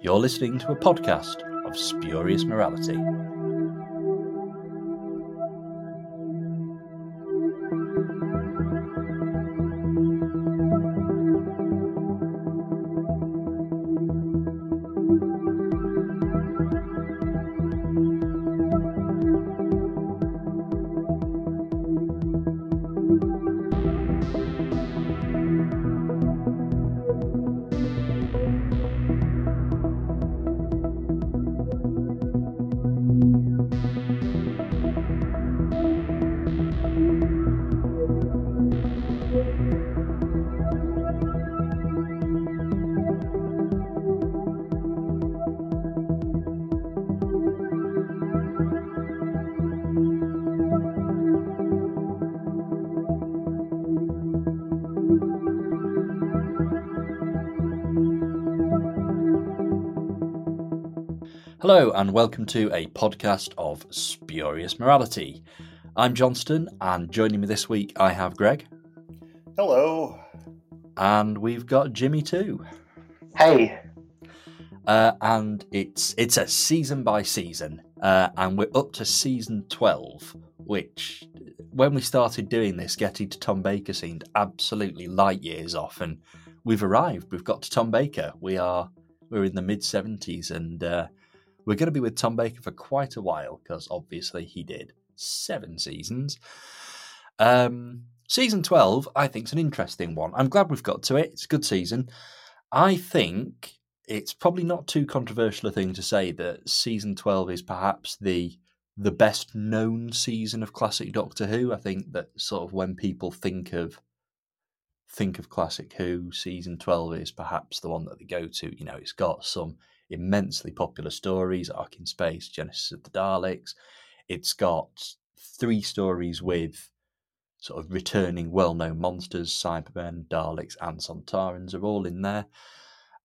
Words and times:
You're 0.00 0.14
listening 0.14 0.60
to 0.60 0.70
a 0.70 0.76
podcast 0.76 1.42
of 1.66 1.76
spurious 1.76 2.44
morality. 2.44 2.96
Hello, 61.88 62.00
and 62.02 62.12
welcome 62.12 62.44
to 62.44 62.70
a 62.74 62.84
podcast 62.88 63.54
of 63.56 63.86
Spurious 63.88 64.78
Morality. 64.78 65.42
I'm 65.96 66.12
Johnstone, 66.12 66.68
and 66.82 67.10
joining 67.10 67.40
me 67.40 67.46
this 67.46 67.70
week 67.70 67.94
I 67.96 68.12
have 68.12 68.36
Greg. 68.36 68.66
Hello. 69.56 70.20
And 70.98 71.38
we've 71.38 71.64
got 71.64 71.94
Jimmy 71.94 72.20
too. 72.20 72.62
Hey. 73.38 73.80
Uh, 74.86 75.12
and 75.22 75.64
it's 75.72 76.14
it's 76.18 76.36
a 76.36 76.46
season 76.46 77.04
by 77.04 77.22
season, 77.22 77.80
uh, 78.02 78.28
and 78.36 78.58
we're 78.58 78.68
up 78.74 78.92
to 78.92 79.06
season 79.06 79.64
twelve. 79.70 80.36
Which, 80.58 81.24
when 81.70 81.94
we 81.94 82.02
started 82.02 82.50
doing 82.50 82.76
this, 82.76 82.96
getting 82.96 83.30
to 83.30 83.38
Tom 83.38 83.62
Baker 83.62 83.94
seemed 83.94 84.24
absolutely 84.34 85.06
light 85.06 85.42
years 85.42 85.74
off, 85.74 86.02
and 86.02 86.18
we've 86.64 86.82
arrived. 86.82 87.32
We've 87.32 87.44
got 87.44 87.62
to 87.62 87.70
Tom 87.70 87.90
Baker. 87.90 88.34
We 88.40 88.58
are 88.58 88.90
we're 89.30 89.44
in 89.44 89.54
the 89.54 89.62
mid 89.62 89.82
seventies, 89.82 90.50
and 90.50 90.84
uh, 90.84 91.06
we're 91.68 91.74
going 91.74 91.86
to 91.88 91.92
be 91.92 92.00
with 92.00 92.16
Tom 92.16 92.34
Baker 92.34 92.62
for 92.62 92.70
quite 92.70 93.16
a 93.16 93.20
while 93.20 93.60
because 93.62 93.88
obviously 93.90 94.46
he 94.46 94.62
did 94.62 94.94
seven 95.16 95.78
seasons. 95.78 96.38
Um, 97.38 98.04
season 98.26 98.62
12, 98.62 99.06
I 99.14 99.28
think, 99.28 99.44
is 99.44 99.52
an 99.52 99.58
interesting 99.58 100.14
one. 100.14 100.32
I'm 100.34 100.48
glad 100.48 100.70
we've 100.70 100.82
got 100.82 101.02
to 101.04 101.16
it. 101.16 101.26
It's 101.32 101.44
a 101.44 101.48
good 101.48 101.66
season. 101.66 102.08
I 102.72 102.96
think 102.96 103.74
it's 104.06 104.32
probably 104.32 104.64
not 104.64 104.86
too 104.86 105.04
controversial 105.04 105.68
a 105.68 105.72
thing 105.72 105.92
to 105.92 106.02
say 106.02 106.32
that 106.32 106.66
season 106.66 107.14
12 107.14 107.50
is 107.50 107.62
perhaps 107.62 108.16
the 108.16 108.58
the 109.00 109.12
best 109.12 109.54
known 109.54 110.10
season 110.10 110.62
of 110.62 110.72
classic 110.72 111.12
Doctor 111.12 111.46
Who. 111.46 111.74
I 111.74 111.76
think 111.76 112.12
that 112.12 112.30
sort 112.36 112.62
of 112.62 112.72
when 112.72 112.96
people 112.96 113.30
think 113.30 113.74
of 113.74 114.00
think 115.10 115.38
of 115.38 115.50
classic 115.50 115.92
Who, 115.98 116.32
season 116.32 116.78
12 116.78 117.14
is 117.16 117.30
perhaps 117.30 117.80
the 117.80 117.90
one 117.90 118.06
that 118.06 118.18
they 118.18 118.24
go 118.24 118.48
to. 118.48 118.74
You 118.74 118.86
know, 118.86 118.96
it's 118.96 119.12
got 119.12 119.44
some 119.44 119.76
immensely 120.10 120.70
popular 120.70 121.10
stories 121.10 121.70
Ark 121.70 121.96
in 121.98 122.06
Space, 122.06 122.48
Genesis 122.48 122.92
of 122.92 123.02
the 123.02 123.10
Daleks. 123.10 123.74
It's 124.28 124.52
got 124.52 125.14
three 125.38 125.82
stories 125.82 126.42
with 126.42 126.90
sort 127.58 127.84
of 127.84 127.92
returning 127.92 128.50
well 128.50 128.74
known 128.74 128.98
monsters 128.98 129.52
Cybermen, 129.52 130.26
Daleks, 130.28 130.76
and 130.80 130.98
Sontarans 130.98 131.74
are 131.74 131.84
all 131.84 132.06
in 132.06 132.22
there. 132.22 132.46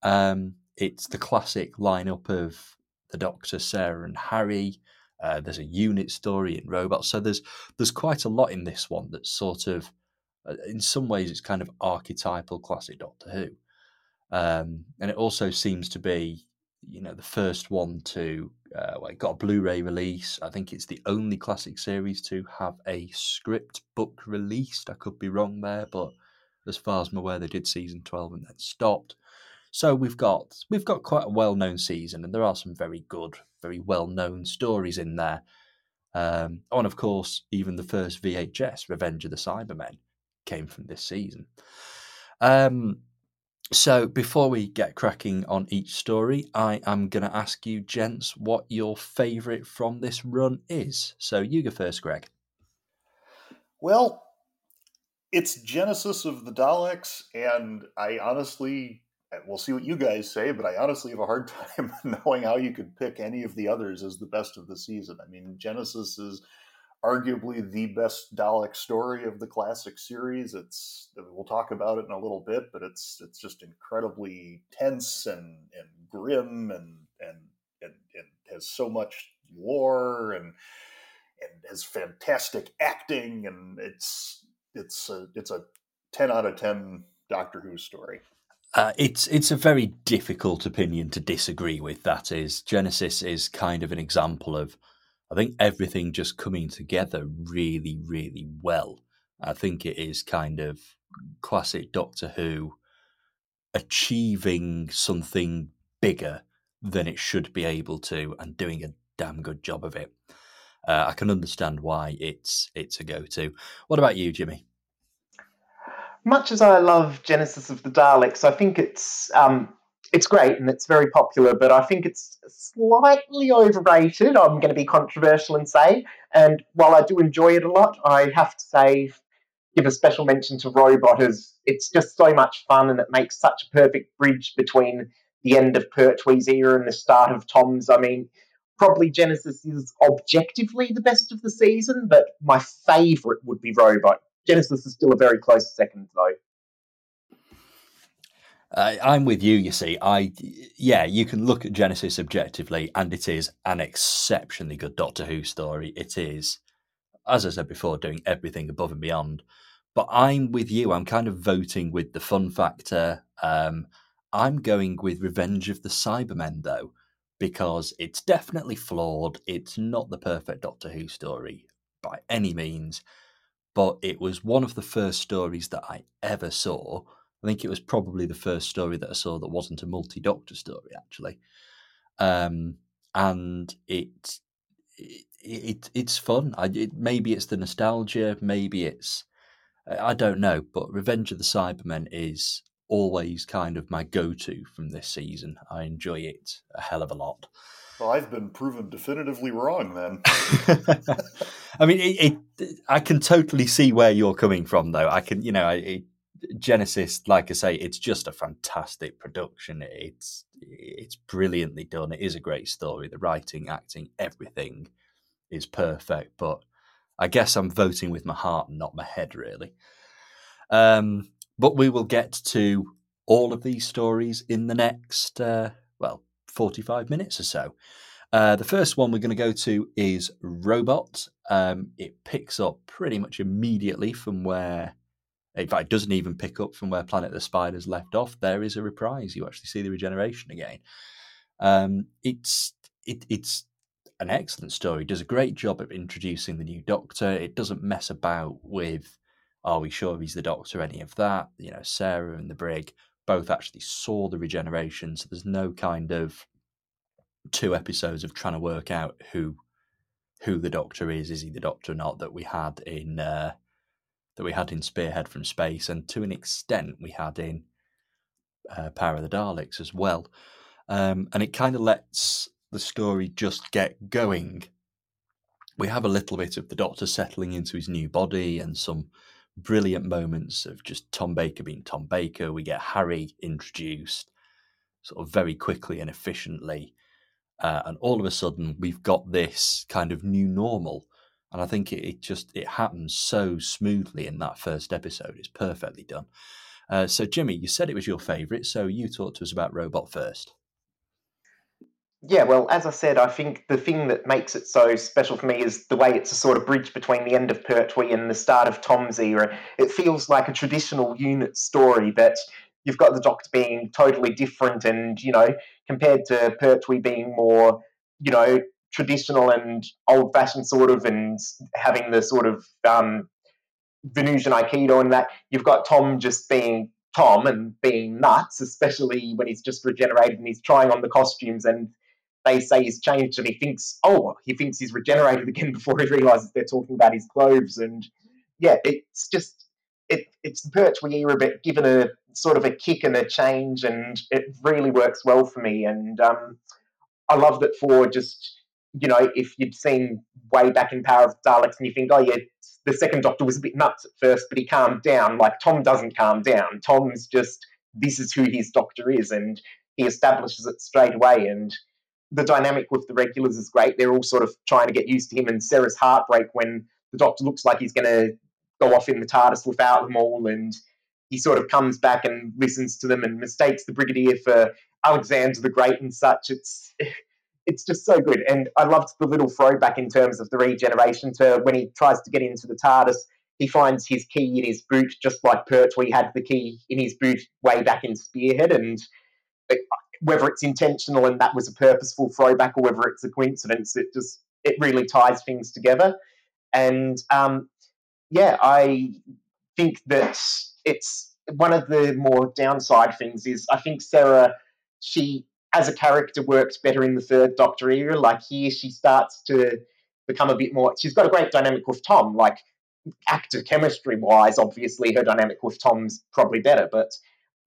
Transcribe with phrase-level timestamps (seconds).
[0.01, 2.75] Um, it's the classic lineup of
[3.11, 4.79] the Doctor, Sarah, and Harry.
[5.21, 7.41] Uh, there's a unit story in robots, so there's
[7.77, 9.91] there's quite a lot in this one that's sort of,
[10.45, 13.47] uh, in some ways, it's kind of archetypal classic Doctor Who,
[14.35, 16.45] um, and it also seems to be
[16.89, 20.39] you know the first one to uh, well, it got a Blu-ray release.
[20.41, 24.89] I think it's the only classic series to have a script book released.
[24.89, 26.13] I could be wrong there, but
[26.67, 29.15] as far as I'm aware, they did season twelve and then stopped.
[29.71, 33.35] So we've got we've got quite a well-known season, and there are some very good,
[33.61, 35.43] very well-known stories in there.
[36.15, 39.97] Um, oh, and of course, even the first VHS, Revenge of the Cybermen,
[40.45, 41.47] came from this season.
[42.39, 42.99] Um,
[43.71, 48.35] so, before we get cracking on each story, I am going to ask you, gents,
[48.37, 51.15] what your favourite from this run is.
[51.17, 52.27] So, you go first, Greg.
[53.79, 54.23] Well,
[55.31, 59.01] it's Genesis of the Daleks, and I honestly,
[59.47, 62.57] we'll see what you guys say, but I honestly have a hard time knowing how
[62.57, 65.17] you could pick any of the others as the best of the season.
[65.25, 66.41] I mean, Genesis is
[67.03, 70.53] arguably the best Dalek story of the classic series.
[70.53, 75.25] It's we'll talk about it in a little bit, but it's it's just incredibly tense
[75.25, 77.37] and and grim and and
[77.81, 80.53] and, and has so much lore and
[81.41, 85.61] and has fantastic acting and it's it's a, it's a
[86.13, 88.21] 10 out of 10 Doctor Who story.
[88.75, 92.01] Uh, it's it's a very difficult opinion to disagree with.
[92.03, 94.77] That is, Genesis is kind of an example of
[95.33, 98.99] I think everything just coming together really, really well.
[99.41, 100.79] I think it is kind of
[101.41, 102.75] classic Doctor Who
[103.73, 105.69] achieving something
[106.01, 106.43] bigger
[106.83, 110.13] than it should be able to and doing a damn good job of it.
[110.87, 113.55] Uh, I can understand why it's it's a go-to.
[113.87, 114.67] What about you, Jimmy?
[116.25, 119.73] Much as I love Genesis of the Daleks, I think it's um,
[120.13, 124.37] it's great and it's very popular, but I think it's slightly overrated.
[124.37, 127.97] I'm going to be controversial and say, and while I do enjoy it a lot,
[128.05, 129.11] I have to say,
[129.75, 133.39] give a special mention to Robot as it's just so much fun and it makes
[133.39, 135.09] such a perfect bridge between
[135.43, 137.89] the end of Pertwee's era and the start of Tom's.
[137.89, 138.29] I mean,
[138.77, 144.19] probably Genesis is objectively the best of the season, but my favourite would be Robot.
[144.45, 146.33] Genesis is still a very close second, though.
[148.73, 149.55] Uh, I'm with you.
[149.57, 150.31] You see, I
[150.77, 155.43] yeah, you can look at Genesis objectively, and it is an exceptionally good Doctor Who
[155.43, 155.93] story.
[155.95, 156.59] It is,
[157.27, 159.43] as I said before, doing everything above and beyond.
[159.93, 160.91] But I'm with you.
[160.91, 163.23] I'm kind of voting with the fun factor.
[163.43, 163.87] Um,
[164.31, 166.93] I'm going with Revenge of the Cybermen, though,
[167.39, 169.39] because it's definitely flawed.
[169.45, 171.67] It's not the perfect Doctor Who story
[172.01, 173.03] by any means,
[173.75, 177.03] but it was one of the first stories that I ever saw.
[177.43, 180.19] I think it was probably the first story that I saw that wasn't a multi
[180.19, 181.39] Doctor story, actually.
[182.19, 182.75] Um,
[183.13, 184.39] and it,
[184.97, 186.55] it, it it's fun.
[186.57, 189.25] I, it, maybe it's the nostalgia, maybe it's
[189.87, 194.89] I don't know, but Revenge of the Cybermen is always kind of my go-to from
[194.89, 195.57] this season.
[195.69, 197.47] I enjoy it a hell of a lot.
[197.99, 200.21] Well, I've been proven definitively wrong then.
[201.79, 205.09] I mean, it, it, I can totally see where you're coming from, though.
[205.09, 206.03] I can, you know, it,
[206.59, 209.83] Genesis, like I say, it's just a fantastic production.
[209.83, 212.11] It's it's brilliantly done.
[212.11, 213.07] It is a great story.
[213.07, 214.87] The writing, acting, everything
[215.51, 216.33] is perfect.
[216.37, 216.63] But
[217.19, 219.73] I guess I'm voting with my heart not my head, really.
[220.69, 221.29] Um,
[221.59, 222.93] but we will get to
[223.25, 227.75] all of these stories in the next, uh, well, 45 minutes or so.
[228.31, 231.27] Uh, the first one we're going to go to is Robot.
[231.49, 234.95] Um, it picks up pretty much immediately from where,
[235.55, 238.39] in fact, it doesn't even pick up from where Planet the Spiders left off.
[238.39, 239.35] There is a reprise.
[239.35, 240.79] You actually see the regeneration again.
[241.59, 242.73] Um, it's
[243.05, 243.65] it, it's
[244.19, 245.05] an excellent story.
[245.05, 247.29] Does a great job of introducing the new Doctor.
[247.29, 249.17] It doesn't mess about with,
[249.63, 250.81] are we sure he's the Doctor?
[250.81, 251.49] Any of that?
[251.57, 252.93] You know, Sarah and the Brig
[253.25, 256.45] both actually saw the regeneration, so there's no kind of
[257.51, 259.55] two episodes of trying to work out who
[260.41, 261.29] who the Doctor is.
[261.31, 262.19] Is he the Doctor or not?
[262.19, 263.53] That we had in uh,
[264.35, 267.63] that we had in Spearhead from Space, and to an extent we had in
[268.75, 270.27] uh, Power of the Daleks as well.
[270.89, 274.63] Um, and it kind of lets the story just get going.
[275.77, 279.07] We have a little bit of the Doctor settling into his new body and some
[279.57, 282.51] brilliant moments of just Tom Baker being Tom Baker.
[282.51, 284.29] We get Harry introduced
[285.03, 286.93] sort of very quickly and efficiently.
[287.59, 291.05] Uh, and all of a sudden, we've got this kind of new normal.
[291.53, 295.35] And I think it, it just it happens so smoothly in that first episode.
[295.37, 296.25] It's perfectly done.
[296.89, 299.73] Uh, so, Jimmy, you said it was your favourite, so you talk to us about
[299.73, 300.53] Robot first.
[302.25, 305.45] Yeah, well, as I said, I think the thing that makes it so special for
[305.45, 308.29] me is the way it's a sort of bridge between the end of Pertwee and
[308.29, 309.57] the start of Tom's era.
[309.77, 312.37] It feels like a traditional unit story that
[312.85, 315.53] you've got the Doctor being totally different and, you know,
[315.89, 317.81] compared to Pertwee being more,
[318.21, 318.61] you know,
[318.93, 321.39] traditional and old fashioned sort of and
[321.75, 323.27] having the sort of um,
[324.05, 329.47] Venusian Aikido and that, you've got Tom just being Tom and being nuts, especially when
[329.47, 331.89] he's just regenerated and he's trying on the costumes and
[332.45, 336.05] they say he's changed and he thinks, oh, he thinks he's regenerated again before he
[336.07, 337.77] realizes they're talking about his clothes.
[337.77, 338.05] And
[338.59, 339.67] yeah, it's just,
[340.09, 343.83] it, it's the Pertwee era, but given a sort of a kick and a change,
[343.83, 345.85] and it really works well for me.
[345.85, 346.57] And um,
[347.29, 348.62] I love that for just,
[348.93, 352.19] you know, if you'd seen way back in Power of Daleks and you think, oh,
[352.19, 352.37] yeah,
[352.85, 355.37] the second Doctor was a bit nuts at first, but he calmed down.
[355.37, 356.81] Like, Tom doesn't calm down.
[356.85, 359.59] Tom's just, this is who his Doctor is, and
[359.95, 361.47] he establishes it straight away.
[361.47, 361.75] And
[362.31, 363.97] the dynamic with the regulars is great.
[363.97, 367.17] They're all sort of trying to get used to him, and Sarah's heartbreak when the
[367.17, 368.33] Doctor looks like he's going to
[368.81, 370.73] go off in the TARDIS without them all, and
[371.29, 374.71] he sort of comes back and listens to them and mistakes the Brigadier for
[375.05, 376.49] Alexander the Great and such.
[376.49, 376.93] It's
[377.65, 381.31] it's just so good, and I loved the little throwback in terms of the regeneration
[381.33, 383.17] to when he tries to get into the TARDIS.
[383.59, 387.15] He finds his key in his boot, just like Pertwee had the key in his
[387.15, 388.99] boot way back in Spearhead, and
[390.21, 394.07] whether it's intentional and that was a purposeful throwback or whether it's a coincidence, it
[394.13, 396.15] just it really ties things together.
[396.71, 397.69] And um,
[398.31, 399.11] yeah, I
[399.75, 400.39] think that
[400.85, 404.53] it's one of the more downside things is I think Sarah,
[405.01, 408.19] she as a character works better in the third Doctor era.
[408.19, 409.79] Like here, she starts to
[410.27, 410.93] become a bit more.
[410.99, 412.35] She's got a great dynamic with Tom.
[412.35, 412.57] Like
[413.27, 417.11] actor chemistry wise, obviously her dynamic with Tom's probably better, but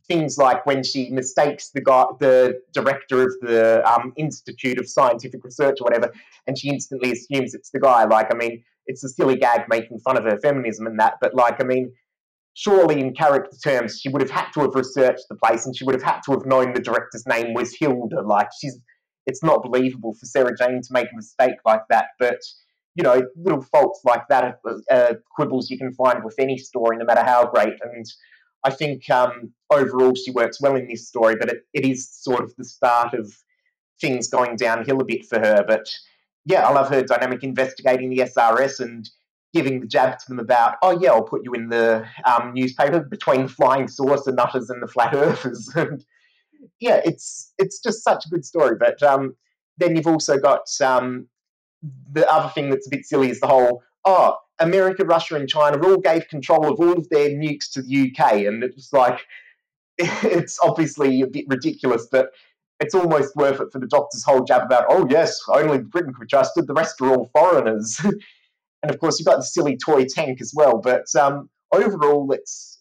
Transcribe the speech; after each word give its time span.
things 0.09 0.39
like 0.39 0.65
when 0.67 0.83
she 0.83 1.11
mistakes 1.11 1.71
the 1.71 1.81
guy, 1.81 2.05
the 2.21 2.61
director 2.73 3.23
of 3.23 3.33
the 3.43 3.83
um, 3.87 4.13
Institute 4.17 4.79
of 4.79 4.89
Scientific 4.89 5.45
Research 5.45 5.79
or 5.81 5.85
whatever, 5.85 6.13
and 6.47 6.57
she 6.57 6.69
instantly 6.69 7.13
assumes 7.13 7.55
it's 7.55 7.71
the 7.71 7.81
guy. 7.81 8.05
Like, 8.05 8.33
I 8.33 8.37
mean, 8.37 8.63
it's 8.87 9.03
a 9.05 9.09
silly 9.09 9.37
gag 9.37 9.69
making 9.69 9.99
fun 9.99 10.17
of 10.17 10.25
her 10.25 10.39
feminism 10.39 10.87
and 10.87 10.99
that, 11.01 11.15
but 11.21 11.35
like, 11.35 11.61
I 11.61 11.65
mean, 11.65 11.93
surely 12.57 13.01
in 13.01 13.15
character 13.15 13.57
terms, 13.63 14.01
she 14.01 14.09
would 14.09 14.23
have 14.23 14.31
had 14.31 14.51
to 14.51 14.61
have 14.61 14.75
researched 14.75 15.25
the 15.29 15.37
place 15.37 15.67
and 15.67 15.77
she 15.77 15.85
would 15.85 15.95
have 15.95 16.03
had 16.03 16.21
to 16.23 16.33
have 16.33 16.47
known 16.47 16.73
the 16.73 16.81
director's 16.81 17.27
name 17.27 17.53
was 17.55 17.77
Hilda. 17.79 18.23
Like, 18.23 18.49
she's, 18.59 18.79
it's 19.27 19.43
not 19.43 19.63
believable 19.63 20.15
for 20.15 20.25
Sarah 20.25 20.57
Jane 20.57 20.81
to 20.81 20.93
make 20.93 21.09
a 21.13 21.17
mistake 21.17 21.57
like 21.65 21.83
that, 21.91 22.07
but. 22.19 22.39
You 22.99 23.03
know, 23.03 23.21
little 23.37 23.61
faults 23.61 24.01
like 24.07 24.27
that 24.31 24.59
are, 24.65 24.81
uh, 24.91 25.15
quibbles 25.37 25.69
you 25.69 25.77
can 25.77 25.93
find 25.93 26.25
with 26.25 26.37
any 26.39 26.57
story, 26.57 26.97
no 26.97 27.05
matter 27.05 27.23
how 27.23 27.45
great. 27.45 27.75
And 27.83 28.07
I 28.65 28.71
think 28.71 29.09
um, 29.11 29.53
overall 29.71 30.15
she 30.15 30.31
works 30.31 30.61
well 30.61 30.77
in 30.77 30.89
this 30.89 31.07
story, 31.07 31.37
but 31.39 31.51
it, 31.51 31.59
it 31.75 31.85
is 31.85 32.09
sort 32.11 32.43
of 32.43 32.55
the 32.57 32.65
start 32.65 33.15
of 33.15 33.33
things 34.01 34.29
going 34.29 34.57
downhill 34.57 35.01
a 35.01 35.05
bit 35.05 35.27
for 35.27 35.39
her. 35.39 35.65
But 35.67 35.87
yeah, 36.45 36.67
I 36.67 36.73
love 36.73 36.89
her 36.89 37.03
dynamic 37.03 37.45
investigating 37.45 38.11
the 38.11 38.19
SRS 38.19 38.81
and 38.81 39.09
giving 39.57 39.81
the 39.81 39.87
jab 39.87 40.19
to 40.19 40.29
them 40.29 40.39
about, 40.39 40.77
oh 40.83 41.01
yeah, 41.01 41.11
I'll 41.11 41.23
put 41.23 41.43
you 41.43 41.55
in 41.55 41.71
the 41.71 42.07
um, 42.25 42.53
newspaper 42.53 43.01
between 43.01 43.43
the 43.45 43.49
flying 43.49 43.89
saucer 43.89 44.33
nutters 44.33 44.69
and 44.69 44.83
the 44.83 44.87
flat 44.87 45.15
earthers. 45.15 45.71
and 45.75 46.05
yeah, 46.79 47.01
it's 47.07 47.55
it's 47.59 47.81
just 47.81 48.05
such 48.05 48.27
a 48.27 48.29
good 48.29 48.45
story. 48.45 48.77
But 48.79 49.03
um, 49.03 49.35
then 49.79 49.97
you've 49.97 50.07
also 50.07 50.37
got 50.39 50.69
um, 50.83 51.27
the 52.13 52.31
other 52.31 52.51
thing 52.51 52.69
that's 52.69 52.87
a 52.87 52.91
bit 52.91 53.07
silly 53.07 53.31
is 53.31 53.41
the 53.41 53.47
whole 53.47 53.83
oh 54.05 54.37
America, 54.59 55.05
Russia, 55.07 55.37
and 55.37 55.49
China 55.49 55.79
all 55.87 55.99
gave 55.99 56.29
control 56.29 56.71
of 56.71 56.79
all 56.79 56.99
of 56.99 57.09
their 57.09 57.31
nukes 57.31 57.71
to 57.73 57.83
the 57.83 58.11
UK, 58.11 58.33
and 58.45 58.63
it's 58.63 58.93
like 58.93 59.21
it's 59.99 60.59
obviously 60.63 61.23
a 61.23 61.27
bit 61.27 61.47
ridiculous, 61.49 62.07
but 62.13 62.29
it's 62.79 62.95
almost 62.95 63.35
worth 63.37 63.59
it 63.59 63.73
for 63.73 63.79
the 63.79 63.87
doctor's 63.87 64.23
whole 64.23 64.45
jab 64.45 64.63
about 64.65 64.85
oh 64.91 65.07
yes, 65.09 65.41
only 65.49 65.79
Britain 65.79 66.13
could 66.13 66.23
be 66.23 66.27
trusted, 66.27 66.67
the 66.67 66.75
rest 66.75 67.01
are 67.01 67.09
all 67.09 67.31
foreigners. 67.33 67.99
and 68.87 68.95
of 68.95 69.01
course 69.01 69.19
you've 69.19 69.27
got 69.27 69.37
the 69.37 69.43
silly 69.43 69.77
toy 69.77 70.05
tank 70.05 70.41
as 70.41 70.53
well. 70.55 70.79
But 70.79 71.07
um, 71.19 71.51
overall, 71.73 72.31
it's 72.33 72.81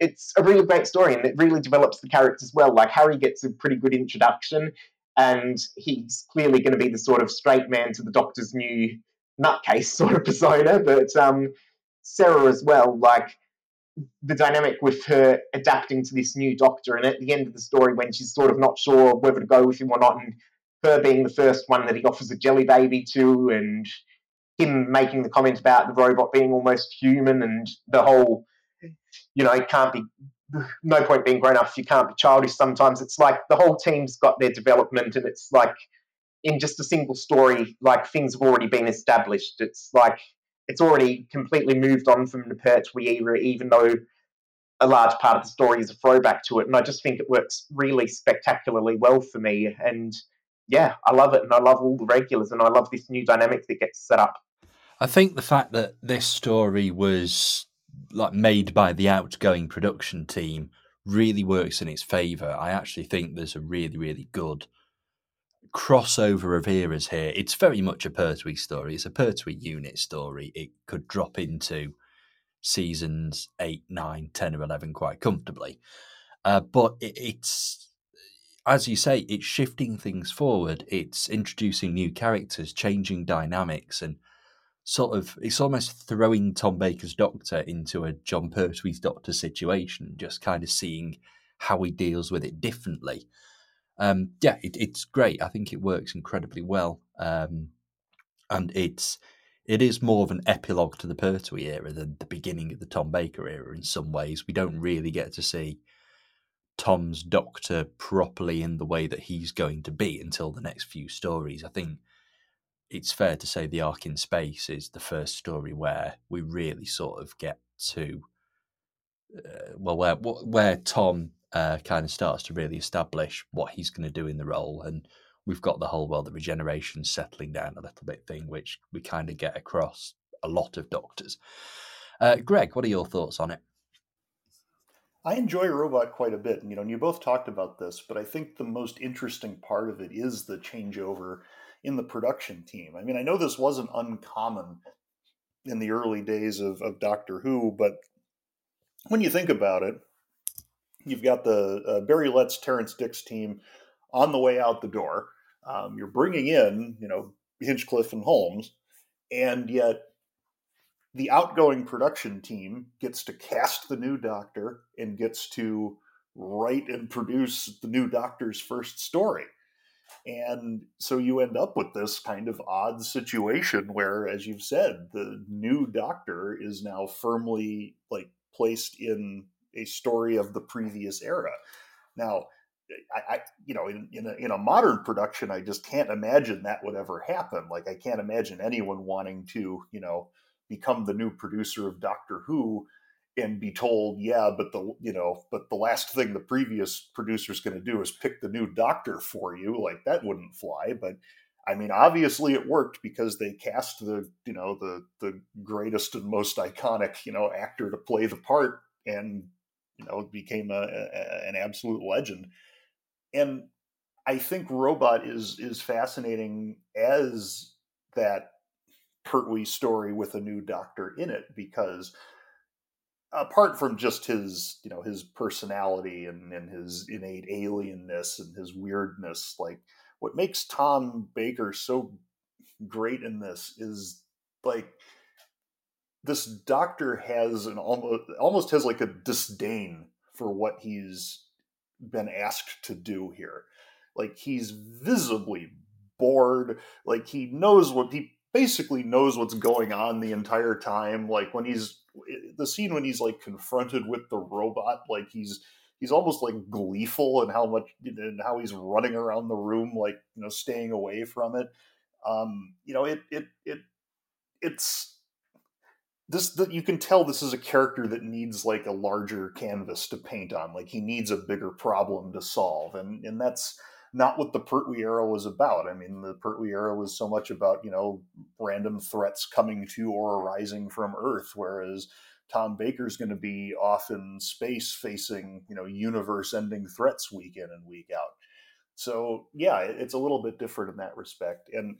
it's 0.00 0.32
a 0.38 0.42
really 0.42 0.64
great 0.64 0.86
story 0.86 1.14
and 1.14 1.24
it 1.24 1.34
really 1.36 1.60
develops 1.60 2.00
the 2.00 2.08
characters 2.08 2.52
well. 2.54 2.74
Like 2.74 2.90
Harry 2.90 3.16
gets 3.18 3.44
a 3.44 3.50
pretty 3.50 3.76
good 3.76 3.94
introduction, 3.94 4.72
and 5.18 5.58
he's 5.76 6.24
clearly 6.32 6.60
going 6.60 6.72
to 6.72 6.78
be 6.78 6.88
the 6.88 6.98
sort 6.98 7.22
of 7.22 7.30
straight 7.30 7.68
man 7.68 7.92
to 7.92 8.02
the 8.02 8.10
Doctor's 8.10 8.54
new 8.54 8.98
nutcase 9.42 9.84
sort 10.00 10.14
of 10.14 10.24
persona. 10.24 10.78
But 10.78 11.14
um, 11.14 11.48
Sarah 12.02 12.48
as 12.48 12.64
well, 12.64 12.98
like 12.98 13.36
the 14.22 14.34
dynamic 14.34 14.78
with 14.80 15.04
her 15.04 15.40
adapting 15.52 16.02
to 16.04 16.14
this 16.14 16.34
new 16.36 16.56
Doctor, 16.56 16.96
and 16.96 17.04
at 17.04 17.20
the 17.20 17.32
end 17.32 17.46
of 17.46 17.52
the 17.52 17.60
story 17.60 17.92
when 17.92 18.12
she's 18.12 18.32
sort 18.32 18.50
of 18.50 18.58
not 18.58 18.78
sure 18.78 19.14
whether 19.16 19.40
to 19.40 19.46
go 19.46 19.66
with 19.66 19.78
him 19.78 19.90
or 19.92 19.98
not, 19.98 20.16
and 20.16 20.32
her 20.84 21.02
being 21.02 21.22
the 21.22 21.28
first 21.28 21.64
one 21.66 21.84
that 21.84 21.96
he 21.96 22.04
offers 22.04 22.30
a 22.30 22.36
jelly 22.36 22.64
baby 22.64 23.04
to, 23.12 23.50
and 23.50 23.86
him 24.58 24.90
making 24.90 25.22
the 25.22 25.28
comment 25.28 25.58
about 25.58 25.88
the 25.88 25.94
robot 25.94 26.32
being 26.32 26.52
almost 26.52 26.94
human, 27.00 27.42
and 27.42 27.66
the 27.88 28.02
whole 28.02 28.46
you 29.34 29.44
know, 29.44 29.52
it 29.52 29.68
can't 29.68 29.92
be 29.92 30.04
no 30.82 31.02
point 31.04 31.24
being 31.24 31.40
grown 31.40 31.56
up 31.56 31.68
if 31.68 31.78
you 31.78 31.84
can't 31.84 32.08
be 32.08 32.14
childish 32.16 32.54
sometimes. 32.54 33.00
It's 33.00 33.18
like 33.18 33.40
the 33.48 33.56
whole 33.56 33.76
team's 33.76 34.16
got 34.16 34.38
their 34.38 34.52
development 34.52 35.16
and 35.16 35.26
it's 35.26 35.48
like 35.52 35.74
in 36.44 36.58
just 36.58 36.78
a 36.78 36.84
single 36.84 37.14
story, 37.14 37.76
like 37.80 38.06
things 38.06 38.34
have 38.34 38.42
already 38.42 38.66
been 38.66 38.86
established. 38.86 39.54
It's 39.58 39.90
like 39.94 40.18
it's 40.68 40.80
already 40.80 41.26
completely 41.32 41.78
moved 41.78 42.08
on 42.08 42.26
from 42.26 42.48
the 42.48 42.54
Pertwee 42.54 43.18
era, 43.18 43.38
even 43.38 43.68
though 43.68 43.94
a 44.80 44.86
large 44.86 45.14
part 45.18 45.36
of 45.36 45.42
the 45.44 45.48
story 45.48 45.80
is 45.80 45.90
a 45.90 45.94
throwback 45.94 46.42
to 46.44 46.60
it. 46.60 46.66
And 46.66 46.76
I 46.76 46.82
just 46.82 47.02
think 47.02 47.20
it 47.20 47.30
works 47.30 47.66
really 47.72 48.06
spectacularly 48.06 48.96
well 48.96 49.20
for 49.20 49.40
me. 49.40 49.74
And 49.82 50.12
yeah, 50.68 50.94
I 51.04 51.12
love 51.12 51.34
it. 51.34 51.42
And 51.42 51.52
I 51.52 51.58
love 51.58 51.78
all 51.78 51.96
the 51.96 52.06
regulars 52.06 52.52
and 52.52 52.62
I 52.62 52.68
love 52.68 52.88
this 52.90 53.10
new 53.10 53.24
dynamic 53.24 53.66
that 53.68 53.80
gets 53.80 54.06
set 54.06 54.18
up. 54.18 54.34
I 55.00 55.06
think 55.06 55.34
the 55.34 55.42
fact 55.42 55.72
that 55.72 55.96
this 56.02 56.26
story 56.26 56.90
was 56.90 57.66
like 58.12 58.32
made 58.32 58.74
by 58.74 58.92
the 58.92 59.08
outgoing 59.08 59.68
production 59.68 60.26
team 60.26 60.70
really 61.04 61.44
works 61.44 61.82
in 61.82 61.88
its 61.88 62.02
favor. 62.02 62.56
I 62.58 62.70
actually 62.70 63.04
think 63.04 63.34
there's 63.34 63.56
a 63.56 63.60
really 63.60 63.98
really 63.98 64.28
good 64.32 64.66
crossover 65.74 66.56
of 66.56 66.68
eras 66.68 67.08
here. 67.08 67.32
It's 67.34 67.54
very 67.54 67.80
much 67.80 68.06
a 68.06 68.10
Pertwee 68.10 68.54
story. 68.54 68.94
It's 68.94 69.06
a 69.06 69.10
Pertwee 69.10 69.54
unit 69.54 69.98
story. 69.98 70.52
It 70.54 70.70
could 70.86 71.08
drop 71.08 71.38
into 71.38 71.94
seasons 72.62 73.48
8, 73.60 73.82
9, 73.88 74.30
10 74.32 74.54
or 74.54 74.62
11 74.62 74.92
quite 74.92 75.20
comfortably. 75.20 75.80
Uh, 76.44 76.60
but 76.60 76.94
it, 77.00 77.14
it's 77.16 77.88
as 78.66 78.88
you 78.88 78.96
say, 78.96 79.20
it's 79.20 79.44
shifting 79.44 79.98
things 79.98 80.30
forward. 80.30 80.84
It's 80.88 81.28
introducing 81.28 81.94
new 81.94 82.10
characters, 82.10 82.72
changing 82.72 83.26
dynamics, 83.26 84.00
and 84.00 84.16
sort 84.84 85.16
of 85.16 85.38
it's 85.42 85.60
almost 85.60 86.06
throwing 86.08 86.54
Tom 86.54 86.78
Baker's 86.78 87.14
Doctor 87.14 87.60
into 87.60 88.04
a 88.04 88.12
Jon 88.12 88.50
Pertwee's 88.50 89.00
Doctor 89.00 89.32
situation, 89.32 90.14
just 90.16 90.40
kind 90.40 90.62
of 90.62 90.70
seeing 90.70 91.18
how 91.58 91.82
he 91.82 91.90
deals 91.90 92.30
with 92.30 92.44
it 92.44 92.60
differently. 92.60 93.26
Um, 93.98 94.30
yeah, 94.40 94.56
it, 94.62 94.76
it's 94.76 95.04
great. 95.04 95.42
I 95.42 95.48
think 95.48 95.72
it 95.72 95.80
works 95.80 96.14
incredibly 96.14 96.62
well, 96.62 97.00
um, 97.18 97.68
and 98.48 98.72
it's 98.74 99.18
it 99.66 99.82
is 99.82 100.02
more 100.02 100.24
of 100.24 100.30
an 100.30 100.42
epilogue 100.46 100.96
to 100.98 101.06
the 101.06 101.14
Pertwee 101.14 101.66
era 101.66 101.92
than 101.92 102.16
the 102.18 102.26
beginning 102.26 102.72
of 102.72 102.80
the 102.80 102.86
Tom 102.86 103.10
Baker 103.10 103.48
era. 103.48 103.74
In 103.74 103.82
some 103.82 104.12
ways, 104.12 104.46
we 104.46 104.54
don't 104.54 104.80
really 104.80 105.10
get 105.10 105.32
to 105.34 105.42
see 105.42 105.80
Tom's 106.76 107.22
Doctor 107.22 107.84
properly 107.84 108.62
in 108.62 108.78
the 108.78 108.84
way 108.84 109.06
that 109.06 109.20
he's 109.20 109.52
going 109.52 109.82
to 109.84 109.90
be 109.90 110.20
until 110.20 110.50
the 110.50 110.60
next 110.60 110.84
few 110.84 111.08
stories. 111.08 111.64
I 111.64 111.68
think 111.68 111.98
it's 112.90 113.12
fair 113.12 113.36
to 113.36 113.46
say 113.46 113.66
the 113.66 113.80
Ark 113.80 114.06
in 114.06 114.16
space 114.16 114.68
is 114.68 114.88
the 114.88 115.00
first 115.00 115.36
story 115.36 115.72
where 115.72 116.16
we 116.28 116.40
really 116.40 116.84
sort 116.84 117.22
of 117.22 117.36
get 117.38 117.58
to 117.78 118.22
uh, 119.36 119.72
well 119.76 119.96
where 119.96 120.14
where 120.14 120.76
Tom 120.76 121.30
uh, 121.52 121.78
kind 121.78 122.04
of 122.04 122.10
starts 122.10 122.42
to 122.44 122.54
really 122.54 122.76
establish 122.76 123.46
what 123.52 123.72
he's 123.72 123.90
going 123.90 124.06
to 124.06 124.12
do 124.12 124.26
in 124.26 124.36
the 124.36 124.44
role. 124.44 124.82
And 124.82 125.06
we've 125.46 125.62
got 125.62 125.80
the 125.80 125.88
whole 125.88 126.08
well 126.08 126.22
the 126.22 126.32
regeneration 126.32 127.04
settling 127.04 127.52
down 127.52 127.74
a 127.76 127.82
little 127.82 128.04
bit 128.04 128.26
thing 128.26 128.46
which 128.48 128.80
we 128.92 129.00
kind 129.00 129.30
of 129.30 129.36
get 129.36 129.56
across 129.56 130.14
a 130.42 130.48
lot 130.48 130.76
of 130.76 130.90
doctors. 130.90 131.38
Uh, 132.20 132.36
greg 132.36 132.74
what 132.74 132.84
are 132.84 132.88
your 132.88 133.06
thoughts 133.06 133.40
on 133.40 133.50
it 133.50 133.60
I 135.24 135.36
enjoy 135.36 135.66
Robot 135.68 136.12
quite 136.12 136.34
a 136.34 136.38
bit, 136.38 136.60
and 136.60 136.70
you 136.70 136.76
know, 136.76 136.82
and 136.82 136.90
you 136.90 136.98
both 136.98 137.20
talked 137.20 137.48
about 137.48 137.78
this, 137.78 138.02
but 138.06 138.18
I 138.18 138.24
think 138.24 138.56
the 138.56 138.64
most 138.64 139.00
interesting 139.00 139.56
part 139.56 139.88
of 139.88 140.00
it 140.00 140.10
is 140.12 140.44
the 140.44 140.58
changeover 140.58 141.38
in 141.82 141.96
the 141.96 142.02
production 142.02 142.64
team. 142.66 142.94
I 142.96 143.02
mean, 143.02 143.16
I 143.16 143.22
know 143.22 143.38
this 143.38 143.58
wasn't 143.58 143.90
uncommon 143.94 144.80
in 145.64 145.78
the 145.78 145.92
early 145.92 146.20
days 146.20 146.60
of, 146.60 146.82
of 146.82 147.00
Doctor 147.00 147.40
Who, 147.40 147.74
but 147.76 147.96
when 149.08 149.22
you 149.22 149.30
think 149.30 149.48
about 149.48 149.82
it, 149.82 149.94
you've 151.06 151.22
got 151.22 151.44
the 151.44 151.82
uh, 151.86 152.00
Barry 152.00 152.28
Letts, 152.28 152.58
Terrance 152.58 152.94
Dicks 152.94 153.22
team 153.22 153.60
on 154.12 154.30
the 154.30 154.38
way 154.38 154.58
out 154.60 154.82
the 154.82 154.88
door. 154.88 155.28
Um, 155.66 155.94
you're 155.96 156.06
bringing 156.06 156.48
in, 156.48 156.96
you 157.00 157.08
know, 157.08 157.32
Hinchcliffe 157.60 158.12
and 158.12 158.24
Holmes, 158.24 158.74
and 159.32 159.70
yet 159.70 160.02
the 161.14 161.30
outgoing 161.30 161.84
production 161.84 162.40
team 162.40 162.86
gets 163.00 163.22
to 163.24 163.32
cast 163.32 163.88
the 163.88 163.96
new 163.96 164.16
Doctor 164.16 164.80
and 164.98 165.16
gets 165.18 165.48
to 165.50 165.96
write 166.34 166.88
and 166.88 167.08
produce 167.08 167.78
the 167.80 167.88
new 167.88 168.08
Doctor's 168.08 168.60
first 168.60 168.98
story. 169.00 169.44
And 170.26 170.82
so 170.98 171.18
you 171.18 171.40
end 171.40 171.56
up 171.56 171.76
with 171.76 171.92
this 171.94 172.18
kind 172.18 172.48
of 172.48 172.60
odd 172.66 173.04
situation 173.04 173.92
where, 173.92 174.26
as 174.26 174.46
you've 174.46 174.62
said, 174.62 175.08
the 175.12 175.44
new 175.48 175.86
doctor 175.86 176.56
is 176.58 176.82
now 176.82 177.06
firmly 177.06 177.96
like 178.10 178.30
placed 178.54 179.00
in 179.00 179.44
a 179.74 179.84
story 179.84 180.36
of 180.36 180.52
the 180.52 180.60
previous 180.60 181.22
era. 181.22 181.50
Now, 182.16 182.44
I, 183.14 183.34
I 183.34 183.40
you 183.66 183.74
know, 183.74 183.88
in, 183.88 184.08
in 184.12 184.26
a, 184.26 184.34
in 184.34 184.50
a 184.50 184.58
modern 184.58 185.02
production, 185.04 185.50
I 185.50 185.60
just 185.60 185.84
can't 185.84 186.10
imagine 186.10 186.62
that 186.62 186.84
would 186.84 186.94
ever 186.94 187.24
happen. 187.26 187.68
Like, 187.70 187.88
I 187.88 187.94
can't 187.94 188.20
imagine 188.20 188.60
anyone 188.60 189.04
wanting 189.04 189.46
to, 189.52 189.84
you 189.90 190.00
know, 190.00 190.28
become 190.68 191.04
the 191.04 191.14
new 191.14 191.30
producer 191.30 191.88
of 191.88 192.00
Doctor 192.00 192.42
Who 192.46 192.86
and 193.36 193.58
be 193.58 193.72
told, 193.72 194.20
yeah, 194.20 194.50
but 194.56 194.72
the 194.72 194.94
you 195.00 195.12
know, 195.12 195.42
but 195.50 195.68
the 195.68 195.76
last 195.76 196.10
thing 196.10 196.32
the 196.32 196.40
previous 196.40 197.10
producer 197.14 197.52
is 197.52 197.60
going 197.60 197.74
to 197.74 197.84
do 197.84 198.00
is 198.00 198.10
pick 198.12 198.40
the 198.40 198.48
new 198.48 198.66
doctor 198.66 199.18
for 199.18 199.56
you. 199.56 199.82
Like 199.82 200.04
that 200.04 200.24
wouldn't 200.24 200.54
fly. 200.54 200.92
But 201.00 201.16
I 201.66 201.74
mean, 201.74 201.90
obviously 201.90 202.54
it 202.54 202.68
worked 202.68 203.00
because 203.02 203.38
they 203.38 203.52
cast 203.52 204.00
the 204.00 204.28
you 204.46 204.52
know 204.52 204.76
the 204.80 205.04
the 205.20 205.40
greatest 205.62 206.14
and 206.14 206.24
most 206.26 206.56
iconic 206.58 207.26
you 207.26 207.32
know 207.32 207.50
actor 207.52 207.90
to 207.90 207.96
play 207.96 208.26
the 208.26 208.36
part, 208.36 208.80
and 209.06 209.44
you 209.98 210.04
know 210.04 210.28
became 210.32 210.70
a, 210.70 210.82
a 210.82 211.48
an 211.48 211.56
absolute 211.56 212.02
legend. 212.02 212.46
And 213.32 213.64
I 214.26 214.38
think 214.38 214.70
Robot 214.70 215.26
is 215.26 215.58
is 215.58 215.80
fascinating 215.80 216.76
as 216.96 217.72
that 218.14 218.50
Pertwee 219.24 219.64
story 219.64 220.12
with 220.12 220.34
a 220.34 220.40
new 220.40 220.60
doctor 220.60 221.14
in 221.18 221.30
it 221.30 221.54
because 221.56 222.14
apart 223.32 223.78
from 223.78 223.96
just 223.96 224.26
his 224.26 224.78
you 224.84 224.90
know 224.90 225.02
his 225.02 225.22
personality 225.22 226.26
and, 226.26 226.52
and 226.52 226.70
his 226.70 227.06
innate 227.08 227.48
alienness 227.50 228.38
and 228.38 228.54
his 228.54 228.72
weirdness 228.74 229.56
like 229.58 229.80
what 230.20 230.36
makes 230.36 230.64
tom 230.66 231.28
baker 231.34 231.72
so 231.72 232.12
great 232.86 233.22
in 233.22 233.40
this 233.40 233.74
is 233.78 234.22
like 234.64 234.92
this 236.22 236.46
doctor 236.46 237.16
has 237.16 237.66
an 237.66 237.78
almost 237.78 238.22
almost 238.40 238.70
has 238.70 238.84
like 238.84 239.00
a 239.00 239.06
disdain 239.06 240.06
for 240.32 240.50
what 240.50 240.80
he's 240.80 241.44
been 242.00 242.28
asked 242.28 242.82
to 242.84 242.94
do 242.94 243.32
here. 243.36 243.64
Like 244.16 244.38
he's 244.38 244.70
visibly 244.70 245.70
bored. 246.18 246.78
Like 247.04 247.28
he 247.28 247.46
knows 247.46 247.92
what 247.92 248.12
he 248.12 248.32
basically 248.54 249.02
knows 249.02 249.36
what's 249.36 249.52
going 249.52 249.92
on 249.92 250.20
the 250.20 250.32
entire 250.32 250.78
time 250.78 251.28
like 251.28 251.52
when 251.52 251.66
he's 251.66 251.98
the 252.56 252.66
scene 252.66 252.94
when 252.94 253.04
he's 253.04 253.20
like 253.20 253.40
confronted 253.40 254.06
with 254.06 254.28
the 254.30 254.38
robot, 254.38 255.02
like 255.08 255.28
he's 255.30 255.60
he's 256.00 256.12
almost 256.12 256.42
like 256.42 256.54
gleeful 256.70 257.42
and 257.42 257.52
how 257.52 257.66
much 257.66 257.88
and 258.04 258.40
how 258.42 258.58
he's 258.58 258.72
running 258.72 259.14
around 259.14 259.48
the 259.48 259.56
room, 259.56 259.94
like 259.96 260.16
you 260.36 260.42
know, 260.42 260.48
staying 260.48 260.92
away 260.92 261.24
from 261.24 261.56
it. 261.56 261.68
Um, 262.26 262.74
you 262.84 262.94
know, 262.94 263.04
it 263.04 263.22
it 263.30 263.46
it 263.64 263.78
it's 264.62 265.18
this 266.28 266.50
that 266.50 266.72
you 266.72 266.82
can 266.82 266.98
tell 266.98 267.24
this 267.24 267.42
is 267.42 267.52
a 267.52 267.58
character 267.58 268.06
that 268.06 268.22
needs 268.22 268.64
like 268.64 268.86
a 268.86 268.92
larger 268.92 269.50
canvas 269.50 270.08
to 270.08 270.16
paint 270.16 270.52
on 270.52 270.72
like 270.72 270.88
he 270.88 271.00
needs 271.00 271.30
a 271.30 271.36
bigger 271.36 271.70
problem 271.70 272.32
to 272.32 272.40
solve 272.40 272.94
and 272.94 273.22
and 273.26 273.38
that's 273.38 273.78
not 274.14 274.38
what 274.38 274.52
the 274.52 274.60
Pertwee 274.60 275.02
era 275.02 275.28
was 275.28 275.44
about. 275.44 275.88
I 275.88 275.92
mean, 275.92 276.22
the 276.22 276.34
Pertwee 276.34 276.70
era 276.70 276.96
was 276.96 277.18
so 277.18 277.28
much 277.28 277.50
about, 277.50 277.84
you 277.84 277.90
know, 277.90 278.22
random 278.60 279.00
threats 279.00 279.44
coming 279.44 279.88
to 279.96 280.10
or 280.12 280.40
arising 280.40 280.88
from 280.88 281.14
Earth, 281.18 281.50
whereas 281.56 282.06
Tom 282.48 282.76
Baker's 282.76 283.16
going 283.16 283.30
to 283.30 283.36
be 283.36 283.74
off 283.74 284.10
in 284.10 284.38
space 284.40 284.94
facing, 284.94 285.64
you 285.68 285.74
know, 285.74 285.84
universe 285.84 286.54
ending 286.54 286.86
threats 286.86 287.32
week 287.32 287.56
in 287.56 287.64
and 287.64 287.84
week 287.84 288.10
out. 288.14 288.30
So, 288.94 289.48
yeah, 289.52 289.80
it's 289.80 290.14
a 290.14 290.18
little 290.18 290.42
bit 290.42 290.60
different 290.60 290.92
in 290.92 290.96
that 290.98 291.16
respect. 291.16 291.68
And 291.72 291.96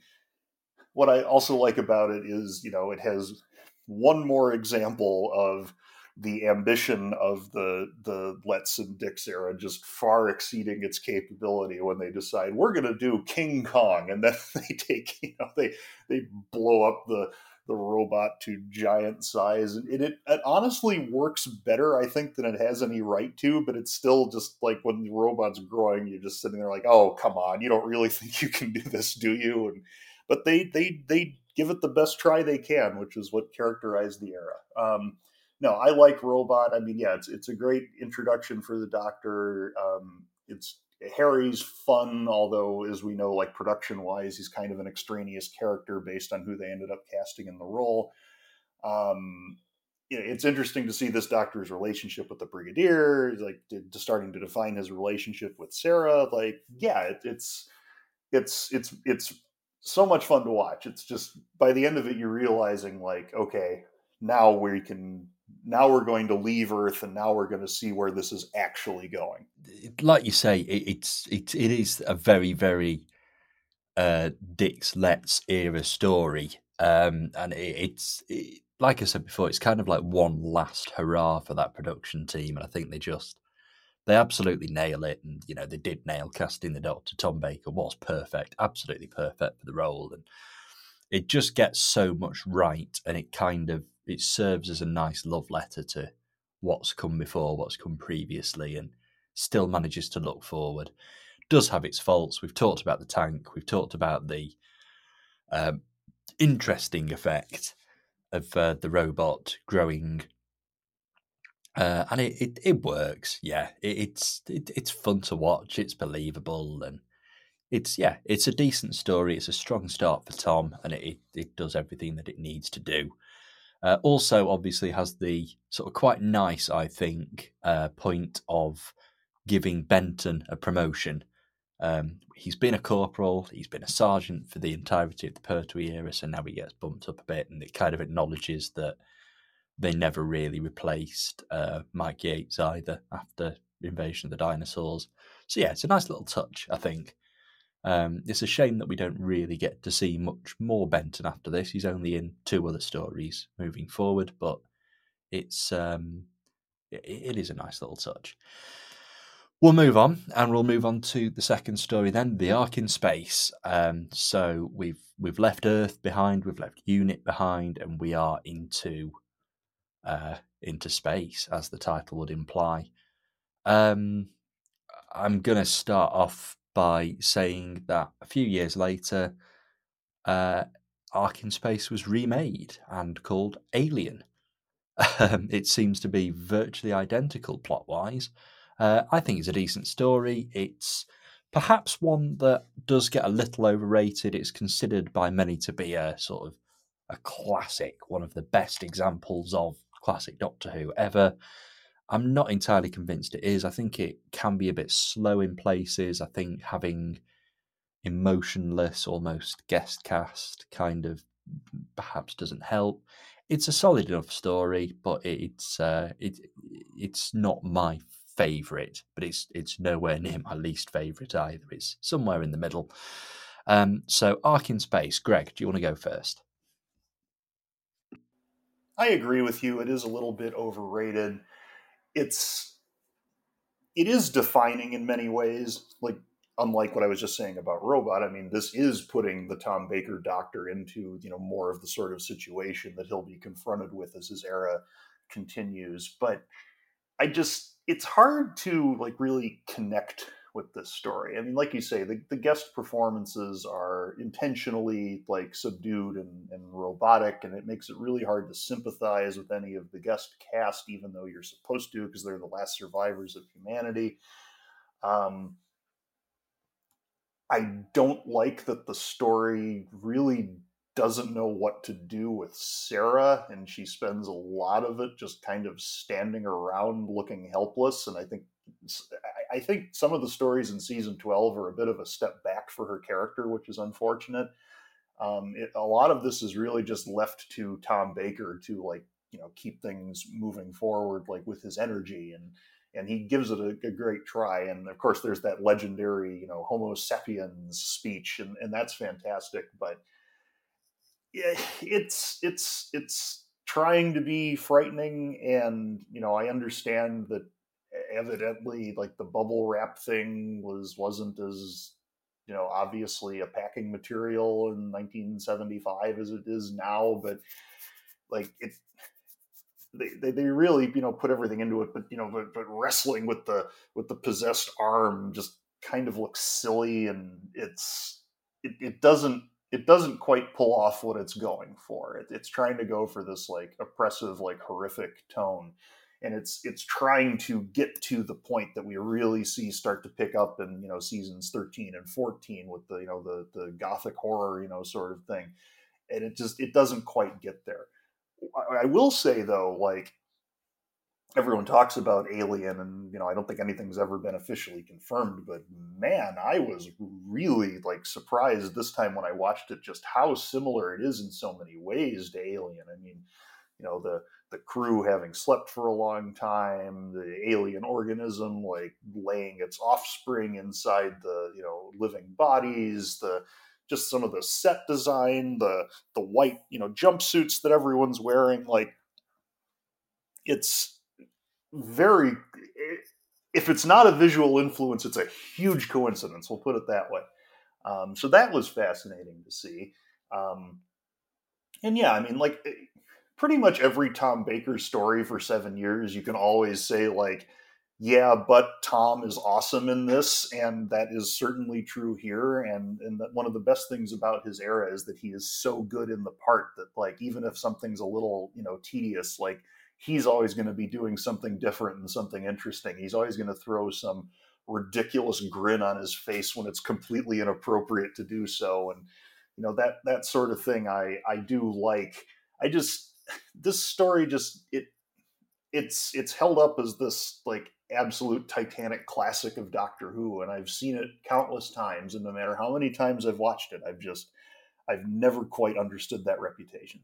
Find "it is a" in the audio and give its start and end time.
71.55-72.13, 157.05-157.53, 229.79-230.09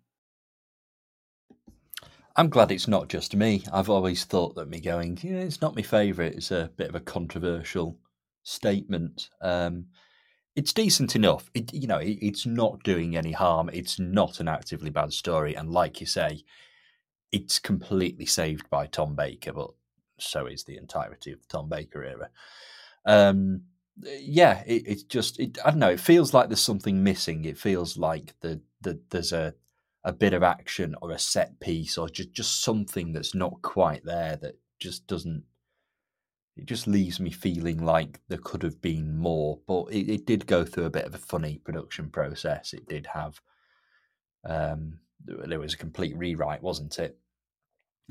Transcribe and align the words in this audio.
I'm 2.36 2.50
glad 2.50 2.72
it's 2.72 2.88
not 2.88 3.10
just 3.10 3.36
me. 3.36 3.64
I've 3.74 3.90
always 3.90 4.24
thought 4.24 4.56
that 4.56 4.70
me 4.70 4.80
going, 4.80 5.20
yeah, 5.22 5.40
it's 5.40 5.62
not 5.62 5.76
my 5.76 5.82
favourite. 5.82 6.36
It's 6.36 6.52
a 6.52 6.72
bit 6.78 6.88
of 6.88 6.96
a 6.96 7.02
controversial 7.02 7.98
statement. 8.44 9.30
Um, 9.42 9.88
it's 10.56 10.74
decent 10.74 11.16
enough. 11.16 11.50
It, 11.54 11.74
you 11.74 11.88
know, 11.88 11.98
it, 11.98 12.18
it's 12.22 12.46
not 12.46 12.84
doing 12.84 13.16
any 13.16 13.32
harm. 13.32 13.70
It's 13.72 14.00
not 14.00 14.40
an 14.40 14.48
actively 14.48 14.90
bad 14.90 15.14
story, 15.14 15.56
and 15.56 15.70
like 15.70 16.02
you 16.02 16.08
say, 16.08 16.44
it's 17.32 17.60
completely 17.60 18.26
saved 18.26 18.70
by 18.70 18.88
Tom 18.88 19.16
Baker. 19.16 19.54
But 19.54 19.72
so 20.18 20.46
is 20.46 20.64
the 20.64 20.78
entirety 20.78 21.32
of 21.32 21.42
the 21.42 21.48
Tom 21.48 21.70
Baker 21.70 22.04
era. 22.04 22.30
Um, 23.06 23.62
yeah, 24.04 24.64
it, 24.66 24.84
it's 24.86 25.04
just 25.04 25.40
it, 25.40 25.58
I 25.64 25.72
don't 25.72 25.80
know. 25.80 25.90
It 25.90 26.00
feels 26.00 26.34
like 26.34 26.50
there's 26.50 26.62
something 26.62 27.04
missing. 27.04 27.46
It 27.46 27.58
feels 27.58 27.98
like 27.98 28.34
the, 28.42 28.62
the 28.82 29.00
there's 29.10 29.34
a 29.34 29.54
a 30.04 30.12
bit 30.12 30.34
of 30.34 30.42
action 30.42 30.96
or 31.02 31.12
a 31.12 31.20
set 31.20 31.60
piece 31.60 31.98
or 31.98 32.10
just 32.10 32.32
just 32.34 32.64
something 32.64 33.14
that's 33.14 33.36
not 33.36 33.62
quite 33.62 34.04
there 34.04 34.36
that 34.38 34.58
just 34.80 35.08
doesn't. 35.08 35.44
It 36.58 36.66
just 36.66 36.88
leaves 36.88 37.20
me 37.20 37.32
feeling 37.32 37.84
like 37.84 38.20
there 38.28 38.38
could 38.38 38.64
have 38.64 38.82
been 38.82 39.18
more, 39.18 39.60
but 39.68 39.86
it, 39.86 40.10
it 40.12 40.26
did 40.26 40.48
go 40.48 40.66
through 40.66 40.86
a 40.86 40.90
bit 40.92 41.06
of 41.06 41.16
a 41.16 41.20
funny 41.20 41.60
production 41.64 42.10
process. 42.10 42.74
It 42.74 42.88
did 42.88 43.08
have. 43.14 43.40
Um, 44.44 45.00
there 45.24 45.60
was 45.60 45.74
a 45.74 45.78
complete 45.78 46.18
rewrite, 46.18 46.64
wasn't 46.64 46.98
it? 47.00 47.18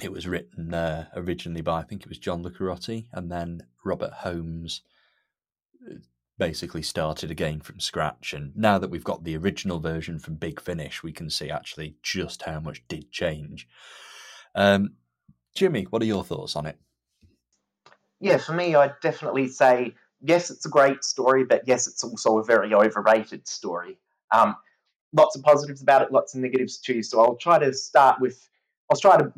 it 0.03 0.13
was 0.13 0.27
written 0.27 0.73
uh, 0.73 1.07
originally 1.15 1.61
by 1.61 1.81
I 1.81 1.83
think 1.85 2.03
it 2.03 2.09
was 2.09 2.19
John 2.19 2.43
Lucarotti, 2.43 3.07
and 3.13 3.31
then 3.31 3.67
Robert 3.85 4.13
Holmes 4.13 4.83
uh, 5.89 5.97
basically 6.39 6.83
started 6.83 7.31
again 7.31 7.61
from 7.61 7.81
scratch. 7.81 8.33
And 8.33 8.57
now 8.57 8.79
that 8.79 8.91
we've 8.91 9.05
got 9.05 9.25
the 9.25 9.37
original 9.37 9.79
version 9.79 10.19
from 10.19 10.37
Big 10.37 10.61
Finish, 10.61 11.03
we 11.03 11.13
can 11.13 11.31
see 11.31 11.51
actually 11.51 11.97
just 12.03 12.43
how 12.43 12.61
much 12.61 12.87
did 12.89 13.11
change. 13.11 13.69
Um, 14.55 14.95
Jimmy, 15.55 15.85
what 15.85 16.03
are 16.03 16.07
your 16.07 16.25
thoughts 16.25 16.57
on 16.57 16.67
it? 16.67 16.79
Yeah, 18.21 18.37
for 18.37 18.53
me, 18.53 18.75
I'd 18.75 19.01
definitely 19.01 19.49
say 19.49 19.95
yes, 20.21 20.51
it's 20.51 20.67
a 20.67 20.69
great 20.69 21.05
story, 21.05 21.45
but 21.45 21.63
yes, 21.67 21.87
it's 21.87 22.05
also 22.05 22.39
a 22.39 22.45
very 22.45 22.75
overrated 22.75 23.49
story. 23.49 23.99
Um, 24.33 24.57
lots 25.13 25.37
of 25.37 25.43
positives 25.43 25.83
about 25.83 26.03
it, 26.03 26.13
lots 26.13 26.35
of 26.35 26.41
negatives 26.41 26.79
too. 26.79 27.03
So 27.03 27.21
I'll 27.21 27.37
try 27.37 27.59
to 27.59 27.73
start 27.73 28.21
with 28.21 28.47
I'll 28.91 29.01
try 29.01 29.17
to 29.17 29.33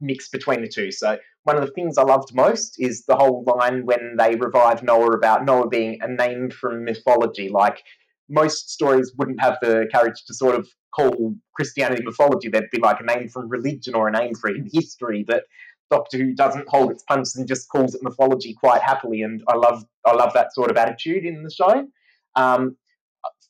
mix 0.00 0.28
between 0.28 0.62
the 0.62 0.68
two. 0.68 0.90
So 0.90 1.18
one 1.44 1.56
of 1.56 1.64
the 1.64 1.72
things 1.72 1.96
I 1.96 2.02
loved 2.02 2.34
most 2.34 2.76
is 2.78 3.04
the 3.06 3.16
whole 3.16 3.44
line 3.46 3.86
when 3.86 4.16
they 4.18 4.34
revive 4.34 4.82
Noah 4.82 5.12
about 5.12 5.44
Noah 5.44 5.68
being 5.68 5.98
a 6.02 6.08
name 6.08 6.50
from 6.50 6.84
mythology. 6.84 7.48
Like 7.48 7.82
most 8.28 8.70
stories 8.70 9.12
wouldn't 9.16 9.40
have 9.40 9.56
the 9.62 9.86
courage 9.94 10.24
to 10.26 10.34
sort 10.34 10.56
of 10.56 10.68
call 10.94 11.36
Christianity 11.54 12.02
mythology. 12.04 12.48
There'd 12.48 12.70
be 12.72 12.80
like 12.80 13.00
a 13.00 13.04
name 13.04 13.28
from 13.28 13.48
religion 13.48 13.94
or 13.94 14.08
a 14.08 14.12
name 14.12 14.34
from 14.34 14.68
history 14.72 15.24
that 15.28 15.44
Doctor 15.90 16.18
Who 16.18 16.34
doesn't 16.34 16.68
hold 16.68 16.90
its 16.90 17.02
punches 17.04 17.36
and 17.36 17.46
just 17.46 17.68
calls 17.68 17.94
it 17.94 18.02
mythology 18.02 18.54
quite 18.54 18.82
happily. 18.82 19.22
And 19.22 19.42
I 19.48 19.56
love 19.56 19.84
I 20.04 20.14
love 20.14 20.32
that 20.34 20.54
sort 20.54 20.70
of 20.70 20.76
attitude 20.76 21.24
in 21.24 21.42
the 21.42 21.50
show. 21.50 21.86
Um, 22.34 22.76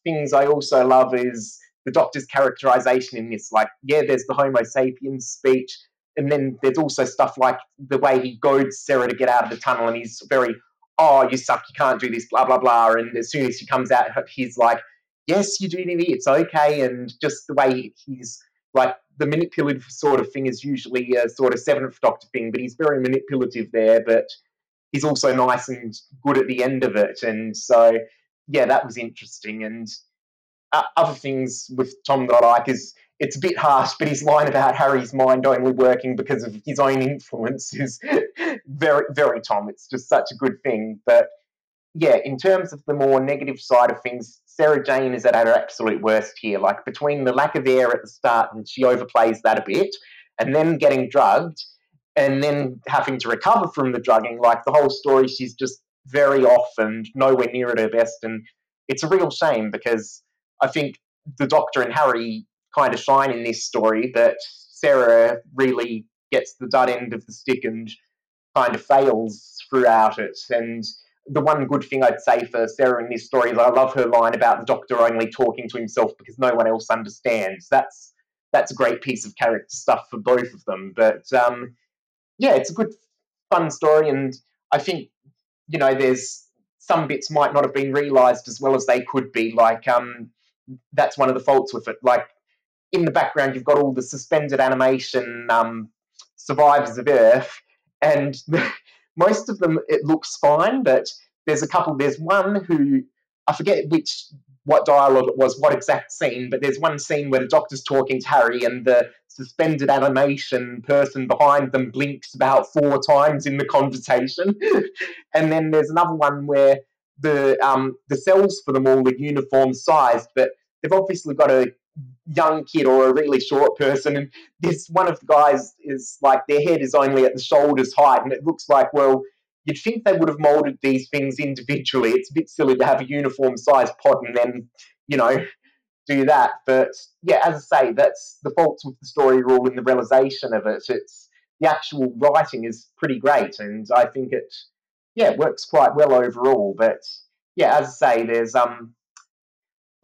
things 0.05 0.33
I 0.33 0.47
also 0.47 0.87
love 0.87 1.15
is 1.15 1.59
the 1.85 1.93
Doctor's 1.93 2.27
characterization 2.27 3.19
in 3.19 3.31
this. 3.31 3.51
Like, 3.53 3.69
yeah, 3.83 4.03
there's 4.07 4.25
the 4.27 4.35
Homo 4.35 4.63
sapiens 4.63 5.27
speech, 5.27 5.77
and 6.17 6.31
then 6.31 6.59
there's 6.63 6.79
also 6.79 7.05
stuff 7.05 7.39
like 7.39 7.59
the 7.79 7.99
way 7.99 8.21
he 8.21 8.37
goads 8.37 8.81
Sarah 8.81 9.09
to 9.09 9.15
get 9.15 9.29
out 9.29 9.45
of 9.45 9.51
the 9.51 9.57
tunnel, 9.57 9.89
and 9.89 9.97
he's 9.97 10.23
very, 10.29 10.55
oh, 10.99 11.29
you 11.31 11.37
suck, 11.37 11.65
you 11.69 11.75
can't 11.77 12.01
do 12.01 12.11
this, 12.11 12.27
blah 12.31 12.45
blah 12.45 12.59
blah. 12.59 12.93
And 12.93 13.17
as 13.17 13.31
soon 13.31 13.47
as 13.47 13.59
she 13.59 13.67
comes 13.67 13.91
out, 13.91 14.07
he's 14.29 14.57
like, 14.57 14.81
yes, 15.27 15.61
you 15.61 15.69
do, 15.69 15.79
Nivy, 15.79 16.09
it's 16.09 16.27
okay. 16.27 16.83
And 16.83 17.13
just 17.21 17.47
the 17.47 17.55
way 17.55 17.93
he's 18.05 18.43
like 18.75 18.95
the 19.19 19.27
manipulative 19.27 19.85
sort 19.89 20.21
of 20.21 20.31
thing 20.31 20.47
is 20.47 20.65
usually 20.65 21.17
a 21.17 21.29
sort 21.29 21.55
of 21.55 21.61
seventh 21.61 22.01
Doctor 22.01 22.27
thing, 22.33 22.51
but 22.51 22.61
he's 22.61 22.75
very 22.75 23.01
manipulative 23.01 23.73
there, 23.73 24.03
but 24.05 24.29
he's 24.93 25.05
also 25.05 25.35
nice 25.35 25.69
and 25.69 25.95
good 26.23 26.39
at 26.39 26.47
the 26.47 26.63
end 26.63 26.85
of 26.85 26.97
it. 26.97 27.23
And 27.23 27.57
so, 27.57 27.99
yeah, 28.49 28.67
that 28.67 28.85
was 28.85 28.97
interesting. 28.97 29.65
And 29.65 29.89
uh, 30.73 30.83
other 30.97 31.15
things 31.15 31.71
with 31.75 31.95
Tom 32.07 32.27
that 32.27 32.43
I 32.43 32.47
like 32.47 32.69
is 32.69 32.95
it's 33.19 33.37
a 33.37 33.41
bit 33.41 33.57
harsh, 33.57 33.93
but 33.99 34.09
his 34.09 34.23
line 34.23 34.47
about 34.47 34.77
Harry's 34.77 35.15
mind 35.15 35.47
only 35.47 35.73
working 35.73 36.17
because 36.17 36.45
of 36.45 36.61
his 36.67 36.79
own 36.79 37.01
influence 37.01 37.75
is 37.75 37.99
very, 38.67 39.05
very 39.11 39.41
Tom. 39.41 39.69
It's 39.69 39.89
just 39.89 40.09
such 40.09 40.31
a 40.31 40.35
good 40.35 40.63
thing. 40.63 41.01
But 41.07 41.29
yeah, 41.99 42.19
in 42.25 42.37
terms 42.37 42.73
of 42.73 42.83
the 42.87 42.95
more 42.95 43.21
negative 43.21 43.59
side 43.59 43.91
of 43.91 44.01
things, 44.03 44.41
Sarah 44.45 44.85
Jane 44.85 45.15
is 45.15 45.25
at 45.25 45.35
her 45.35 45.53
absolute 45.53 46.03
worst 46.03 46.35
here. 46.39 46.59
Like 46.59 46.85
between 46.85 47.25
the 47.25 47.33
lack 47.33 47.55
of 47.55 47.67
air 47.67 47.91
at 47.91 48.03
the 48.03 48.09
start 48.09 48.51
and 48.53 48.69
she 48.69 48.83
overplays 48.83 49.39
that 49.45 49.59
a 49.59 49.65
bit, 49.67 49.95
and 50.39 50.55
then 50.55 50.77
getting 50.77 51.09
drugged, 51.09 51.59
and 52.15 52.43
then 52.43 52.81
having 52.87 53.19
to 53.19 53.29
recover 53.29 53.69
from 53.69 53.93
the 53.93 54.01
drugging, 54.01 54.39
like 54.43 54.65
the 54.65 54.73
whole 54.73 54.91
story, 54.91 55.27
she's 55.27 55.55
just 55.55 55.81
very 56.07 56.45
off 56.45 56.69
and 56.79 57.07
nowhere 57.15 57.49
near 57.53 57.71
at 57.71 57.79
her 57.79 57.89
best. 57.89 58.17
And 58.23 58.43
it's 58.89 59.03
a 59.03 59.09
real 59.09 59.31
shame 59.31 59.71
because 59.71 60.23
I 60.63 60.69
think 60.69 60.97
the 61.39 61.47
Doctor 61.47 61.83
and 61.83 61.93
Harry 61.93 62.47
kind 62.77 62.93
of 62.93 63.01
shine 63.01 63.31
in 63.31 63.43
this 63.43 63.65
story, 63.65 64.11
but 64.15 64.37
Sarah 64.71 65.39
really 65.55 66.07
gets 66.31 66.55
the 66.61 66.69
dud 66.69 66.91
end 66.91 67.15
of 67.15 67.25
the 67.25 67.33
stick 67.33 67.65
and 67.65 67.91
kind 68.55 68.75
of 68.75 68.83
fails 68.85 69.57
throughout 69.71 70.19
it. 70.19 70.39
And 70.51 70.85
the 71.29 71.41
one 71.41 71.67
good 71.67 71.85
thing 71.85 72.03
I'd 72.03 72.21
say 72.21 72.45
for 72.45 72.69
Sarah 72.69 73.03
in 73.03 73.11
this 73.11 73.27
story 73.27 73.51
is 73.51 73.59
I 73.59 73.69
love 73.69 73.95
her 73.95 74.07
line 74.07 74.35
about 74.35 74.59
the 74.59 74.65
Doctor 74.65 74.99
only 75.01 75.31
talking 75.31 75.69
to 75.69 75.79
himself 75.79 76.13
because 76.19 76.39
no 76.39 76.55
one 76.55 76.67
else 76.67 76.91
understands. 76.91 77.69
That's 77.69 78.13
that's 78.53 78.71
a 78.71 78.75
great 78.75 79.03
piece 79.03 79.27
of 79.27 79.37
character 79.37 79.69
stuff 79.69 80.07
for 80.11 80.19
both 80.19 80.53
of 80.55 80.65
them. 80.65 80.93
But 80.95 81.31
um, 81.33 81.75
yeah, 82.39 82.55
it's 82.55 82.71
a 82.71 82.75
good, 82.75 82.95
fun 83.51 83.71
story, 83.71 84.09
and 84.09 84.35
I 84.73 84.79
think 84.79 85.11
you 85.69 85.79
know 85.79 85.95
there's 85.95 86.47
some 86.79 87.09
bits 87.09 87.31
might 87.31 87.53
not 87.53 87.65
have 87.65 87.75
been 87.75 87.93
realised 87.93 88.47
as 88.49 88.61
well 88.61 88.75
as 88.75 88.87
they 88.87 89.03
could 89.03 89.33
be. 89.33 89.53
Like 89.53 89.89
um, 89.89 90.31
that's 90.93 91.19
one 91.19 91.29
of 91.29 91.35
the 91.35 91.41
faults 91.41 91.75
with 91.75 91.89
it. 91.89 91.97
Like 92.03 92.27
in 92.93 93.05
the 93.05 93.11
background, 93.11 93.55
you've 93.55 93.65
got 93.65 93.79
all 93.79 93.93
the 93.93 94.03
suspended 94.03 94.61
animation 94.61 95.49
um, 95.51 95.91
survivors 96.37 96.99
of 96.99 97.09
Earth, 97.09 97.61
and 98.01 98.37
most 99.17 99.49
of 99.49 99.59
them 99.59 99.79
it 99.89 100.05
looks 100.05 100.37
fine, 100.37 100.83
but 100.83 101.09
there's 101.47 101.63
a 101.63 101.69
couple. 101.69 101.97
There's 101.97 102.19
one 102.19 102.65
who 102.65 103.03
I 103.47 103.53
forget 103.55 103.89
which 103.89 104.27
what 104.65 104.85
dialogue 104.85 105.29
it 105.29 105.39
was, 105.39 105.59
what 105.61 105.73
exact 105.73 106.11
scene, 106.11 106.51
but 106.51 106.61
there's 106.61 106.79
one 106.79 106.99
scene 106.99 107.31
where 107.31 107.41
the 107.41 107.47
doctor's 107.47 107.85
talking 107.85 108.21
to 108.21 108.29
Harry 108.29 108.65
and 108.65 108.85
the 108.85 109.09
suspended 109.29 109.89
animation 109.89 110.83
person 110.85 111.29
behind 111.29 111.71
them 111.71 111.91
blinks 111.91 112.35
about 112.35 112.67
four 112.73 113.01
times 113.01 113.47
in 113.47 113.59
the 113.59 113.65
conversation. 113.65 114.55
and 115.35 115.53
then 115.53 115.71
there's 115.71 115.91
another 115.91 116.15
one 116.15 116.47
where 116.47 116.79
the 117.21 117.57
um, 117.65 117.97
the 118.09 118.17
cells 118.17 118.61
for 118.65 118.73
them 118.73 118.87
all 118.87 119.07
are 119.07 119.15
uniform 119.17 119.73
sized, 119.73 120.29
but 120.35 120.51
they've 120.83 120.93
obviously 120.93 121.35
got 121.35 121.51
a 121.51 121.73
young 122.27 122.65
kid 122.65 122.87
or 122.87 123.09
a 123.09 123.15
really 123.15 123.41
short 123.41 123.77
person, 123.79 124.17
and 124.17 124.33
this 124.61 124.89
one 124.91 125.09
of 125.09 125.19
the 125.21 125.27
guys 125.27 125.75
is 125.81 126.19
like 126.23 126.43
their 126.49 126.63
head 126.63 126.81
is 126.81 126.95
only 126.95 127.25
at 127.25 127.35
the 127.35 127.43
shoulders 127.43 127.93
height, 127.95 128.23
and 128.23 128.33
it 128.33 128.45
looks 128.45 128.69
like 128.69 128.93
well 128.93 129.23
You'd 129.67 129.79
think 129.79 130.05
they 130.05 130.13
would 130.13 130.29
have 130.29 130.39
molded 130.39 130.79
these 130.81 131.09
things 131.09 131.41
individually. 131.41 132.13
It's 132.13 132.31
a 132.31 132.35
bit 132.35 132.49
silly 132.49 132.77
to 132.77 132.87
have 132.87 133.01
a 133.01 133.09
uniform 133.09 133.57
size 133.57 133.91
pod 134.01 134.19
and 134.25 134.37
then, 134.37 134.69
you 135.09 135.17
know, 135.17 135.45
do 136.07 136.25
that. 136.25 136.51
But 136.67 136.91
yeah, 137.23 137.41
as 137.45 137.69
I 137.71 137.87
say, 137.87 137.93
that's 137.93 138.39
the 138.45 138.53
faults 138.57 138.85
with 138.85 138.99
the 139.01 139.07
story 139.07 139.43
rule 139.43 139.69
in 139.69 139.75
the 139.75 139.83
realization 139.83 140.55
of 140.55 140.67
it. 140.67 140.85
It's 140.89 141.29
the 141.61 141.69
actual 141.69 142.15
writing 142.17 142.65
is 142.65 142.89
pretty 142.97 143.19
great, 143.19 143.59
and 143.59 143.87
I 143.95 144.07
think 144.07 144.33
it, 144.33 144.55
yeah, 145.17 145.35
works 145.35 145.65
quite 145.65 145.97
well 145.97 146.15
overall. 146.15 146.75
But 146.79 147.01
yeah, 147.57 147.77
as 147.77 148.01
I 148.01 148.15
say, 148.15 148.27
there's 148.27 148.55
um 148.55 148.95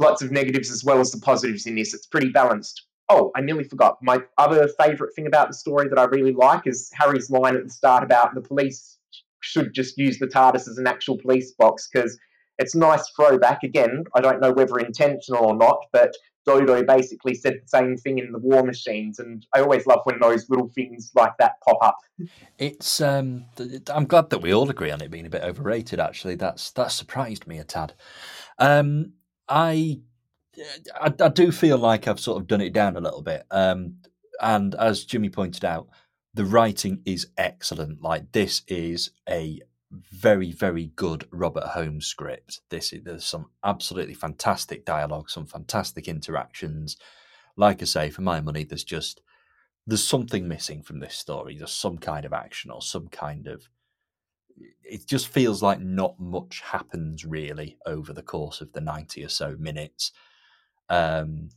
lots 0.02 0.22
of 0.22 0.30
negatives 0.30 0.70
as 0.70 0.84
well 0.84 1.00
as 1.00 1.10
the 1.10 1.20
positives 1.20 1.66
in 1.66 1.76
this. 1.76 1.94
It's 1.94 2.06
pretty 2.06 2.30
balanced. 2.30 2.86
Oh, 3.08 3.30
I 3.36 3.40
nearly 3.40 3.64
forgot. 3.64 3.98
My 4.02 4.22
other 4.38 4.68
favourite 4.78 5.14
thing 5.14 5.26
about 5.26 5.48
the 5.48 5.54
story 5.54 5.88
that 5.88 5.98
I 5.98 6.04
really 6.04 6.32
like 6.32 6.66
is 6.66 6.90
Harry's 6.94 7.30
line 7.30 7.56
at 7.56 7.64
the 7.64 7.70
start 7.70 8.04
about 8.04 8.34
the 8.34 8.40
police 8.40 8.98
should 9.40 9.72
just 9.74 9.98
use 9.98 10.18
the 10.18 10.26
TARDIS 10.26 10.68
as 10.68 10.78
an 10.78 10.86
actual 10.86 11.18
police 11.18 11.52
box 11.52 11.88
because 11.92 12.18
it's 12.58 12.74
nice 12.74 13.08
throwback. 13.16 13.62
Again, 13.62 14.04
I 14.14 14.20
don't 14.20 14.40
know 14.40 14.52
whether 14.52 14.78
intentional 14.78 15.44
or 15.44 15.56
not, 15.56 15.78
but 15.92 16.14
Dodo 16.44 16.82
basically 16.84 17.34
said 17.34 17.54
the 17.54 17.68
same 17.68 17.96
thing 17.96 18.18
in 18.18 18.32
the 18.32 18.38
War 18.38 18.62
Machines, 18.62 19.18
and 19.18 19.46
I 19.54 19.60
always 19.60 19.86
love 19.86 20.00
when 20.04 20.18
those 20.20 20.48
little 20.48 20.68
things 20.74 21.10
like 21.14 21.36
that 21.38 21.54
pop 21.66 21.78
up. 21.82 21.98
It's 22.58 23.00
um, 23.00 23.44
I'm 23.92 24.06
glad 24.06 24.30
that 24.30 24.40
we 24.40 24.52
all 24.52 24.68
agree 24.68 24.90
on 24.90 25.00
it 25.00 25.10
being 25.10 25.26
a 25.26 25.30
bit 25.30 25.42
overrated. 25.42 26.00
Actually, 26.00 26.36
that's 26.36 26.70
that 26.72 26.92
surprised 26.92 27.46
me 27.46 27.58
a 27.58 27.64
tad. 27.64 27.94
Um, 28.58 29.12
I, 29.52 30.00
I, 30.98 31.12
I 31.20 31.28
do 31.28 31.52
feel 31.52 31.76
like 31.76 32.08
I've 32.08 32.18
sort 32.18 32.40
of 32.40 32.48
done 32.48 32.62
it 32.62 32.72
down 32.72 32.96
a 32.96 33.00
little 33.00 33.22
bit. 33.22 33.44
Um, 33.50 33.98
and 34.40 34.74
as 34.74 35.04
Jimmy 35.04 35.28
pointed 35.28 35.64
out, 35.64 35.88
the 36.32 36.46
writing 36.46 37.02
is 37.04 37.28
excellent. 37.36 38.00
Like 38.00 38.32
this 38.32 38.62
is 38.66 39.10
a 39.28 39.60
very 40.10 40.52
very 40.52 40.86
good 40.96 41.28
Robert 41.30 41.68
Holmes 41.68 42.06
script. 42.06 42.60
This 42.70 42.94
is, 42.94 43.04
there's 43.04 43.26
some 43.26 43.50
absolutely 43.62 44.14
fantastic 44.14 44.86
dialogue, 44.86 45.28
some 45.28 45.44
fantastic 45.44 46.08
interactions. 46.08 46.96
Like 47.54 47.82
I 47.82 47.84
say, 47.84 48.08
for 48.08 48.22
my 48.22 48.40
money, 48.40 48.64
there's 48.64 48.84
just 48.84 49.20
there's 49.86 50.02
something 50.02 50.48
missing 50.48 50.82
from 50.82 51.00
this 51.00 51.14
story. 51.14 51.58
There's 51.58 51.72
some 51.72 51.98
kind 51.98 52.24
of 52.24 52.32
action 52.32 52.70
or 52.70 52.80
some 52.80 53.08
kind 53.08 53.46
of. 53.46 53.68
It 54.82 55.06
just 55.06 55.28
feels 55.28 55.62
like 55.62 55.80
not 55.80 56.18
much 56.18 56.60
happens 56.60 57.24
really 57.24 57.78
over 57.86 58.12
the 58.12 58.22
course 58.22 58.60
of 58.60 58.72
the 58.72 58.80
ninety 58.80 59.24
or 59.24 59.28
so 59.28 59.56
minutes. 59.58 60.12
Um, 60.88 61.50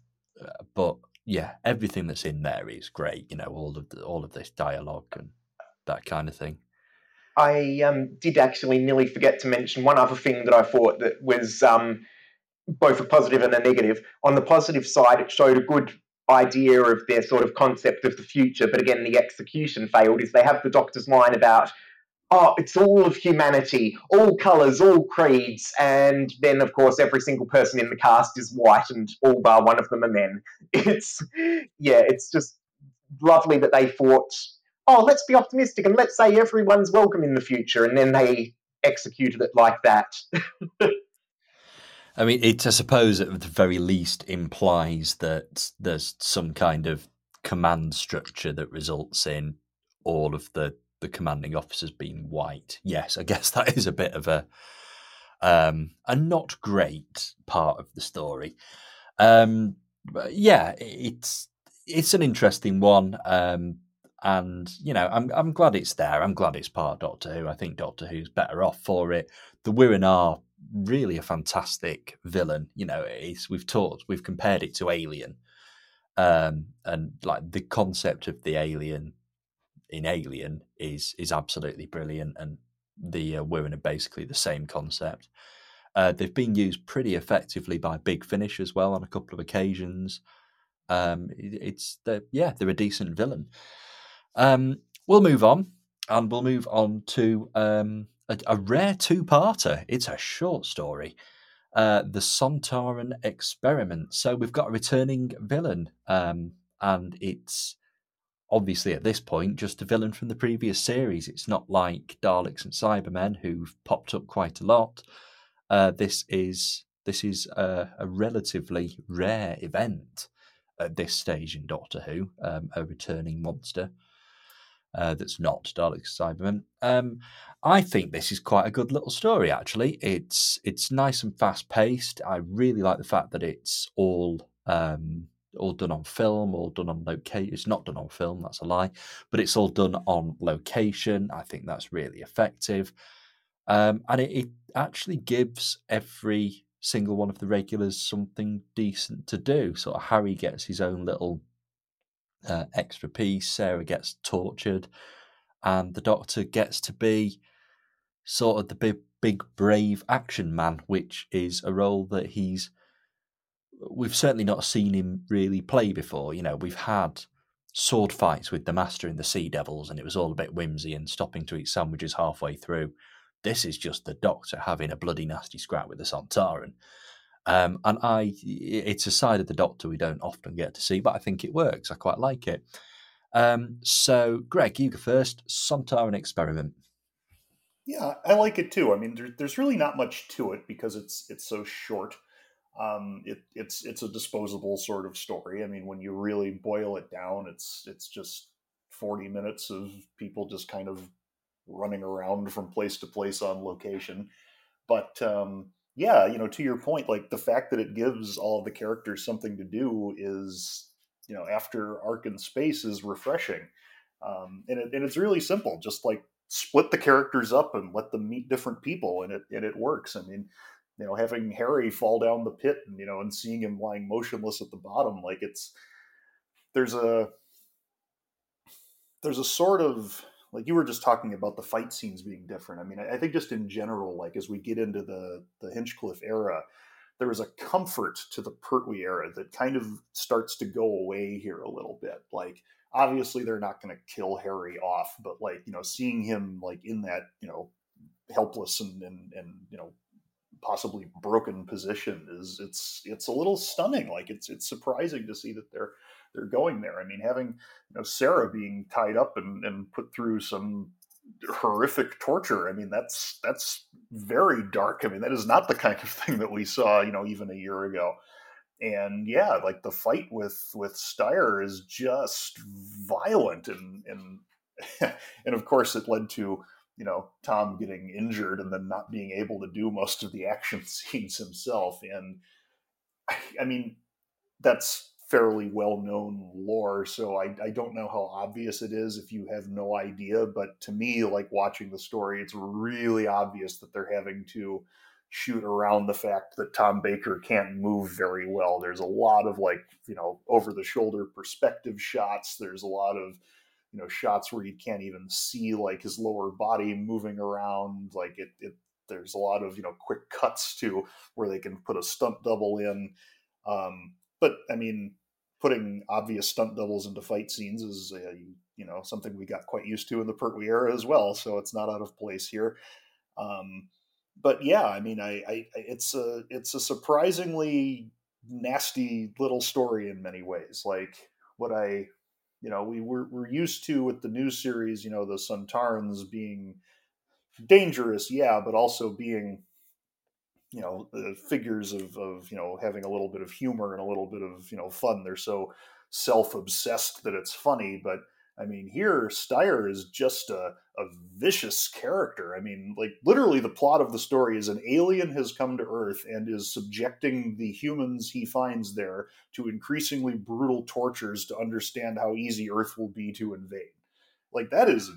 but 0.73 0.97
yeah, 1.25 1.53
everything 1.63 2.07
that's 2.07 2.25
in 2.25 2.43
there 2.43 2.69
is 2.69 2.89
great. 2.89 3.29
You 3.29 3.37
know, 3.37 3.45
all 3.45 3.77
of 3.77 3.89
the, 3.89 4.03
all 4.03 4.23
of 4.23 4.33
this 4.33 4.49
dialogue 4.49 5.07
and 5.17 5.29
that 5.87 6.05
kind 6.05 6.29
of 6.29 6.35
thing. 6.35 6.57
I 7.37 7.81
um, 7.81 8.17
did 8.21 8.37
actually 8.37 8.79
nearly 8.79 9.07
forget 9.07 9.39
to 9.39 9.47
mention 9.47 9.83
one 9.83 9.97
other 9.97 10.15
thing 10.15 10.45
that 10.45 10.53
I 10.53 10.61
thought 10.61 10.99
that 10.99 11.21
was 11.21 11.61
um, 11.63 12.05
both 12.67 12.99
a 12.99 13.03
positive 13.03 13.41
and 13.41 13.53
a 13.53 13.59
negative. 13.59 14.01
On 14.23 14.35
the 14.35 14.41
positive 14.41 14.87
side, 14.87 15.19
it 15.19 15.31
showed 15.31 15.57
a 15.57 15.61
good 15.61 15.91
idea 16.29 16.81
of 16.81 17.01
their 17.07 17.21
sort 17.21 17.43
of 17.43 17.53
concept 17.53 18.05
of 18.05 18.17
the 18.17 18.23
future, 18.23 18.67
but 18.67 18.81
again, 18.81 19.03
the 19.03 19.17
execution 19.17 19.87
failed. 19.87 20.21
Is 20.21 20.31
they 20.31 20.43
have 20.43 20.61
the 20.63 20.69
doctor's 20.69 21.07
line 21.07 21.35
about 21.35 21.71
oh, 22.31 22.53
it's 22.57 22.75
all 22.75 23.05
of 23.05 23.15
humanity, 23.15 23.97
all 24.09 24.35
colours, 24.37 24.81
all 24.81 25.05
creeds, 25.05 25.71
and 25.79 26.33
then 26.41 26.61
of 26.61 26.73
course 26.73 26.99
every 26.99 27.21
single 27.21 27.45
person 27.45 27.79
in 27.79 27.89
the 27.89 27.95
cast 27.95 28.37
is 28.37 28.53
white, 28.53 28.89
and 28.89 29.09
all 29.21 29.41
bar 29.41 29.63
one 29.63 29.79
of 29.79 29.89
them 29.89 30.03
are 30.03 30.09
men. 30.09 30.41
It's 30.73 31.21
yeah, 31.79 32.01
it's 32.07 32.31
just 32.31 32.57
lovely 33.21 33.57
that 33.59 33.71
they 33.71 33.87
thought, 33.87 34.29
oh, 34.87 35.03
let's 35.03 35.23
be 35.27 35.35
optimistic 35.35 35.85
and 35.85 35.95
let's 35.95 36.17
say 36.17 36.37
everyone's 36.37 36.91
welcome 36.91 37.23
in 37.23 37.35
the 37.35 37.41
future, 37.41 37.85
and 37.85 37.97
then 37.97 38.11
they 38.11 38.53
executed 38.83 39.41
it 39.41 39.51
like 39.55 39.81
that. 39.83 40.15
I 42.17 42.23
mean, 42.23 42.39
it 42.43 42.65
I 42.65 42.69
suppose 42.69 43.19
at 43.19 43.39
the 43.39 43.47
very 43.47 43.77
least 43.77 44.23
implies 44.27 45.15
that 45.15 45.71
there's 45.79 46.15
some 46.19 46.53
kind 46.53 46.87
of 46.87 47.07
command 47.43 47.93
structure 47.93 48.53
that 48.53 48.71
results 48.71 49.27
in 49.27 49.55
all 50.03 50.33
of 50.33 50.49
the 50.53 50.75
the 51.05 51.17
commanding 51.17 51.55
officers 51.55 51.91
being 51.91 52.27
white. 52.31 52.79
Yes, 52.83 53.15
I 53.17 53.23
guess 53.23 53.51
that 53.51 53.77
is 53.77 53.85
a 53.85 53.91
bit 53.91 54.13
of 54.13 54.27
a 54.27 54.45
um, 55.41 55.91
a 56.07 56.15
not 56.15 56.59
great 56.61 57.33
part 57.45 57.77
of 57.79 57.87
the 57.93 58.01
story. 58.01 58.55
Um, 59.19 59.75
yeah, 60.31 60.73
it's 60.79 61.47
it's 61.85 62.15
an 62.15 62.23
interesting 62.23 62.79
one, 62.79 63.17
um, 63.25 63.77
and 64.23 64.71
you 64.81 64.95
know, 64.95 65.07
I'm 65.11 65.31
I'm 65.33 65.53
glad 65.53 65.75
it's 65.75 65.93
there. 65.93 66.23
I'm 66.23 66.33
glad 66.33 66.55
it's 66.55 66.69
part 66.69 66.93
of 66.93 66.99
Doctor 66.99 67.33
Who. 67.33 67.47
I 67.47 67.53
think 67.53 67.77
Doctor 67.77 68.07
Who's 68.07 68.29
better 68.29 68.63
off 68.63 68.79
for 68.83 69.13
it. 69.13 69.29
The 69.63 69.71
Wirrn 69.71 70.03
are 70.03 70.39
really 70.73 71.17
a 71.17 71.21
fantastic 71.21 72.17
villain. 72.25 72.67
You 72.73 72.87
know, 72.87 73.05
it's 73.07 73.47
we've 73.47 73.67
talked, 73.67 74.05
we've 74.07 74.23
compared 74.23 74.63
it 74.63 74.73
to 74.75 74.89
Alien, 74.89 75.35
um, 76.17 76.65
and 76.83 77.11
like 77.23 77.51
the 77.51 77.61
concept 77.61 78.27
of 78.27 78.41
the 78.41 78.55
alien 78.55 79.13
in 79.95 80.05
Alien 80.05 80.61
is 80.77 81.15
is 81.17 81.31
absolutely 81.31 81.85
brilliant, 81.85 82.35
and 82.39 82.57
the 83.01 83.37
uh, 83.37 83.43
Wirrn 83.43 83.73
are 83.73 83.77
basically 83.77 84.25
the 84.25 84.33
same 84.33 84.67
concept. 84.67 85.29
Uh, 85.95 86.11
they've 86.11 86.33
been 86.33 86.55
used 86.55 86.85
pretty 86.85 87.15
effectively 87.15 87.77
by 87.77 87.97
Big 87.97 88.25
Finish 88.25 88.59
as 88.59 88.75
well 88.75 88.93
on 88.93 89.03
a 89.03 89.07
couple 89.07 89.33
of 89.33 89.39
occasions. 89.39 90.21
Um, 90.89 91.29
it, 91.37 91.57
it's 91.61 91.99
the 92.03 92.25
yeah, 92.31 92.53
they're 92.57 92.69
a 92.69 92.73
decent 92.73 93.15
villain. 93.15 93.47
Um, 94.35 94.79
we'll 95.07 95.21
move 95.21 95.43
on, 95.43 95.67
and 96.09 96.31
we'll 96.31 96.43
move 96.43 96.67
on 96.69 97.03
to 97.07 97.49
um, 97.55 98.07
a, 98.27 98.37
a, 98.47 98.57
rare 98.57 98.93
two-parter. 98.93 99.85
It's 99.87 100.09
a 100.09 100.17
short 100.17 100.65
story, 100.65 101.15
uh, 101.73 102.03
the 102.05 102.19
Sontaran 102.19 103.13
Experiment. 103.23 104.13
So 104.13 104.35
we've 104.35 104.51
got 104.51 104.67
a 104.67 104.71
returning 104.71 105.31
villain, 105.39 105.89
um, 106.07 106.51
and 106.81 107.17
it's 107.21 107.77
obviously 108.49 108.93
at 108.93 109.03
this 109.03 109.19
point 109.19 109.55
just 109.55 109.81
a 109.81 109.85
villain 109.85 110.13
from 110.13 110.27
the 110.27 110.35
previous 110.35 110.79
series. 110.79 111.27
It's 111.27 111.47
not 111.47 111.69
like 111.69 112.17
Daleks 112.21 112.63
and 112.65 112.73
Cybermen 112.73 113.37
who've 113.41 113.75
popped 113.83 114.13
up 114.13 114.27
quite 114.27 114.61
a 114.61 114.65
lot. 114.65 115.03
Uh, 115.69 115.91
this 115.91 116.25
is 116.29 116.85
This 117.05 117.23
is 117.23 117.47
a, 117.55 117.89
a 117.99 118.07
relatively 118.07 118.97
rare 119.07 119.57
event 119.61 120.29
at 120.79 120.95
this 120.95 121.13
stage 121.13 121.55
in 121.55 121.65
Doctor 121.67 122.01
Who, 122.01 122.29
um, 122.41 122.69
a 122.75 122.83
returning 122.83 123.41
monster. 123.41 123.91
Uh, 124.97 125.13
that's 125.13 125.39
not 125.39 125.73
Dalek 125.75 126.05
Cyberman. 126.07 126.63
Um, 126.81 127.19
I 127.61 127.81
think 127.81 128.11
this 128.11 128.31
is 128.31 128.39
quite 128.39 128.65
a 128.67 128.71
good 128.71 128.91
little 128.91 129.11
story. 129.11 129.51
Actually, 129.51 129.97
it's 130.01 130.59
it's 130.63 130.89
nice 130.91 131.23
and 131.23 131.37
fast 131.37 131.69
paced. 131.69 132.21
I 132.25 132.37
really 132.37 132.81
like 132.81 132.97
the 132.97 133.03
fact 133.15 133.31
that 133.31 133.43
it's 133.43 133.91
all 133.95 134.49
um, 134.65 135.27
all 135.57 135.73
done 135.73 135.91
on 135.91 136.03
film, 136.03 136.53
all 136.53 136.69
done 136.69 136.89
on 136.89 137.03
location. 137.05 137.53
It's 137.53 137.67
not 137.67 137.85
done 137.85 137.97
on 137.97 138.09
film, 138.09 138.41
that's 138.41 138.61
a 138.61 138.65
lie, 138.65 138.91
but 139.31 139.39
it's 139.39 139.57
all 139.57 139.69
done 139.69 139.95
on 140.05 140.35
location. 140.39 141.29
I 141.33 141.43
think 141.43 141.65
that's 141.65 141.93
really 141.93 142.19
effective. 142.19 142.93
Um, 143.67 144.03
and 144.09 144.21
it, 144.21 144.31
it, 144.31 144.49
actually 144.75 145.15
gives 145.15 145.77
every 145.87 146.65
single 146.81 147.15
one 147.15 147.29
of 147.29 147.39
the 147.39 147.47
regulars 147.47 147.97
something 147.97 148.61
decent 148.75 149.25
to 149.25 149.37
do. 149.37 149.73
Sort 149.73 149.95
of 149.95 150.03
Harry 150.03 150.35
gets 150.35 150.65
his 150.65 150.81
own 150.81 151.05
little 151.05 151.41
uh, 152.45 152.65
extra 152.73 153.07
piece, 153.07 153.49
Sarah 153.49 153.85
gets 153.85 154.17
tortured, 154.21 154.89
and 155.63 155.93
the 155.93 156.01
Doctor 156.01 156.43
gets 156.43 156.81
to 156.81 156.91
be 156.91 157.39
sort 158.25 158.59
of 158.59 158.67
the 158.67 158.75
big, 158.75 158.97
big 159.21 159.43
brave 159.55 160.03
action 160.09 160.53
man, 160.53 160.81
which 160.87 161.27
is 161.31 161.63
a 161.63 161.73
role 161.73 162.05
that 162.07 162.27
he's 162.27 162.71
we've 163.89 164.15
certainly 164.15 164.43
not 164.43 164.63
seen 164.63 164.93
him 164.93 165.23
really 165.29 165.61
play 165.61 165.93
before. 165.93 166.33
You 166.33 166.43
know, 166.43 166.55
we've 166.55 166.75
had 166.75 167.21
sword 167.73 168.13
fights 168.13 168.51
with 168.51 168.65
the 168.65 168.73
Master 168.73 169.07
in 169.07 169.17
the 169.17 169.23
Sea 169.23 169.49
Devils, 169.49 169.89
and 169.89 169.99
it 169.99 170.05
was 170.05 170.15
all 170.15 170.31
a 170.31 170.35
bit 170.35 170.53
whimsy 170.53 170.93
and 170.93 171.09
stopping 171.09 171.45
to 171.45 171.55
eat 171.55 171.67
sandwiches 171.67 172.13
halfway 172.13 172.55
through. 172.55 172.93
This 173.43 173.65
is 173.65 173.77
just 173.77 174.05
the 174.05 174.13
Doctor 174.15 174.57
having 174.57 174.91
a 174.91 174.95
bloody 174.95 175.25
nasty 175.25 175.57
scrap 175.57 175.87
with 175.87 175.97
the 175.97 176.03
Sontaran. 176.03 176.73
Um, 177.45 177.79
and 177.85 177.99
I, 178.01 178.33
it's 178.41 179.05
a 179.05 179.11
side 179.11 179.39
of 179.39 179.47
the 179.47 179.53
Doctor 179.53 179.87
we 179.87 179.97
don't 179.97 180.21
often 180.21 180.55
get 180.55 180.73
to 180.75 180.81
see, 180.81 180.99
but 180.99 181.15
I 181.15 181.19
think 181.19 181.43
it 181.43 181.53
works. 181.53 181.91
I 181.91 181.95
quite 181.95 182.17
like 182.17 182.47
it. 182.47 182.63
Um, 183.33 183.77
so, 183.83 184.41
Greg, 184.49 184.79
you 184.79 184.89
go 184.89 184.97
first. 184.97 185.43
Sontaran 185.47 186.15
experiment. 186.15 186.73
Yeah, 187.85 188.13
I 188.25 188.33
like 188.33 188.57
it 188.57 188.71
too. 188.71 188.93
I 188.93 188.97
mean, 188.97 189.13
there, 189.13 189.29
there's 189.37 189.59
really 189.59 189.77
not 189.77 189.97
much 189.97 190.27
to 190.29 190.53
it 190.53 190.65
because 190.67 190.95
it's 190.95 191.25
it's 191.29 191.47
so 191.47 191.63
short. 191.63 192.15
Um, 192.79 193.23
it, 193.25 193.39
it's 193.53 193.85
it's 193.85 194.03
a 194.03 194.09
disposable 194.11 194.77
sort 194.77 195.05
of 195.05 195.17
story. 195.17 195.63
I 195.63 195.67
mean, 195.67 195.85
when 195.85 196.01
you 196.01 196.13
really 196.13 196.51
boil 196.51 196.97
it 196.97 197.09
down, 197.09 197.47
it's 197.49 197.85
it's 197.87 198.07
just 198.07 198.49
forty 198.89 199.27
minutes 199.27 199.69
of 199.69 199.91
people 200.17 200.49
just 200.49 200.67
kind 200.67 200.87
of 200.87 201.09
running 201.67 202.03
around 202.03 202.51
from 202.51 202.69
place 202.69 202.97
to 202.97 203.07
place 203.07 203.41
on 203.41 203.63
location. 203.63 204.29
But 204.87 205.21
um, 205.21 205.71
yeah, 205.95 206.27
you 206.27 206.37
know, 206.37 206.47
to 206.47 206.63
your 206.63 206.77
point, 206.77 207.09
like 207.09 207.29
the 207.29 207.37
fact 207.37 207.71
that 207.71 207.79
it 207.79 207.95
gives 207.95 208.37
all 208.37 208.59
of 208.59 208.65
the 208.65 208.71
characters 208.71 209.23
something 209.23 209.57
to 209.57 209.63
do 209.63 210.13
is, 210.17 210.89
you 211.27 211.35
know, 211.35 211.47
after 211.47 212.01
Ark 212.01 212.25
in 212.25 212.37
Space 212.37 212.83
is 212.83 213.03
refreshing. 213.03 213.61
Um, 214.25 214.63
and, 214.67 214.79
it, 214.79 214.93
and 214.93 215.03
it's 215.03 215.17
really 215.17 215.39
simple, 215.39 215.79
just 215.81 216.03
like 216.05 216.23
split 216.47 216.91
the 216.91 216.97
characters 216.97 217.51
up 217.53 217.75
and 217.75 217.93
let 217.93 218.11
them 218.11 218.29
meet 218.29 218.49
different 218.49 218.81
people, 218.81 219.23
and 219.23 219.31
it 219.31 219.43
and 219.51 219.63
it 219.63 219.75
works. 219.75 220.15
I 220.15 220.21
mean, 220.21 220.49
you 220.97 221.05
know, 221.05 221.15
having 221.15 221.51
Harry 221.51 221.89
fall 221.89 222.19
down 222.19 222.43
the 222.43 222.51
pit 222.51 222.77
and, 222.87 222.97
you 222.97 223.05
know, 223.05 223.21
and 223.21 223.33
seeing 223.33 223.61
him 223.61 223.79
lying 223.79 224.07
motionless 224.07 224.61
at 224.61 224.71
the 224.71 224.77
bottom, 224.77 225.21
like 225.21 225.39
it's, 225.41 225.73
there's 226.73 226.93
a, 226.93 227.29
there's 229.23 229.39
a 229.39 229.43
sort 229.43 229.81
of, 229.81 230.23
like 230.53 230.67
you 230.67 230.75
were 230.75 230.83
just 230.85 231.03
talking 231.03 231.33
about 231.33 231.55
the 231.55 231.61
fight 231.61 231.91
scenes 231.91 232.21
being 232.21 232.45
different. 232.47 232.79
I 232.79 232.85
mean, 232.85 232.99
I, 232.99 233.17
think 233.17 233.33
just 233.33 233.51
in 233.51 233.67
general, 233.67 234.15
like 234.15 234.37
as 234.37 234.49
we 234.49 234.57
get 234.57 234.77
into 234.77 235.01
the, 235.01 235.43
the 235.61 235.73
Hinchcliffe 235.73 236.21
era, 236.23 236.61
there 237.19 237.31
is 237.31 237.39
a 237.39 237.47
comfort 237.57 238.19
to 238.31 238.41
the 238.41 238.51
Pertwee 238.51 239.01
era 239.01 239.31
that 239.35 239.51
kind 239.51 239.75
of 239.75 239.85
starts 240.13 240.55
to 240.57 240.65
go 240.65 240.83
away 240.83 241.39
here 241.39 241.61
a 241.61 241.69
little 241.69 241.99
bit. 242.01 242.23
Like, 242.31 242.61
obviously 242.95 243.43
they're 243.43 243.59
not 243.59 243.81
going 243.81 243.93
to 243.93 244.01
kill 244.13 244.37
Harry 244.37 244.77
off, 244.79 245.15
but 245.21 245.41
like, 245.41 245.63
you 245.65 245.73
know, 245.73 245.81
seeing 245.81 246.23
him 246.23 246.59
like 246.63 246.79
in 246.85 247.01
that, 247.01 247.23
you 247.41 247.47
know, 247.47 247.69
helpless 248.33 248.79
and, 248.79 249.03
and, 249.03 249.33
and 249.33 249.53
you 249.69 249.77
know, 249.77 249.91
possibly 250.61 251.07
broken 251.21 251.65
position 251.65 252.27
is 252.39 252.59
it's 252.61 253.01
it's 253.05 253.27
a 253.27 253.31
little 253.31 253.57
stunning. 253.57 254.09
Like 254.09 254.29
it's 254.29 254.49
it's 254.49 254.67
surprising 254.67 255.27
to 255.27 255.35
see 255.35 255.53
that 255.53 255.71
they're 255.71 255.91
they're 256.33 256.45
going 256.45 256.81
there. 256.81 256.99
I 256.99 257.05
mean, 257.05 257.21
having 257.21 257.47
you 257.47 257.95
know 257.95 258.03
Sarah 258.03 258.51
being 258.51 258.85
tied 258.91 259.17
up 259.17 259.37
and, 259.37 259.63
and 259.65 259.91
put 259.91 260.13
through 260.13 260.39
some 260.39 260.91
horrific 261.49 262.19
torture. 262.19 262.69
I 262.69 262.73
mean, 262.73 262.89
that's 262.89 263.39
that's 263.43 263.85
very 264.11 264.63
dark. 264.71 265.01
I 265.03 265.07
mean, 265.07 265.21
that 265.21 265.31
is 265.31 265.45
not 265.45 265.67
the 265.67 265.75
kind 265.75 265.97
of 266.01 266.09
thing 266.09 266.37
that 266.39 266.51
we 266.51 266.65
saw, 266.65 267.01
you 267.01 267.11
know, 267.11 267.25
even 267.25 267.49
a 267.49 267.55
year 267.55 267.85
ago. 267.85 268.15
And 268.81 269.27
yeah, 269.27 269.55
like 269.63 269.83
the 269.83 269.91
fight 269.91 270.27
with 270.31 270.71
with 270.75 270.93
Styre 270.93 271.63
is 271.63 271.81
just 271.81 272.59
violent 272.59 273.67
and 273.67 274.03
and 274.07 274.39
and 275.45 275.55
of 275.55 275.65
course 275.65 275.95
it 275.95 276.09
led 276.09 276.29
to 276.31 276.63
you 276.97 277.05
know 277.05 277.29
Tom 277.43 277.77
getting 277.77 278.09
injured 278.09 278.59
and 278.59 278.71
then 278.71 278.87
not 278.87 279.11
being 279.11 279.31
able 279.31 279.59
to 279.59 279.67
do 279.67 279.91
most 279.91 280.23
of 280.23 280.31
the 280.31 280.45
action 280.45 280.81
scenes 280.85 281.37
himself. 281.37 281.99
And 282.03 282.37
I 283.59 283.65
mean, 283.65 283.97
that's 284.61 285.11
fairly 285.29 285.69
well 285.73 285.97
known 285.97 286.51
lore, 286.53 287.05
so 287.05 287.37
I, 287.37 287.55
I 287.63 287.69
don't 287.71 287.95
know 287.95 288.07
how 288.07 288.29
obvious 288.31 288.81
it 288.81 288.93
is 288.93 289.17
if 289.17 289.31
you 289.31 289.47
have 289.51 289.67
no 289.67 289.97
idea. 289.97 290.45
But 290.45 290.79
to 290.81 290.91
me, 290.91 291.23
like 291.23 291.51
watching 291.51 291.89
the 291.89 291.99
story, 291.99 292.41
it's 292.41 292.53
really 292.55 293.27
obvious 293.27 293.77
that 293.77 293.91
they're 293.91 294.13
having 294.13 294.45
to 294.49 294.83
shoot 295.29 295.63
around 295.63 296.05
the 296.05 296.13
fact 296.13 296.55
that 296.55 296.73
Tom 296.73 297.01
Baker 297.01 297.39
can't 297.39 297.75
move 297.75 298.11
very 298.11 298.47
well. 298.47 298.79
There's 298.79 299.01
a 299.01 299.05
lot 299.05 299.47
of 299.47 299.57
like, 299.59 299.83
you 300.05 300.15
know, 300.15 300.39
over 300.47 300.71
the 300.71 300.83
shoulder 300.83 301.25
perspective 301.25 302.01
shots. 302.01 302.55
There's 302.57 302.83
a 302.83 302.87
lot 302.87 303.17
of 303.17 303.37
you 303.95 304.01
know 304.01 304.09
shots 304.09 304.51
where 304.51 304.65
you 304.65 304.73
can't 304.73 305.01
even 305.01 305.25
see 305.29 305.73
like 305.73 306.01
his 306.01 306.19
lower 306.19 306.51
body 306.51 306.93
moving 306.93 307.39
around 307.39 308.11
like 308.13 308.33
it, 308.37 308.49
it 308.59 308.75
there's 309.07 309.35
a 309.35 309.37
lot 309.37 309.63
of 309.63 309.77
you 309.77 309.83
know 309.83 309.95
quick 309.97 310.29
cuts 310.29 310.75
to 310.75 311.05
where 311.35 311.47
they 311.47 311.59
can 311.59 311.77
put 311.77 311.97
a 311.97 312.03
stunt 312.03 312.35
double 312.43 312.79
in. 312.79 313.13
Um, 313.65 314.13
but 314.41 314.57
i 314.69 314.75
mean 314.75 315.13
putting 315.61 316.03
obvious 316.09 316.47
stunt 316.47 316.75
doubles 316.75 317.07
into 317.07 317.21
fight 317.21 317.49
scenes 317.49 317.81
is 317.81 318.11
you, 318.11 318.53
you, 318.75 318.85
know 318.85 319.01
something 319.03 319.35
we 319.37 319.45
got 319.45 319.65
quite 319.65 319.85
used 319.85 320.09
to 320.09 320.19
in 320.21 320.27
the 320.27 320.33
pertwee 320.33 320.67
era 320.67 320.93
as 320.93 321.05
well 321.05 321.33
so 321.33 321.57
it's 321.57 321.73
not 321.73 321.89
out 321.89 322.01
of 322.01 322.17
place 322.17 322.47
here. 322.47 322.75
Um, 323.37 323.87
but 324.43 324.63
yeah 324.63 324.85
i 324.85 324.99
mean 324.99 325.21
I, 325.21 325.41
I 325.47 325.65
it's 325.73 326.13
a 326.13 326.43
it's 326.49 326.75
a 326.75 326.79
surprisingly 326.79 328.11
nasty 328.47 329.31
little 329.39 329.61
story 329.61 330.09
in 330.09 330.21
many 330.21 330.41
ways. 330.41 330.83
Like 330.85 331.29
what 331.57 331.71
i 331.71 332.07
you 332.65 332.71
know, 332.71 332.81
we 332.81 332.99
were 332.99 333.27
we're 333.29 333.47
used 333.47 333.85
to 333.85 334.03
with 334.03 334.23
the 334.23 334.27
new 334.27 334.49
series, 334.49 335.05
you 335.05 335.11
know, 335.11 335.23
the 335.23 335.35
Sontarans 335.35 336.27
being 336.27 336.73
dangerous, 337.67 338.31
yeah, 338.31 338.59
but 338.65 338.73
also 338.73 339.13
being, 339.13 339.61
you 340.71 340.81
know, 340.81 341.07
the 341.13 341.35
figures 341.47 341.93
of, 341.93 342.17
of 342.17 342.49
you 342.49 342.57
know 342.57 342.79
having 342.81 343.05
a 343.05 343.07
little 343.07 343.29
bit 343.29 343.43
of 343.43 343.51
humor 343.51 343.93
and 343.93 344.01
a 344.01 344.05
little 344.05 344.25
bit 344.25 344.41
of 344.41 344.71
you 344.71 344.77
know 344.79 344.89
fun. 344.89 345.23
They're 345.23 345.35
so 345.35 345.75
self 346.09 346.55
obsessed 346.55 347.23
that 347.23 347.35
it's 347.35 347.53
funny, 347.53 348.01
but 348.03 348.21
I 348.57 348.65
mean, 348.65 348.87
here 348.87 349.29
Styre 349.31 349.89
is 349.89 350.05
just 350.05 350.49
a, 350.49 350.73
a 350.97 351.05
vicious 351.35 351.89
character. 351.89 352.55
I 352.55 352.61
mean, 352.61 352.95
like 352.97 353.11
literally, 353.25 353.59
the 353.59 353.69
plot 353.69 353.99
of 353.99 354.11
the 354.13 354.19
story 354.19 354.57
is 354.57 354.69
an 354.69 354.81
alien 354.87 355.31
has 355.33 355.51
come 355.51 355.77
to 355.77 355.83
Earth 355.83 356.25
and 356.25 356.47
is 356.47 356.73
subjecting 356.73 357.57
the 357.57 357.71
humans 357.71 358.31
he 358.31 358.45
finds 358.45 358.95
there 358.95 359.27
to 359.53 359.67
increasingly 359.67 360.35
brutal 360.35 360.83
tortures 360.87 361.45
to 361.47 361.57
understand 361.57 362.17
how 362.17 362.33
easy 362.35 362.71
Earth 362.71 362.97
will 362.97 363.09
be 363.09 363.33
to 363.33 363.53
invade. 363.53 363.91
Like 364.53 364.69
that 364.69 364.89
is 364.89 365.11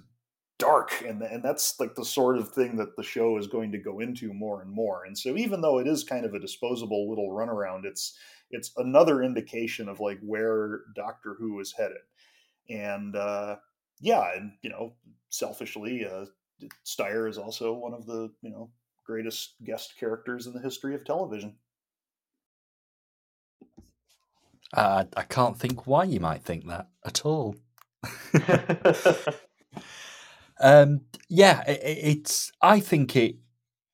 dark, 0.58 1.04
and 1.06 1.22
and 1.22 1.42
that's 1.44 1.78
like 1.78 1.94
the 1.94 2.04
sort 2.04 2.38
of 2.38 2.50
thing 2.50 2.76
that 2.76 2.96
the 2.96 3.04
show 3.04 3.38
is 3.38 3.46
going 3.46 3.70
to 3.70 3.78
go 3.78 4.00
into 4.00 4.32
more 4.32 4.62
and 4.62 4.70
more. 4.70 5.04
And 5.04 5.16
so, 5.16 5.36
even 5.36 5.60
though 5.60 5.78
it 5.78 5.86
is 5.86 6.02
kind 6.02 6.24
of 6.24 6.34
a 6.34 6.40
disposable 6.40 7.08
little 7.08 7.30
runaround, 7.30 7.84
it's 7.84 8.18
it's 8.50 8.72
another 8.76 9.22
indication 9.22 9.88
of 9.88 10.00
like 10.00 10.18
where 10.22 10.80
Doctor 10.96 11.36
Who 11.38 11.60
is 11.60 11.72
headed 11.72 11.98
and 12.68 13.16
uh, 13.16 13.56
yeah, 14.00 14.30
and 14.36 14.52
you 14.62 14.70
know, 14.70 14.94
selfishly, 15.30 16.06
uh, 16.06 16.26
Styre 16.84 17.28
is 17.28 17.38
also 17.38 17.72
one 17.72 17.94
of 17.94 18.06
the 18.06 18.30
you 18.42 18.50
know 18.50 18.70
greatest 19.06 19.54
guest 19.64 19.94
characters 19.98 20.46
in 20.46 20.52
the 20.52 20.60
history 20.60 20.94
of 20.94 21.04
television. 21.04 21.56
Uh, 24.72 25.04
I 25.16 25.22
can't 25.22 25.58
think 25.58 25.86
why 25.86 26.04
you 26.04 26.20
might 26.20 26.42
think 26.42 26.66
that 26.68 26.88
at 27.04 27.24
all. 27.24 27.56
um, 30.60 31.00
yeah, 31.28 31.62
it, 31.66 31.80
it's. 31.82 32.52
I 32.60 32.80
think 32.80 33.16
it 33.16 33.36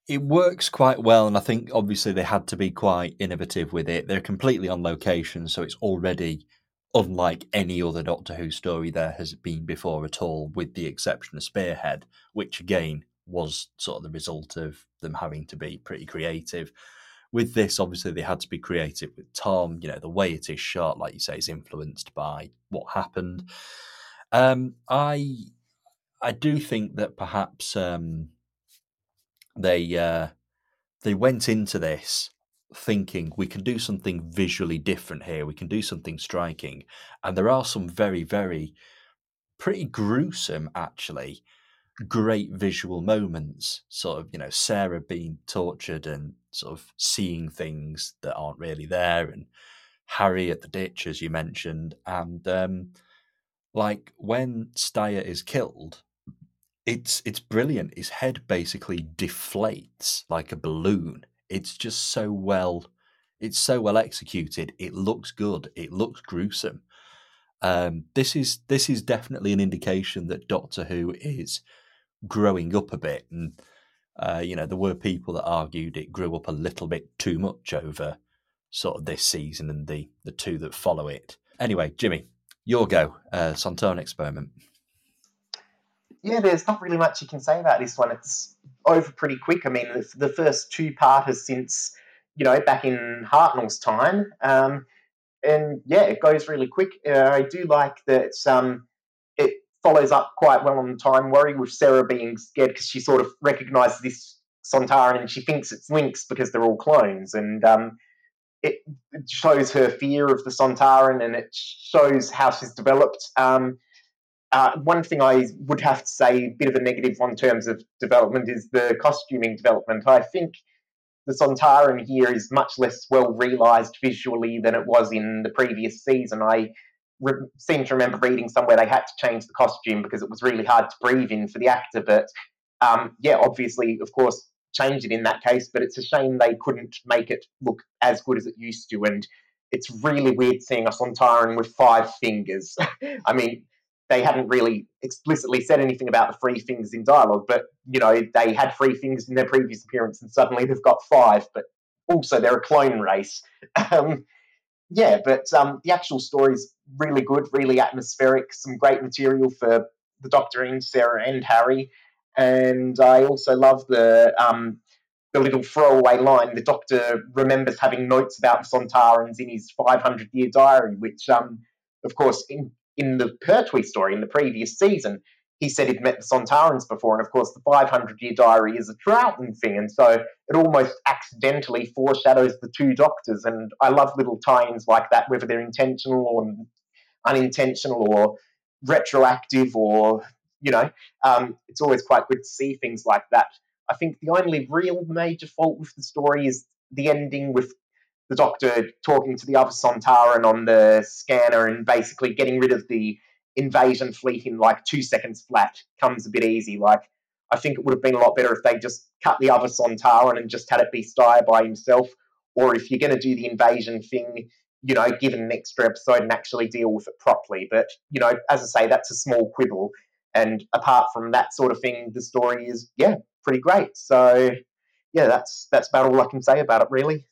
it 0.09 0.23
works 0.23 0.69
quite 0.69 1.03
well, 1.03 1.27
and 1.27 1.37
I 1.37 1.41
think 1.41 1.71
obviously 1.73 2.13
they 2.13 2.25
had 2.25 2.47
to 2.49 2.57
be 2.57 2.71
quite 2.71 3.15
innovative 3.19 3.73
with 3.73 3.89
it. 3.89 4.09
They're 4.09 4.21
completely 4.21 4.69
on 4.69 4.83
location, 4.83 5.49
so 5.49 5.63
it's 5.63 5.77
already 5.77 6.47
unlike 6.95 7.47
any 7.53 7.83
other 7.83 8.03
Doctor 8.03 8.35
Who 8.35 8.51
story 8.51 8.91
there 8.91 9.13
has 9.19 9.35
been 9.35 9.65
before 9.67 10.05
at 10.05 10.23
all, 10.23 10.49
with 10.55 10.75
the 10.75 10.87
exception 10.87 11.37
of 11.37 11.43
Spearhead, 11.45 12.07
which 12.33 12.61
again 12.61 13.05
was 13.27 13.69
sort 13.79 13.99
of 13.99 14.03
the 14.05 14.11
result 14.11 14.57
of 14.57 14.85
them 15.01 15.15
having 15.15 15.47
to 15.47 15.57
be 15.57 15.79
pretty 15.79 16.07
creative. 16.07 16.71
with 17.33 17.55
this, 17.55 17.81
obviously, 17.81 18.13
they 18.13 18.23
had 18.23 18.41
to 18.41 18.49
be 18.49 18.59
creative 18.59 19.11
with 19.17 19.33
Tom. 19.33 19.79
You 19.83 19.89
know, 19.89 19.99
the 19.99 20.09
way 20.09 20.33
it 20.33 20.49
is 20.51 20.61
shot, 20.61 20.99
like 20.99 21.15
you 21.15 21.21
say, 21.21 21.37
is 21.39 21.49
influenced 21.49 22.15
by 22.15 22.51
what 22.71 22.93
happened. 22.95 23.51
Um, 24.33 24.75
I 24.89 25.37
I 26.23 26.33
do 26.33 26.59
think 26.59 26.97
that 26.97 27.17
perhaps 27.17 27.77
um, 27.77 28.31
they 29.57 29.97
uh, 29.97 30.29
they 31.03 31.15
went 31.15 31.49
into 31.49 31.79
this 31.79 32.31
thinking 32.75 33.33
we 33.37 33.47
can 33.47 33.63
do 33.63 33.79
something 33.79 34.31
visually 34.31 34.79
different 34.79 35.25
here. 35.25 35.47
We 35.47 35.55
can 35.55 35.69
do 35.69 35.83
something 35.83 36.19
striking, 36.19 36.85
and 37.23 37.37
there 37.37 37.49
are 37.49 37.65
some 37.65 37.89
very 37.89 38.23
very 38.23 38.75
pretty 39.59 39.85
gruesome 39.85 40.71
actually 40.75 41.43
great 42.09 42.51
visual 42.51 43.01
moments 43.01 43.83
sort 43.89 44.19
of 44.19 44.29
you 44.33 44.39
know 44.39 44.51
sarah 44.51 45.01
being 45.01 45.39
tortured 45.47 46.07
and 46.07 46.35
sort 46.51 46.73
of 46.73 46.93
seeing 46.97 47.49
things 47.49 48.15
that 48.21 48.35
aren't 48.35 48.59
really 48.59 48.85
there 48.85 49.29
and 49.29 49.47
harry 50.07 50.51
at 50.51 50.61
the 50.61 50.69
ditch 50.69 51.07
as 51.07 51.23
you 51.23 51.31
mentioned 51.31 51.95
and 52.07 52.47
um 52.49 52.89
like 53.73 54.13
when 54.17 54.67
Styre 54.77 55.23
is 55.23 55.43
killed 55.43 56.03
it's 56.85 57.23
it's 57.25 57.41
brilliant 57.41 57.97
his 57.97 58.09
head 58.09 58.43
basically 58.49 58.99
deflates 59.17 60.25
like 60.29 60.51
a 60.51 60.57
balloon 60.57 61.25
it's 61.55 61.77
just 61.77 62.01
so 62.09 62.33
well 62.33 62.87
it's 63.41 63.59
so 63.59 63.81
well 63.81 63.97
executed 63.97 64.73
it 64.79 64.95
looks 64.95 65.31
good 65.31 65.71
it 65.75 65.93
looks 65.93 66.21
gruesome 66.21 66.83
um, 67.65 68.05
this 68.13 68.37
is 68.37 68.59
this 68.69 68.91
is 68.91 69.01
definitely 69.01 69.51
an 69.55 69.59
indication 69.59 70.29
that 70.29 70.49
Doctor 70.49 70.85
Who 70.85 71.15
is 71.19 71.63
growing 72.29 72.77
up 72.77 72.93
a 72.93 72.99
bit, 72.99 73.27
and 73.31 73.59
uh, 74.19 74.43
you 74.45 74.55
know 74.55 74.67
there 74.67 74.77
were 74.77 74.95
people 74.95 75.33
that 75.33 75.45
argued 75.45 75.97
it 75.97 76.13
grew 76.13 76.37
up 76.37 76.47
a 76.47 76.53
little 76.53 76.87
bit 76.87 77.19
too 77.19 77.39
much 77.39 77.73
over 77.73 78.19
sort 78.71 78.99
of 78.99 79.07
this 79.07 79.25
season 79.25 79.71
and 79.71 79.87
the 79.87 80.11
the 80.25 80.31
two 80.31 80.59
that 80.59 80.75
follow 80.75 81.09
it. 81.09 81.39
Anyway, 81.59 81.91
Jimmy, 81.97 82.27
your 82.67 82.87
go, 82.87 83.17
uh, 83.33 83.55
experiment. 83.99 84.51
Yeah, 86.25 86.41
there's 86.41 86.67
not 86.67 86.81
really 86.81 86.97
much 86.97 87.21
you 87.21 87.29
can 87.29 87.39
say 87.39 87.61
about 87.61 87.81
this 87.81 87.99
one. 87.99 88.11
It's 88.11 88.57
over 88.87 89.13
pretty 89.13 89.37
quick. 89.37 89.67
I 89.67 89.69
mean, 89.69 89.87
the, 89.93 90.09
the 90.17 90.29
first 90.31 90.73
two 90.73 90.95
parters 90.95 91.47
since 91.47 91.95
you 92.35 92.45
know 92.45 92.59
back 92.61 92.85
in 92.85 93.27
Hartnell's 93.31 93.79
time. 93.79 94.33
Um, 94.41 94.87
and 95.47 95.83
yeah, 95.85 96.03
it 96.05 96.21
goes 96.21 96.49
really 96.49 96.67
quick. 96.67 96.93
Uh, 97.07 97.29
I 97.31 97.43
do 97.43 97.65
like 97.65 97.99
that 98.07 98.33
um, 98.47 98.89
it 99.37 99.53
follows 99.83 100.11
up 100.13 100.33
quite 100.39 100.65
well 100.65 100.79
on 100.79 100.93
the 100.93 100.99
Time 100.99 101.31
Warrior 101.31 101.59
with 101.59 101.73
Sarah 101.73 102.05
being 102.05 102.39
scared 102.39 102.71
because 102.71 102.87
she 102.87 103.01
sort 103.01 103.21
of 103.21 103.29
recognizes 103.43 104.01
this 104.01 104.41
Sontaran 104.65 105.21
and 105.21 105.31
she 105.31 105.43
thinks 105.43 105.73
it's 105.73 105.91
Linx 105.91 106.23
because 106.27 106.51
they're 106.51 106.63
all 106.63 106.79
clones. 106.79 107.35
And 107.35 107.63
um, 107.65 107.99
it, 108.63 108.77
it, 109.13 109.29
shows 109.29 109.71
her 109.73 109.91
fear 109.91 110.27
of 110.27 110.43
the 110.45 110.51
Sontaran 110.51 111.23
and 111.23 111.37
it 111.37 111.49
shows 111.53 112.31
how 112.31 112.51
she's 112.51 112.73
developed. 112.73 113.29
Um, 113.37 113.79
uh, 114.55 114.71
one 114.85 115.03
thing 115.03 115.21
I 115.21 115.49
would 115.67 115.81
have 115.81 116.05
to 116.05 116.09
say, 116.09 116.45
a 116.45 116.55
bit 116.57 116.69
of 116.69 116.77
a 116.77 116.81
negative 116.81 117.17
on 117.21 117.35
terms 117.35 117.67
of 117.67 117.83
development, 118.01 118.49
is 118.49 118.69
the 118.71 118.97
costuming 119.03 119.57
development. 119.57 120.05
I 120.07 120.21
think 120.21 120.55
the 121.27 121.35
Sontaran 121.35 122.07
here 122.07 122.33
is 122.33 122.53
much 122.53 122.75
less 122.79 123.05
well 123.11 123.33
realised 123.33 123.97
visually 124.01 124.61
than 124.63 124.77
it 124.77 124.87
was 124.87 125.11
in 125.11 125.43
the 125.43 125.51
previous 125.51 126.05
season. 126.05 126.41
I 126.41 126.69
re- 127.21 127.49
seem 127.59 127.85
to 127.87 127.95
remember 127.95 128.17
reading 128.23 128.49
somewhere 128.49 128.77
they 128.77 128.87
had 128.87 129.01
to 129.01 129.27
change 129.27 129.45
the 129.45 129.55
costume 129.55 130.03
because 130.03 130.23
it 130.23 130.31
was 130.31 130.41
really 130.41 130.65
hard 130.65 130.89
to 130.89 130.97
breathe 131.01 131.33
in 131.33 131.49
for 131.49 131.59
the 131.59 131.67
actor. 131.67 132.01
But 132.01 132.27
um, 132.81 133.17
yeah, 133.19 133.39
obviously, 133.43 133.99
of 134.01 134.13
course, 134.13 134.51
change 134.73 135.05
it 135.05 135.11
in 135.11 135.25
that 135.25 135.43
case. 135.43 135.69
But 135.69 135.83
it's 135.83 135.99
a 135.99 136.03
shame 136.03 136.39
they 136.39 136.55
couldn't 136.61 136.95
make 137.07 137.29
it 137.29 137.45
look 137.61 137.83
as 138.03 138.21
good 138.21 138.39
as 138.39 138.47
it 138.47 138.55
used 138.57 138.89
to. 138.91 139.03
And 139.03 139.27
it's 139.73 139.91
really 140.05 140.31
weird 140.31 140.63
seeing 140.63 140.87
a 140.87 140.91
Sontaran 140.91 141.57
with 141.57 141.75
five 141.75 142.15
fingers. 142.23 142.77
I 143.27 143.33
mean, 143.33 143.65
they 144.15 144.23
hadn't 144.23 144.49
really 144.49 144.87
explicitly 145.03 145.61
said 145.61 145.81
anything 145.81 146.09
about 146.09 146.31
the 146.31 146.39
free 146.41 146.61
things 146.61 146.95
in 146.95 147.05
dialogue, 147.05 147.45
but 147.49 147.65
you 147.91 147.99
know 147.99 148.23
they 148.35 148.53
had 148.53 148.75
free 148.75 148.95
things 148.95 149.29
in 149.29 149.35
their 149.35 149.47
previous 149.47 149.85
appearance, 149.85 150.23
and 150.23 150.31
suddenly 150.31 150.65
they've 150.65 150.83
got 150.83 150.99
five. 151.11 151.47
But 151.53 151.65
also 152.09 152.41
they're 152.41 152.57
a 152.57 152.61
clone 152.61 153.01
race. 153.01 153.43
Um, 153.91 154.25
yeah, 154.91 155.19
but 155.25 155.45
um, 155.57 155.81
the 155.83 155.91
actual 155.91 156.21
story 156.21 156.53
is 156.53 156.75
really 156.99 157.23
good, 157.23 157.49
really 157.53 157.81
atmospheric. 157.81 158.53
Some 158.53 158.77
great 158.77 159.03
material 159.03 159.51
for 159.59 159.87
the 160.21 160.29
Doctor 160.29 160.63
and 160.63 160.85
Sarah 160.85 161.27
and 161.27 161.43
Harry, 161.43 161.91
and 162.37 163.01
I 163.01 163.25
also 163.25 163.55
love 163.55 163.85
the 163.89 164.35
um, 164.39 164.79
the 165.33 165.41
little 165.41 165.63
throwaway 165.63 166.19
line. 166.19 166.55
The 166.55 166.63
Doctor 166.63 167.25
remembers 167.33 167.81
having 167.81 168.07
notes 168.07 168.39
about 168.39 168.63
the 168.63 168.79
Sontarans 168.79 169.41
in 169.41 169.49
his 169.49 169.73
500 169.73 170.29
year 170.33 170.49
diary, 170.53 170.95
which, 170.97 171.29
um, 171.29 171.59
of 172.05 172.15
course, 172.15 172.45
in 172.49 172.71
in 172.97 173.19
the 173.19 173.37
Pertwee 173.41 173.83
story 173.83 174.15
in 174.15 174.21
the 174.21 174.27
previous 174.27 174.79
season, 174.79 175.21
he 175.61 175.69
said 175.69 175.89
he'd 175.89 176.03
met 176.03 176.19
the 176.19 176.27
Sontarans 176.27 176.89
before, 176.89 177.17
and 177.17 177.25
of 177.25 177.31
course, 177.33 177.53
the 177.53 177.61
500 177.61 178.19
year 178.21 178.33
diary 178.35 178.77
is 178.77 178.89
a 178.89 178.95
Troughton 178.95 179.57
thing, 179.59 179.79
and 179.79 179.91
so 179.91 180.23
it 180.49 180.57
almost 180.57 180.95
accidentally 181.07 181.87
foreshadows 181.95 182.59
the 182.61 182.71
two 182.77 182.95
doctors. 182.95 183.45
And 183.45 183.73
I 183.81 183.89
love 183.91 184.13
little 184.17 184.39
tie 184.45 184.69
ins 184.69 184.87
like 184.89 185.11
that, 185.11 185.31
whether 185.31 185.47
they're 185.47 185.61
intentional 185.61 186.27
or 186.27 186.55
unintentional 187.27 188.07
or 188.13 188.37
retroactive 188.85 189.75
or, 189.75 190.23
you 190.61 190.71
know, 190.71 190.91
um, 191.25 191.57
it's 191.69 191.81
always 191.81 192.03
quite 192.03 192.29
good 192.29 192.39
to 192.39 192.49
see 192.49 192.77
things 192.77 193.05
like 193.07 193.25
that. 193.31 193.47
I 193.89 193.95
think 193.95 194.19
the 194.21 194.31
only 194.31 194.67
real 194.69 195.05
major 195.07 195.47
fault 195.47 195.79
with 195.79 195.95
the 195.97 196.03
story 196.03 196.47
is 196.47 196.67
the 196.91 197.09
ending 197.09 197.53
with 197.53 197.73
the 198.31 198.37
Doctor 198.37 198.91
talking 199.05 199.37
to 199.37 199.47
the 199.47 199.57
other 199.57 199.71
Sontaran 199.71 200.45
on 200.45 200.65
the 200.65 201.05
scanner 201.07 201.67
and 201.67 201.85
basically 201.85 202.35
getting 202.35 202.59
rid 202.59 202.73
of 202.73 202.87
the 202.89 203.19
invasion 203.57 204.13
fleet 204.13 204.47
in 204.47 204.59
like 204.59 204.85
two 204.85 205.03
seconds 205.03 205.45
flat 205.49 205.77
comes 206.01 206.27
a 206.27 206.31
bit 206.31 206.45
easy. 206.45 206.79
Like, 206.79 207.03
I 207.51 207.57
think 207.57 207.79
it 207.79 207.85
would 207.85 207.95
have 207.95 208.03
been 208.03 208.15
a 208.15 208.19
lot 208.19 208.37
better 208.37 208.53
if 208.53 208.63
they 208.65 208.79
just 208.79 209.09
cut 209.23 209.39
the 209.41 209.51
other 209.51 209.69
Sontaran 209.69 210.39
and 210.39 210.51
just 210.51 210.71
had 210.71 210.81
it 210.81 210.91
be 210.91 211.05
Styre 211.05 211.47
by 211.47 211.63
himself. 211.63 212.09
Or 212.57 212.75
if 212.75 212.91
you're 212.91 213.01
going 213.01 213.13
to 213.13 213.19
do 213.19 213.35
the 213.35 213.49
invasion 213.51 214.01
thing, 214.03 214.49
you 214.83 214.95
know, 214.95 215.09
give 215.21 215.35
an 215.35 215.51
extra 215.53 215.87
episode 215.87 216.23
and 216.23 216.33
actually 216.33 216.69
deal 216.69 216.93
with 216.93 217.09
it 217.09 217.19
properly. 217.19 217.69
But, 217.71 217.87
you 218.11 218.21
know, 218.21 218.35
as 218.51 218.63
I 218.63 218.83
say, 218.83 218.87
that's 218.87 219.11
a 219.11 219.15
small 219.15 219.51
quibble. 219.55 219.91
And 220.35 220.65
apart 220.73 221.09
from 221.13 221.31
that 221.33 221.55
sort 221.55 221.73
of 221.73 221.81
thing, 221.81 222.11
the 222.13 222.23
story 222.23 222.67
is, 222.67 222.91
yeah, 222.97 223.17
pretty 223.45 223.61
great. 223.61 223.97
So, 223.97 224.51
yeah, 225.13 225.27
that's 225.27 225.69
that's 225.71 225.89
about 225.89 226.07
all 226.07 226.21
I 226.21 226.27
can 226.27 226.43
say 226.43 226.61
about 226.61 226.83
it, 226.83 226.89
really. 226.91 227.27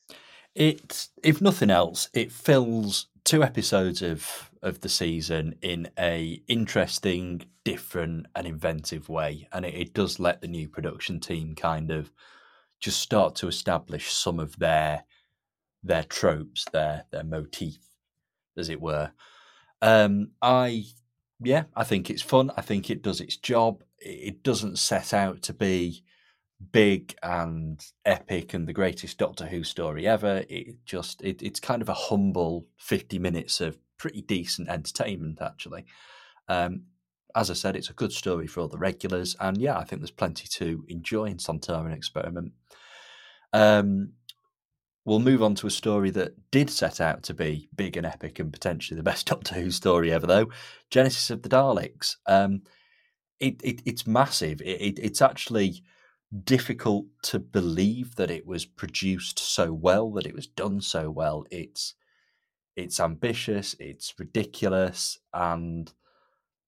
It, 0.55 1.07
if 1.23 1.41
nothing 1.41 1.69
else, 1.69 2.09
it 2.13 2.31
fills 2.31 3.07
two 3.23 3.43
episodes 3.43 4.01
of 4.01 4.51
of 4.61 4.79
the 4.79 4.89
season 4.89 5.55
in 5.61 5.89
a 5.99 6.41
interesting, 6.47 7.45
different, 7.65 8.27
and 8.35 8.47
inventive 8.47 9.09
way, 9.09 9.47
and 9.51 9.65
it, 9.65 9.73
it 9.73 9.93
does 9.93 10.19
let 10.19 10.41
the 10.41 10.47
new 10.47 10.69
production 10.69 11.19
team 11.19 11.55
kind 11.55 11.91
of 11.91 12.11
just 12.79 12.99
start 12.99 13.35
to 13.35 13.47
establish 13.47 14.11
some 14.11 14.39
of 14.39 14.57
their 14.59 15.03
their 15.83 16.03
tropes, 16.03 16.65
their 16.71 17.05
their 17.11 17.23
motif, 17.23 17.77
as 18.57 18.69
it 18.69 18.81
were. 18.81 19.11
Um, 19.81 20.31
I 20.41 20.85
yeah, 21.41 21.63
I 21.75 21.83
think 21.83 22.09
it's 22.09 22.21
fun. 22.21 22.51
I 22.55 22.61
think 22.61 22.89
it 22.89 23.01
does 23.01 23.19
its 23.19 23.37
job. 23.37 23.83
It 23.99 24.43
doesn't 24.43 24.77
set 24.77 25.13
out 25.13 25.41
to 25.43 25.53
be 25.53 26.03
big 26.71 27.15
and 27.23 27.83
epic 28.05 28.53
and 28.53 28.67
the 28.67 28.73
greatest 28.73 29.17
Doctor 29.17 29.45
Who 29.45 29.63
story 29.63 30.07
ever. 30.07 30.43
It 30.49 30.85
just 30.85 31.21
it, 31.21 31.41
it's 31.41 31.59
kind 31.59 31.81
of 31.81 31.89
a 31.89 31.93
humble 31.93 32.67
fifty 32.77 33.19
minutes 33.19 33.61
of 33.61 33.77
pretty 33.97 34.21
decent 34.21 34.69
entertainment 34.69 35.41
actually. 35.41 35.85
Um, 36.47 36.83
as 37.35 37.49
I 37.49 37.55
said, 37.55 37.75
it's 37.75 37.89
a 37.89 37.93
good 37.93 38.11
story 38.11 38.45
for 38.45 38.61
all 38.61 38.67
the 38.67 38.77
regulars, 38.77 39.35
and 39.39 39.57
yeah, 39.57 39.77
I 39.77 39.83
think 39.83 40.01
there's 40.01 40.11
plenty 40.11 40.47
to 40.47 40.85
enjoy 40.87 41.25
in 41.25 41.37
Sontaran 41.37 41.93
Experiment. 41.93 42.51
Um, 43.53 44.13
we'll 45.05 45.19
move 45.19 45.41
on 45.41 45.55
to 45.55 45.67
a 45.67 45.71
story 45.71 46.11
that 46.11 46.51
did 46.51 46.69
set 46.69 47.01
out 47.01 47.23
to 47.23 47.33
be 47.33 47.69
big 47.75 47.97
and 47.97 48.05
epic 48.05 48.39
and 48.39 48.53
potentially 48.53 48.95
the 48.95 49.03
best 49.03 49.25
Doctor 49.29 49.55
Who 49.55 49.71
story 49.71 50.11
ever, 50.11 50.27
though 50.27 50.49
Genesis 50.89 51.29
of 51.29 51.41
the 51.41 51.49
Daleks. 51.49 52.17
Um, 52.27 52.61
it, 53.39 53.59
it, 53.63 53.81
it's 53.85 54.07
massive. 54.07 54.61
It, 54.61 54.99
it's 54.99 55.21
actually 55.21 55.83
difficult 56.33 57.05
to 57.23 57.39
believe 57.39 58.15
that 58.15 58.31
it 58.31 58.45
was 58.45 58.65
produced 58.65 59.39
so 59.39 59.73
well, 59.73 60.11
that 60.13 60.25
it 60.25 60.35
was 60.35 60.47
done 60.47 60.81
so 60.81 61.09
well. 61.09 61.45
It's 61.51 61.95
it's 62.75 62.99
ambitious, 62.99 63.75
it's 63.79 64.13
ridiculous, 64.17 65.19
and 65.33 65.93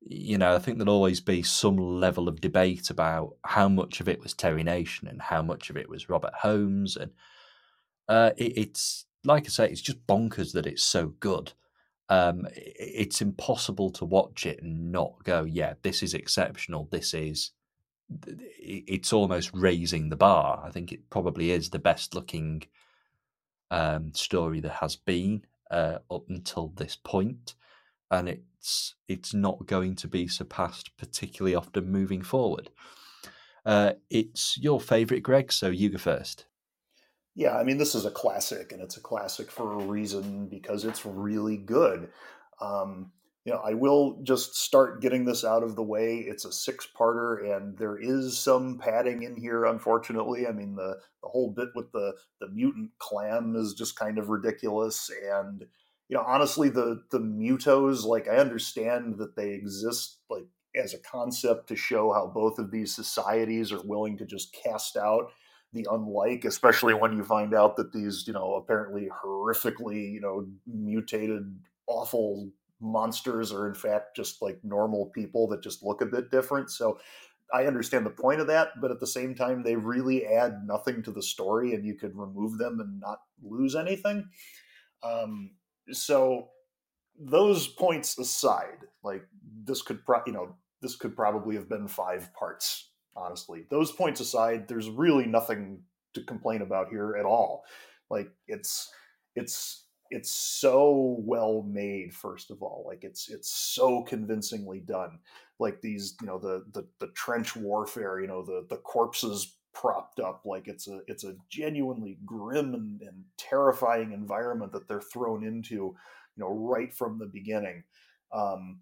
you 0.02 0.38
know, 0.38 0.56
I 0.56 0.60
think 0.60 0.78
there'll 0.78 0.94
always 0.94 1.22
be 1.22 1.42
some 1.42 1.78
level 1.78 2.28
of 2.28 2.42
debate 2.42 2.92
about 2.92 3.38
how 3.44 3.68
much 3.68 4.02
of 4.02 4.08
it 4.08 4.22
was 4.22 4.34
Terry 4.34 4.64
Nation 4.64 5.08
and 5.08 5.20
how 5.22 5.42
much 5.42 5.70
of 5.70 5.78
it 5.78 5.90
was 5.90 6.10
Robert 6.10 6.34
Holmes, 6.36 6.96
and 6.96 7.12
uh, 8.08 8.32
it, 8.38 8.58
it's 8.58 9.06
like 9.24 9.46
I 9.46 9.50
say, 9.50 9.70
it's 9.70 9.82
just 9.82 10.06
bonkers 10.08 10.54
that 10.54 10.68
it's 10.68 10.84
so 10.84 11.08
good. 11.20 11.54
Um, 12.10 12.46
it, 12.56 12.76
it's 12.78 13.22
impossible 13.22 13.90
to 13.92 14.06
watch 14.06 14.46
it 14.46 14.62
and 14.62 14.92
not 14.92 15.24
go, 15.24 15.44
yeah, 15.44 15.74
this 15.82 16.04
is 16.04 16.14
exceptional. 16.14 16.88
This 16.92 17.16
is 17.16 17.52
it's 18.10 19.14
almost 19.14 19.52
raising 19.54 20.10
the 20.10 20.16
bar. 20.16 20.64
I 20.66 20.70
think 20.70 20.92
it 20.92 21.10
probably 21.10 21.52
is 21.52 21.70
the 21.70 21.80
best 21.80 22.14
looking 22.14 22.64
um, 23.72 24.14
story 24.14 24.60
there 24.60 24.72
has 24.72 24.96
been 24.96 25.46
uh, 25.72 26.00
up 26.12 26.30
until 26.30 26.70
this 26.76 26.96
point, 26.96 27.56
and 28.12 28.30
it's 28.30 28.96
it's 29.08 29.34
not 29.34 29.66
going 29.66 29.96
to 29.96 30.08
be 30.08 30.28
surpassed 30.28 30.96
particularly 30.98 31.56
often 31.56 31.92
moving 31.92 32.22
forward. 32.22 32.70
Uh, 33.66 33.94
it's 34.10 34.58
your 34.60 34.80
favourite, 34.80 35.24
Greg, 35.24 35.52
so 35.52 35.70
you 35.70 35.90
go 35.90 35.98
first. 35.98 36.46
Yeah, 37.34 37.58
I 37.58 37.64
mean, 37.64 37.78
this 37.78 37.96
is 37.96 38.06
a 38.06 38.12
classic, 38.12 38.72
and 38.72 38.82
it's 38.82 38.98
a 38.98 39.02
classic 39.02 39.52
for 39.52 39.74
a 39.74 39.86
reason 39.86 40.48
because 40.48 40.86
it's 40.86 41.06
really 41.06 41.58
good. 41.58 42.10
Um, 42.62 43.12
you 43.46 43.54
know, 43.54 43.62
I 43.64 43.76
will 43.76 44.20
just 44.24 44.56
start 44.56 45.02
getting 45.02 45.24
this 45.26 45.46
out 45.46 45.62
of 45.62 45.76
the 45.76 45.84
way. 45.84 46.18
It's 46.18 46.46
a 46.46 46.52
six-parter, 46.52 47.56
and 47.56 47.78
there 47.78 47.98
is 47.98 48.38
some 48.38 48.80
padding 48.80 49.22
in 49.22 49.36
here. 49.36 49.66
Unfortunately, 49.66 50.48
I 50.48 50.52
mean 50.52 50.76
the 50.76 50.98
the 51.22 51.30
whole 51.30 51.52
bit 51.52 51.70
with 51.76 51.92
the 51.92 52.16
the 52.42 52.50
mutant 52.50 52.92
clam 52.98 53.56
is 53.56 53.76
just 53.76 53.96
kind 53.98 54.18
of 54.18 54.30
ridiculous, 54.30 55.12
and 55.32 55.64
you 56.10 56.18
know, 56.18 56.24
honestly, 56.26 56.70
the 56.70 57.04
the 57.12 57.20
mutos, 57.20 58.04
like 58.04 58.28
I 58.28 58.38
understand 58.38 59.20
that 59.20 59.36
they 59.36 59.52
exist, 59.52 60.20
like 60.30 60.46
as 60.76 60.94
a 60.96 61.00
concept 61.00 61.68
to 61.68 61.76
show 61.76 62.14
how 62.14 62.28
both 62.28 62.58
of 62.60 62.72
these 62.72 62.96
societies 62.96 63.72
are 63.72 63.82
willing 63.84 64.18
to 64.18 64.26
just 64.26 64.54
cast 64.54 64.98
out 64.98 65.32
the 65.72 65.88
unlike, 65.92 66.46
especially 66.46 66.94
when 66.94 67.16
you 67.16 67.24
find 67.24 67.54
out 67.54 67.76
that 67.76 67.94
these, 67.94 68.26
you 68.28 68.34
know, 68.34 68.56
apparently 68.56 69.10
horrifically, 69.24 70.12
you 70.12 70.22
know, 70.22 70.48
mutated, 70.66 71.60
awful 71.88 72.50
monsters 72.82 73.52
are 73.52 73.68
in 73.68 73.74
fact 73.74 74.16
just 74.16 74.42
like 74.42 74.60
normal 74.64 75.12
people 75.16 75.48
that 75.48 75.64
just 75.64 75.84
look 75.84 76.02
a 76.02 76.06
bit 76.06 76.32
different. 76.32 76.70
So 76.70 77.00
I 77.54 77.66
understand 77.66 78.06
the 78.06 78.12
point 78.12 78.42
of 78.42 78.48
that, 78.48 78.70
but 78.82 78.92
at 78.92 79.00
the 79.00 79.08
same 79.08 79.36
time, 79.36 79.64
they 79.64 79.76
really 79.76 80.26
add 80.26 80.64
nothing 80.66 81.04
to 81.04 81.12
the 81.12 81.22
story, 81.22 81.74
and 81.74 81.86
you 81.86 81.96
could 81.96 82.16
remove 82.16 82.58
them 82.58 82.80
and 82.80 83.00
not 83.00 83.20
lose 83.44 83.76
anything. 83.76 84.30
Um, 85.04 85.52
so 85.92 86.50
those 87.20 87.68
points 87.68 88.18
aside, 88.18 88.86
like 89.04 89.24
this 89.64 89.82
could, 89.82 90.04
pro- 90.06 90.24
you 90.26 90.34
know, 90.34 90.56
this 90.82 90.96
could 90.96 91.16
probably 91.16 91.56
have 91.56 91.70
been 91.70 91.88
five 91.88 92.34
parts. 92.34 92.92
Honestly, 93.16 93.66
those 93.70 93.92
points 93.92 94.20
aside, 94.20 94.68
there's 94.68 94.90
really 94.90 95.26
nothing 95.26 95.84
to 96.16 96.24
complain 96.24 96.62
about 96.62 96.90
here 96.90 97.16
at 97.18 97.26
all. 97.26 97.64
Like 98.10 98.30
it's 98.48 98.92
it's 99.36 99.85
it's 100.12 100.32
so 100.32 101.18
well 101.20 101.64
made 101.64 102.14
first 102.14 102.52
of 102.52 102.62
all 102.62 102.84
like 102.88 103.04
it's 103.04 103.30
it's 103.30 103.50
so 103.50 104.04
convincingly 104.04 104.80
done 104.80 105.20
like 105.60 105.82
these 105.82 106.16
you 106.22 106.28
know 106.28 106.38
the 106.38 106.64
the, 106.74 106.86
the 107.00 107.12
trench 107.14 107.56
warfare 107.56 108.20
you 108.20 108.28
know 108.28 108.44
the 108.44 108.66
the 108.70 108.78
corpses 108.78 109.58
propped 109.74 110.20
up 110.20 110.42
like 110.46 110.68
it's 110.68 110.88
a 110.88 111.02
it's 111.08 111.24
a 111.24 111.36
genuinely 111.50 112.18
grim 112.26 112.74
and, 112.74 113.02
and 113.02 113.24
terrifying 113.38 114.12
environment 114.14 114.72
that 114.72 114.88
they're 114.88 115.02
thrown 115.02 115.44
into 115.44 115.74
you 115.76 115.96
know 116.38 116.50
right 116.50 116.94
from 116.94 117.18
the 117.18 117.26
beginning 117.26 117.84
um 118.32 118.80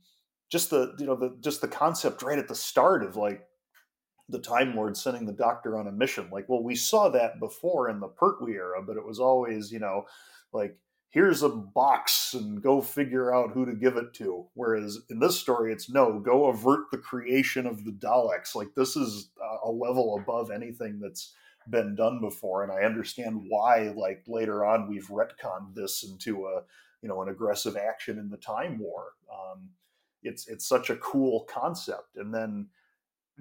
just 0.51 0.69
the 0.69 0.93
you 0.99 1.05
know 1.05 1.15
the 1.15 1.35
just 1.41 1.61
the 1.61 1.67
concept 1.67 2.21
right 2.21 2.37
at 2.37 2.47
the 2.47 2.55
start 2.55 3.03
of 3.03 3.15
like 3.15 3.47
the 4.29 4.39
Time 4.39 4.75
Lord 4.75 4.95
sending 4.95 5.25
the 5.25 5.33
Doctor 5.33 5.77
on 5.77 5.87
a 5.87 5.91
mission. 5.91 6.29
Like, 6.31 6.47
well, 6.47 6.63
we 6.63 6.75
saw 6.75 7.09
that 7.09 7.39
before 7.39 7.89
in 7.89 7.99
the 7.99 8.07
Pertwee 8.07 8.53
era, 8.53 8.81
but 8.81 8.95
it 8.95 9.05
was 9.05 9.19
always 9.19 9.71
you 9.71 9.79
know 9.79 10.05
like 10.53 10.77
here's 11.13 11.43
a 11.43 11.49
box 11.49 12.33
and 12.33 12.61
go 12.61 12.81
figure 12.81 13.33
out 13.33 13.51
who 13.51 13.67
to 13.67 13.73
give 13.73 13.97
it 13.97 14.13
to. 14.15 14.47
Whereas 14.55 14.97
in 15.11 15.19
this 15.19 15.39
story, 15.39 15.71
it's 15.71 15.87
no, 15.87 16.19
go 16.19 16.47
avert 16.47 16.89
the 16.91 16.97
creation 16.97 17.67
of 17.67 17.85
the 17.85 17.91
Daleks. 17.91 18.55
Like 18.55 18.73
this 18.75 18.95
is 18.95 19.29
a 19.63 19.69
level 19.69 20.19
above 20.19 20.49
anything 20.49 20.99
that's 20.99 21.35
been 21.69 21.95
done 21.95 22.19
before, 22.19 22.63
and 22.63 22.71
I 22.71 22.81
understand 22.81 23.45
why. 23.47 23.93
Like 23.95 24.23
later 24.27 24.65
on, 24.65 24.89
we've 24.89 25.07
retconned 25.07 25.75
this 25.75 26.03
into 26.03 26.47
a 26.47 26.63
you 27.01 27.09
know 27.09 27.21
an 27.21 27.29
aggressive 27.29 27.77
action 27.77 28.17
in 28.17 28.29
the 28.29 28.37
Time 28.37 28.79
War. 28.79 29.11
Um, 29.31 29.69
it's 30.23 30.47
it's 30.47 30.67
such 30.67 30.89
a 30.89 30.95
cool 30.97 31.41
concept 31.41 32.15
and 32.15 32.33
then 32.33 32.67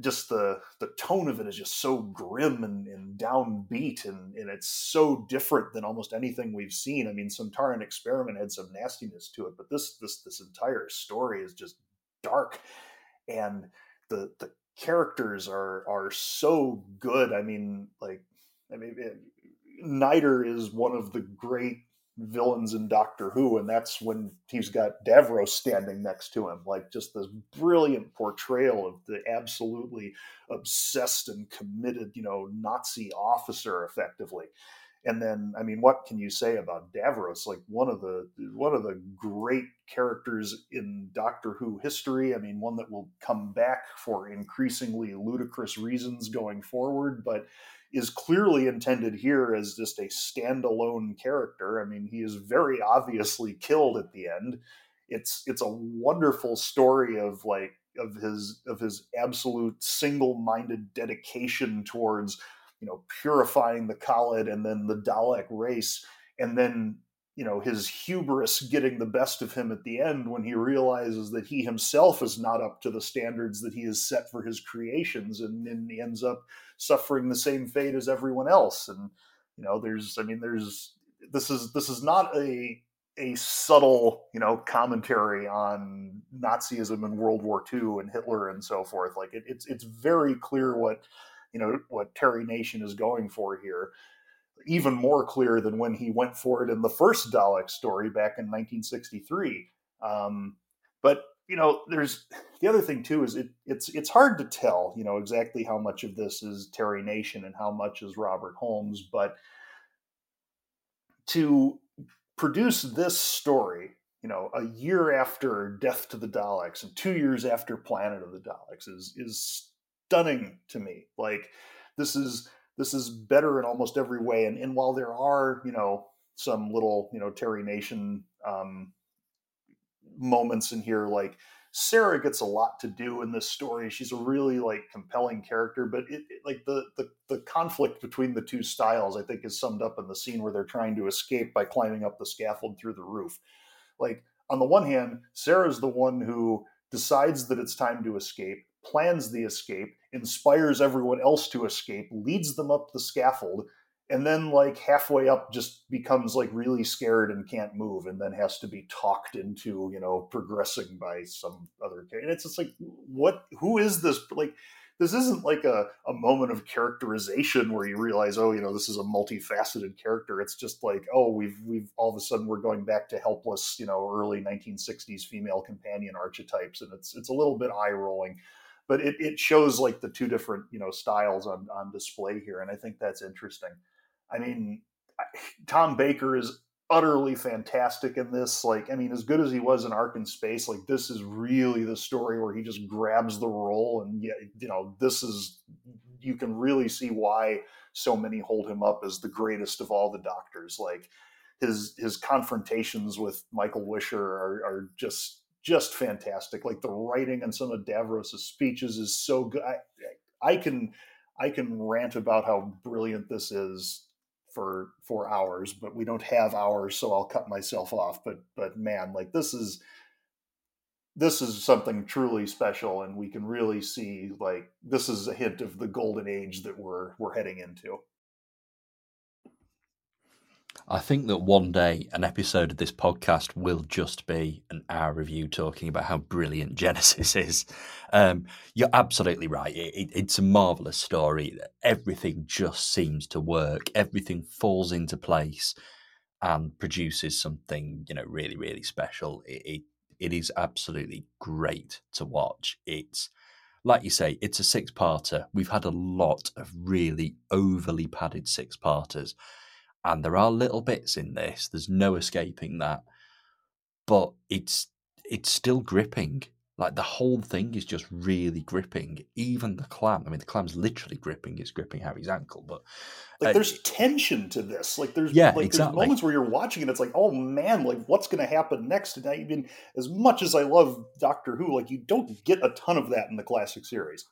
just 0.00 0.28
the 0.28 0.60
the 0.80 0.90
tone 0.98 1.28
of 1.28 1.38
it 1.38 1.46
is 1.46 1.56
just 1.56 1.80
so 1.80 1.98
grim 1.98 2.64
and, 2.64 2.86
and 2.86 3.18
downbeat 3.18 4.04
and, 4.04 4.34
and 4.34 4.48
it's 4.48 4.68
so 4.68 5.26
different 5.28 5.72
than 5.72 5.84
almost 5.84 6.12
anything 6.12 6.52
we've 6.52 6.72
seen. 6.72 7.08
I 7.08 7.12
mean, 7.12 7.28
Sontaran 7.28 7.82
experiment 7.82 8.38
had 8.38 8.50
some 8.50 8.72
nastiness 8.72 9.28
to 9.36 9.46
it, 9.46 9.54
but 9.56 9.68
this 9.68 9.96
this 9.96 10.22
this 10.22 10.40
entire 10.40 10.88
story 10.88 11.42
is 11.42 11.54
just 11.54 11.76
dark 12.22 12.60
and 13.28 13.66
the 14.08 14.32
the 14.38 14.50
characters 14.76 15.48
are 15.48 15.84
are 15.88 16.10
so 16.10 16.84
good. 16.98 17.32
I 17.32 17.42
mean, 17.42 17.88
like 18.00 18.22
I 18.72 18.76
mean, 18.76 18.96
it, 18.98 19.20
Nyder 19.84 20.46
is 20.46 20.70
one 20.70 20.96
of 20.96 21.12
the 21.12 21.20
great 21.20 21.84
villains 22.18 22.74
in 22.74 22.88
Doctor 22.88 23.30
Who, 23.30 23.58
and 23.58 23.68
that's 23.68 24.00
when 24.00 24.30
he's 24.46 24.68
got 24.68 25.04
Davros 25.06 25.48
standing 25.48 26.02
next 26.02 26.32
to 26.34 26.48
him, 26.48 26.60
like 26.66 26.92
just 26.92 27.14
this 27.14 27.26
brilliant 27.58 28.12
portrayal 28.14 28.86
of 28.86 28.94
the 29.06 29.22
absolutely 29.28 30.12
obsessed 30.50 31.28
and 31.28 31.48
committed, 31.50 32.12
you 32.14 32.22
know, 32.22 32.48
Nazi 32.52 33.12
officer, 33.12 33.84
effectively. 33.84 34.46
And 35.04 35.20
then, 35.20 35.52
I 35.58 35.64
mean, 35.64 35.80
what 35.80 36.06
can 36.06 36.18
you 36.18 36.30
say 36.30 36.56
about 36.56 36.92
Davros? 36.92 37.46
Like 37.46 37.58
one 37.68 37.88
of 37.88 38.00
the 38.00 38.28
one 38.54 38.72
of 38.72 38.84
the 38.84 39.02
great 39.16 39.64
characters 39.88 40.66
in 40.70 41.10
Doctor 41.12 41.54
Who 41.58 41.80
history. 41.82 42.34
I 42.34 42.38
mean, 42.38 42.60
one 42.60 42.76
that 42.76 42.90
will 42.90 43.10
come 43.20 43.52
back 43.52 43.86
for 43.96 44.30
increasingly 44.30 45.14
ludicrous 45.14 45.76
reasons 45.76 46.28
going 46.28 46.62
forward, 46.62 47.24
but 47.24 47.46
is 47.92 48.10
clearly 48.10 48.68
intended 48.68 49.14
here 49.14 49.54
as 49.54 49.74
just 49.74 49.98
a 49.98 50.04
standalone 50.04 51.20
character. 51.20 51.80
I 51.80 51.84
mean, 51.84 52.06
he 52.06 52.18
is 52.18 52.36
very 52.36 52.80
obviously 52.80 53.54
killed 53.54 53.98
at 53.98 54.12
the 54.12 54.28
end. 54.28 54.60
It's 55.08 55.42
it's 55.46 55.62
a 55.62 55.68
wonderful 55.68 56.56
story 56.56 57.18
of 57.20 57.44
like 57.44 57.72
of 57.98 58.14
his 58.14 58.62
of 58.66 58.80
his 58.80 59.08
absolute 59.18 59.82
single-minded 59.82 60.94
dedication 60.94 61.84
towards 61.84 62.40
you 62.82 62.88
know 62.88 63.04
purifying 63.22 63.86
the 63.86 63.94
Kaled 63.94 64.48
and 64.48 64.66
then 64.66 64.88
the 64.88 64.96
Dalek 64.96 65.46
race, 65.48 66.04
and 66.40 66.58
then 66.58 66.98
you 67.36 67.44
know 67.44 67.60
his 67.60 67.88
hubris 67.88 68.60
getting 68.60 68.98
the 68.98 69.06
best 69.06 69.40
of 69.40 69.54
him 69.54 69.70
at 69.70 69.84
the 69.84 70.00
end 70.00 70.28
when 70.28 70.42
he 70.42 70.54
realizes 70.54 71.30
that 71.30 71.46
he 71.46 71.62
himself 71.62 72.22
is 72.22 72.38
not 72.38 72.60
up 72.60 72.82
to 72.82 72.90
the 72.90 73.00
standards 73.00 73.62
that 73.62 73.72
he 73.72 73.84
has 73.84 74.04
set 74.04 74.30
for 74.30 74.42
his 74.42 74.60
creations 74.60 75.40
and 75.40 75.66
then 75.66 75.86
he 75.88 76.00
ends 76.00 76.22
up 76.22 76.42
suffering 76.76 77.28
the 77.28 77.36
same 77.36 77.66
fate 77.66 77.94
as 77.94 78.08
everyone 78.08 78.48
else. 78.48 78.88
And 78.88 79.08
you 79.56 79.64
know 79.64 79.78
there's 79.78 80.18
i 80.18 80.22
mean 80.22 80.40
there's 80.40 80.94
this 81.30 81.50
is 81.50 81.72
this 81.72 81.88
is 81.88 82.02
not 82.02 82.36
a 82.36 82.82
a 83.18 83.34
subtle 83.34 84.24
you 84.32 84.40
know 84.40 84.56
commentary 84.56 85.46
on 85.46 86.22
nazism 86.40 87.04
and 87.04 87.16
world 87.16 87.42
war 87.42 87.62
ii 87.72 87.78
and 87.78 88.10
hitler 88.10 88.48
and 88.48 88.64
so 88.64 88.82
forth. 88.82 89.16
Like 89.16 89.32
it, 89.34 89.44
it's 89.46 89.66
it's 89.66 89.84
very 89.84 90.34
clear 90.34 90.76
what 90.76 91.06
you 91.52 91.60
know 91.60 91.78
what 91.88 92.14
terry 92.14 92.44
nation 92.44 92.82
is 92.82 92.94
going 92.94 93.28
for 93.28 93.58
here 93.62 93.90
even 94.66 94.94
more 94.94 95.24
clear 95.24 95.60
than 95.60 95.78
when 95.78 95.94
he 95.94 96.10
went 96.10 96.36
for 96.36 96.62
it 96.62 96.70
in 96.70 96.82
the 96.82 96.88
first 96.88 97.32
Dalek 97.32 97.70
story 97.70 98.08
back 98.10 98.38
in 98.38 98.46
1963. 98.46 99.68
Um, 100.00 100.56
but 101.02 101.24
you 101.48 101.56
know, 101.56 101.82
there's 101.88 102.26
the 102.60 102.68
other 102.68 102.80
thing 102.80 103.02
too 103.02 103.24
is 103.24 103.36
it, 103.36 103.48
it's 103.66 103.88
it's 103.90 104.08
hard 104.08 104.38
to 104.38 104.44
tell, 104.44 104.94
you 104.96 105.04
know, 105.04 105.18
exactly 105.18 105.64
how 105.64 105.78
much 105.78 106.04
of 106.04 106.16
this 106.16 106.42
is 106.42 106.68
Terry 106.72 107.02
Nation 107.02 107.44
and 107.44 107.54
how 107.58 107.70
much 107.70 108.02
is 108.02 108.16
Robert 108.16 108.54
Holmes. 108.56 109.02
But 109.12 109.36
to 111.28 111.78
produce 112.36 112.82
this 112.82 113.18
story, 113.18 113.90
you 114.22 114.28
know, 114.28 114.50
a 114.54 114.64
year 114.64 115.12
after 115.12 115.76
Death 115.80 116.08
to 116.10 116.16
the 116.16 116.28
Daleks 116.28 116.84
and 116.84 116.94
two 116.96 117.16
years 117.16 117.44
after 117.44 117.76
Planet 117.76 118.22
of 118.22 118.32
the 118.32 118.38
Daleks 118.38 118.88
is 118.88 119.14
is 119.16 119.71
stunning 120.12 120.58
to 120.68 120.78
me. 120.78 121.06
Like 121.16 121.48
this 121.96 122.14
is 122.16 122.48
this 122.76 122.92
is 122.92 123.08
better 123.08 123.58
in 123.58 123.64
almost 123.64 123.96
every 123.96 124.20
way. 124.20 124.44
And, 124.44 124.58
and 124.58 124.74
while 124.74 124.92
there 124.92 125.14
are, 125.14 125.62
you 125.64 125.72
know, 125.72 126.06
some 126.36 126.70
little, 126.70 127.10
you 127.12 127.20
know, 127.20 127.30
Terry 127.30 127.62
Nation 127.62 128.24
um, 128.46 128.92
moments 130.18 130.72
in 130.72 130.82
here, 130.82 131.06
like 131.06 131.38
Sarah 131.72 132.20
gets 132.22 132.40
a 132.40 132.44
lot 132.44 132.78
to 132.80 132.88
do 132.88 133.22
in 133.22 133.32
this 133.32 133.48
story. 133.48 133.88
She's 133.88 134.12
a 134.12 134.16
really 134.16 134.58
like 134.58 134.82
compelling 134.92 135.40
character, 135.40 135.86
but 135.86 136.00
it, 136.10 136.22
it, 136.28 136.42
like 136.44 136.62
the, 136.66 136.84
the 136.98 137.08
the 137.30 137.38
conflict 137.40 138.02
between 138.02 138.34
the 138.34 138.42
two 138.42 138.62
styles, 138.62 139.16
I 139.16 139.22
think, 139.22 139.46
is 139.46 139.58
summed 139.58 139.80
up 139.80 139.96
in 139.98 140.08
the 140.08 140.16
scene 140.16 140.42
where 140.42 140.52
they're 140.52 140.64
trying 140.64 140.94
to 140.96 141.06
escape 141.06 141.54
by 141.54 141.64
climbing 141.64 142.04
up 142.04 142.18
the 142.18 142.26
scaffold 142.26 142.78
through 142.78 142.94
the 142.94 143.02
roof. 143.02 143.38
Like 143.98 144.24
on 144.50 144.58
the 144.58 144.66
one 144.66 144.84
hand, 144.84 145.20
Sarah's 145.32 145.80
the 145.80 145.88
one 145.88 146.20
who 146.20 146.66
decides 146.90 147.48
that 147.48 147.58
it's 147.58 147.74
time 147.74 148.04
to 148.04 148.16
escape, 148.16 148.66
plans 148.84 149.30
the 149.30 149.44
escape, 149.44 149.96
inspires 150.12 150.80
everyone 150.80 151.20
else 151.20 151.48
to 151.48 151.64
escape, 151.64 152.08
leads 152.10 152.56
them 152.56 152.70
up 152.70 152.92
the 152.92 153.00
scaffold, 153.00 153.66
and 154.10 154.26
then 154.26 154.50
like 154.50 154.78
halfway 154.78 155.28
up 155.28 155.52
just 155.52 155.88
becomes 155.90 156.34
like 156.34 156.50
really 156.52 156.84
scared 156.84 157.30
and 157.30 157.48
can't 157.48 157.74
move 157.74 158.06
and 158.06 158.20
then 158.20 158.32
has 158.32 158.58
to 158.58 158.66
be 158.66 158.86
talked 158.90 159.36
into, 159.36 159.90
you 159.92 160.00
know, 160.00 160.28
progressing 160.30 160.98
by 161.00 161.24
some 161.24 161.68
other 161.84 162.06
and 162.12 162.30
it's 162.30 162.44
just 162.44 162.58
like 162.58 162.72
what 162.78 163.44
who 163.58 163.78
is 163.78 164.02
this 164.02 164.18
like 164.32 164.54
this 164.98 165.14
isn't 165.14 165.44
like 165.44 165.64
a, 165.64 165.86
a 166.06 166.12
moment 166.12 166.52
of 166.52 166.64
characterization 166.64 167.72
where 167.72 167.86
you 167.86 167.96
realize, 167.96 168.38
oh, 168.38 168.52
you 168.52 168.60
know, 168.60 168.72
this 168.72 168.88
is 168.88 168.98
a 168.98 169.02
multifaceted 169.02 170.00
character. 170.00 170.40
It's 170.40 170.54
just 170.54 170.84
like, 170.84 171.06
oh, 171.12 171.32
we've 171.32 171.56
we've 171.66 171.90
all 171.96 172.10
of 172.10 172.16
a 172.16 172.20
sudden 172.20 172.46
we're 172.46 172.58
going 172.58 172.84
back 172.84 173.08
to 173.08 173.18
helpless, 173.18 173.76
you 173.80 173.86
know, 173.86 174.08
early 174.14 174.42
1960s 174.42 175.24
female 175.24 175.60
companion 175.60 176.14
archetypes, 176.14 176.82
and 176.82 176.92
it's 176.92 177.16
it's 177.16 177.30
a 177.30 177.34
little 177.34 177.58
bit 177.58 177.70
eye 177.70 177.90
rolling, 177.90 178.38
but 178.88 179.00
it, 179.00 179.16
it 179.18 179.38
shows 179.38 179.78
like 179.78 180.00
the 180.00 180.08
two 180.08 180.28
different 180.28 180.64
you 180.70 180.78
know 180.78 180.90
styles 180.90 181.46
on 181.46 181.68
on 181.74 181.92
display 181.92 182.40
here, 182.40 182.60
and 182.60 182.70
I 182.70 182.74
think 182.74 182.98
that's 182.98 183.22
interesting. 183.22 183.70
I 184.30 184.38
mean, 184.38 184.82
Tom 185.66 185.96
Baker 185.96 186.36
is 186.36 186.60
utterly 186.90 187.34
fantastic 187.34 188.18
in 188.18 188.30
this. 188.30 188.64
Like, 188.64 188.90
I 188.92 188.96
mean, 188.96 189.12
as 189.12 189.24
good 189.24 189.40
as 189.40 189.50
he 189.50 189.60
was 189.60 189.84
in 189.84 189.92
Ark 189.92 190.14
in 190.16 190.26
Space, 190.26 190.68
like 190.68 190.86
this 190.86 191.08
is 191.10 191.22
really 191.22 191.84
the 191.84 191.96
story 191.96 192.40
where 192.40 192.54
he 192.54 192.62
just 192.62 192.86
grabs 192.86 193.38
the 193.38 193.48
role, 193.48 194.02
and 194.02 194.22
yeah, 194.22 194.32
you 194.58 194.68
know, 194.68 194.94
this 195.00 195.22
is 195.22 195.60
you 196.20 196.36
can 196.36 196.56
really 196.56 196.88
see 196.88 197.08
why 197.08 197.60
so 197.94 198.16
many 198.16 198.38
hold 198.38 198.70
him 198.70 198.82
up 198.82 199.02
as 199.04 199.20
the 199.20 199.28
greatest 199.28 199.80
of 199.80 199.90
all 199.90 200.10
the 200.10 200.18
Doctors. 200.18 200.78
Like 200.78 201.08
his 201.60 201.94
his 201.96 202.16
confrontations 202.16 203.18
with 203.18 203.44
Michael 203.52 203.86
Wisher 203.86 204.22
are, 204.22 204.62
are 204.64 204.90
just 204.96 205.41
just 205.62 205.94
fantastic. 205.94 206.64
Like 206.64 206.80
the 206.80 206.90
writing 206.90 207.42
and 207.42 207.54
some 207.54 207.70
of 207.70 207.84
Davros's 207.84 208.44
speeches 208.46 208.98
is 208.98 209.16
so 209.16 209.44
good. 209.44 209.62
I, 209.62 209.76
I 210.42 210.56
can 210.56 210.92
I 211.40 211.50
can 211.50 211.80
rant 211.80 212.16
about 212.16 212.44
how 212.44 212.74
brilliant 212.82 213.28
this 213.28 213.50
is 213.52 214.06
for 214.52 214.90
for 215.02 215.30
hours, 215.30 215.72
but 215.72 215.94
we 215.96 216.04
don't 216.04 216.22
have 216.22 216.54
hours, 216.54 216.96
so 216.96 217.12
I'll 217.12 217.24
cut 217.24 217.48
myself 217.48 217.92
off. 217.92 218.24
But 218.24 218.42
but 218.56 218.76
man, 218.76 219.12
like 219.12 219.32
this 219.32 219.54
is 219.54 219.80
this 221.14 221.42
is 221.42 221.62
something 221.62 222.04
truly 222.04 222.46
special, 222.46 223.02
and 223.02 223.16
we 223.16 223.28
can 223.28 223.44
really 223.44 223.82
see 223.82 224.30
like 224.38 224.70
this 224.82 225.08
is 225.08 225.28
a 225.28 225.34
hint 225.34 225.60
of 225.60 225.78
the 225.78 225.88
golden 225.88 226.28
age 226.28 226.64
that 226.64 226.78
we're 226.78 227.12
we're 227.18 227.34
heading 227.34 227.58
into. 227.58 227.98
I 230.88 230.98
think 230.98 231.28
that 231.28 231.38
one 231.38 231.70
day 231.70 232.08
an 232.12 232.24
episode 232.24 232.72
of 232.72 232.76
this 232.76 232.90
podcast 232.90 233.56
will 233.56 233.80
just 233.80 234.26
be 234.26 234.64
an 234.70 234.84
hour 234.90 235.12
review 235.12 235.46
talking 235.46 235.88
about 235.88 236.04
how 236.04 236.18
brilliant 236.18 236.74
Genesis 236.76 237.36
is. 237.36 237.66
Um, 238.12 238.46
you're 238.74 238.88
absolutely 238.92 239.46
right. 239.46 239.74
It, 239.74 239.94
it, 239.94 240.10
it's 240.14 240.38
a 240.38 240.42
marvelous 240.42 240.96
story. 240.96 241.58
Everything 241.82 242.44
just 242.46 242.92
seems 242.92 243.26
to 243.28 243.40
work. 243.40 243.90
Everything 243.94 244.42
falls 244.42 244.92
into 244.92 245.16
place 245.16 245.74
and 246.40 246.76
produces 246.78 247.40
something 247.40 248.04
you 248.08 248.14
know 248.16 248.24
really 248.26 248.56
really 248.56 248.82
special. 248.82 249.42
It, 249.46 249.62
it, 249.64 249.82
it 250.18 250.32
is 250.32 250.52
absolutely 250.56 251.26
great 251.38 252.00
to 252.14 252.24
watch. 252.24 252.78
It's 252.86 253.30
like 253.84 254.04
you 254.04 254.10
say, 254.10 254.38
it's 254.40 254.60
a 254.60 254.64
six 254.64 254.90
parter. 254.90 255.46
We've 255.52 255.68
had 255.68 255.84
a 255.84 255.90
lot 255.90 256.50
of 256.56 256.70
really 256.76 257.36
overly 257.50 258.06
padded 258.06 258.48
six 258.48 258.76
parters 258.76 259.34
and 260.04 260.24
there 260.24 260.36
are 260.36 260.50
little 260.50 260.80
bits 260.80 261.16
in 261.16 261.34
this. 261.34 261.68
There's 261.68 261.88
no 261.88 262.16
escaping 262.16 262.78
that, 262.78 263.02
but 264.06 264.32
it's 264.48 264.88
it's 265.24 265.50
still 265.50 265.80
gripping. 265.80 266.44
Like 266.78 266.96
the 266.96 267.02
whole 267.02 267.40
thing 267.40 267.74
is 267.74 267.84
just 267.84 268.06
really 268.10 268.60
gripping. 268.60 269.24
Even 269.36 269.76
the 269.76 269.84
clam. 269.84 270.24
I 270.26 270.30
mean, 270.30 270.40
the 270.40 270.46
clam's 270.46 270.74
literally 270.74 271.16
gripping. 271.16 271.58
It's 271.58 271.70
gripping 271.70 272.00
Harry's 272.00 272.28
ankle, 272.28 272.64
but 272.66 272.82
like 273.40 273.50
uh, 273.50 273.52
there's 273.52 273.78
tension 273.82 274.48
to 274.50 274.62
this. 274.62 274.98
Like 274.98 275.14
there's 275.14 275.32
yeah, 275.32 275.52
like 275.54 275.66
exactly. 275.66 275.92
there's 275.92 276.02
moments 276.04 276.22
where 276.22 276.32
you're 276.32 276.50
watching 276.50 276.82
and 276.82 276.90
it's 276.90 276.98
like, 276.98 277.12
oh 277.14 277.30
man, 277.30 277.84
like 277.84 278.04
what's 278.06 278.26
going 278.26 278.44
to 278.44 278.52
happen 278.52 278.88
next? 278.88 279.16
And 279.16 279.26
I 279.26 279.36
even 279.36 279.68
as 279.96 280.08
much 280.08 280.42
as 280.42 280.54
I 280.54 280.62
love 280.62 281.04
Doctor 281.20 281.56
Who, 281.56 281.76
like 281.76 281.90
you 281.90 281.98
don't 281.98 282.42
get 282.44 282.64
a 282.64 282.70
ton 282.70 282.96
of 282.96 283.10
that 283.10 283.28
in 283.30 283.36
the 283.36 283.44
classic 283.44 283.84
series. 283.84 284.24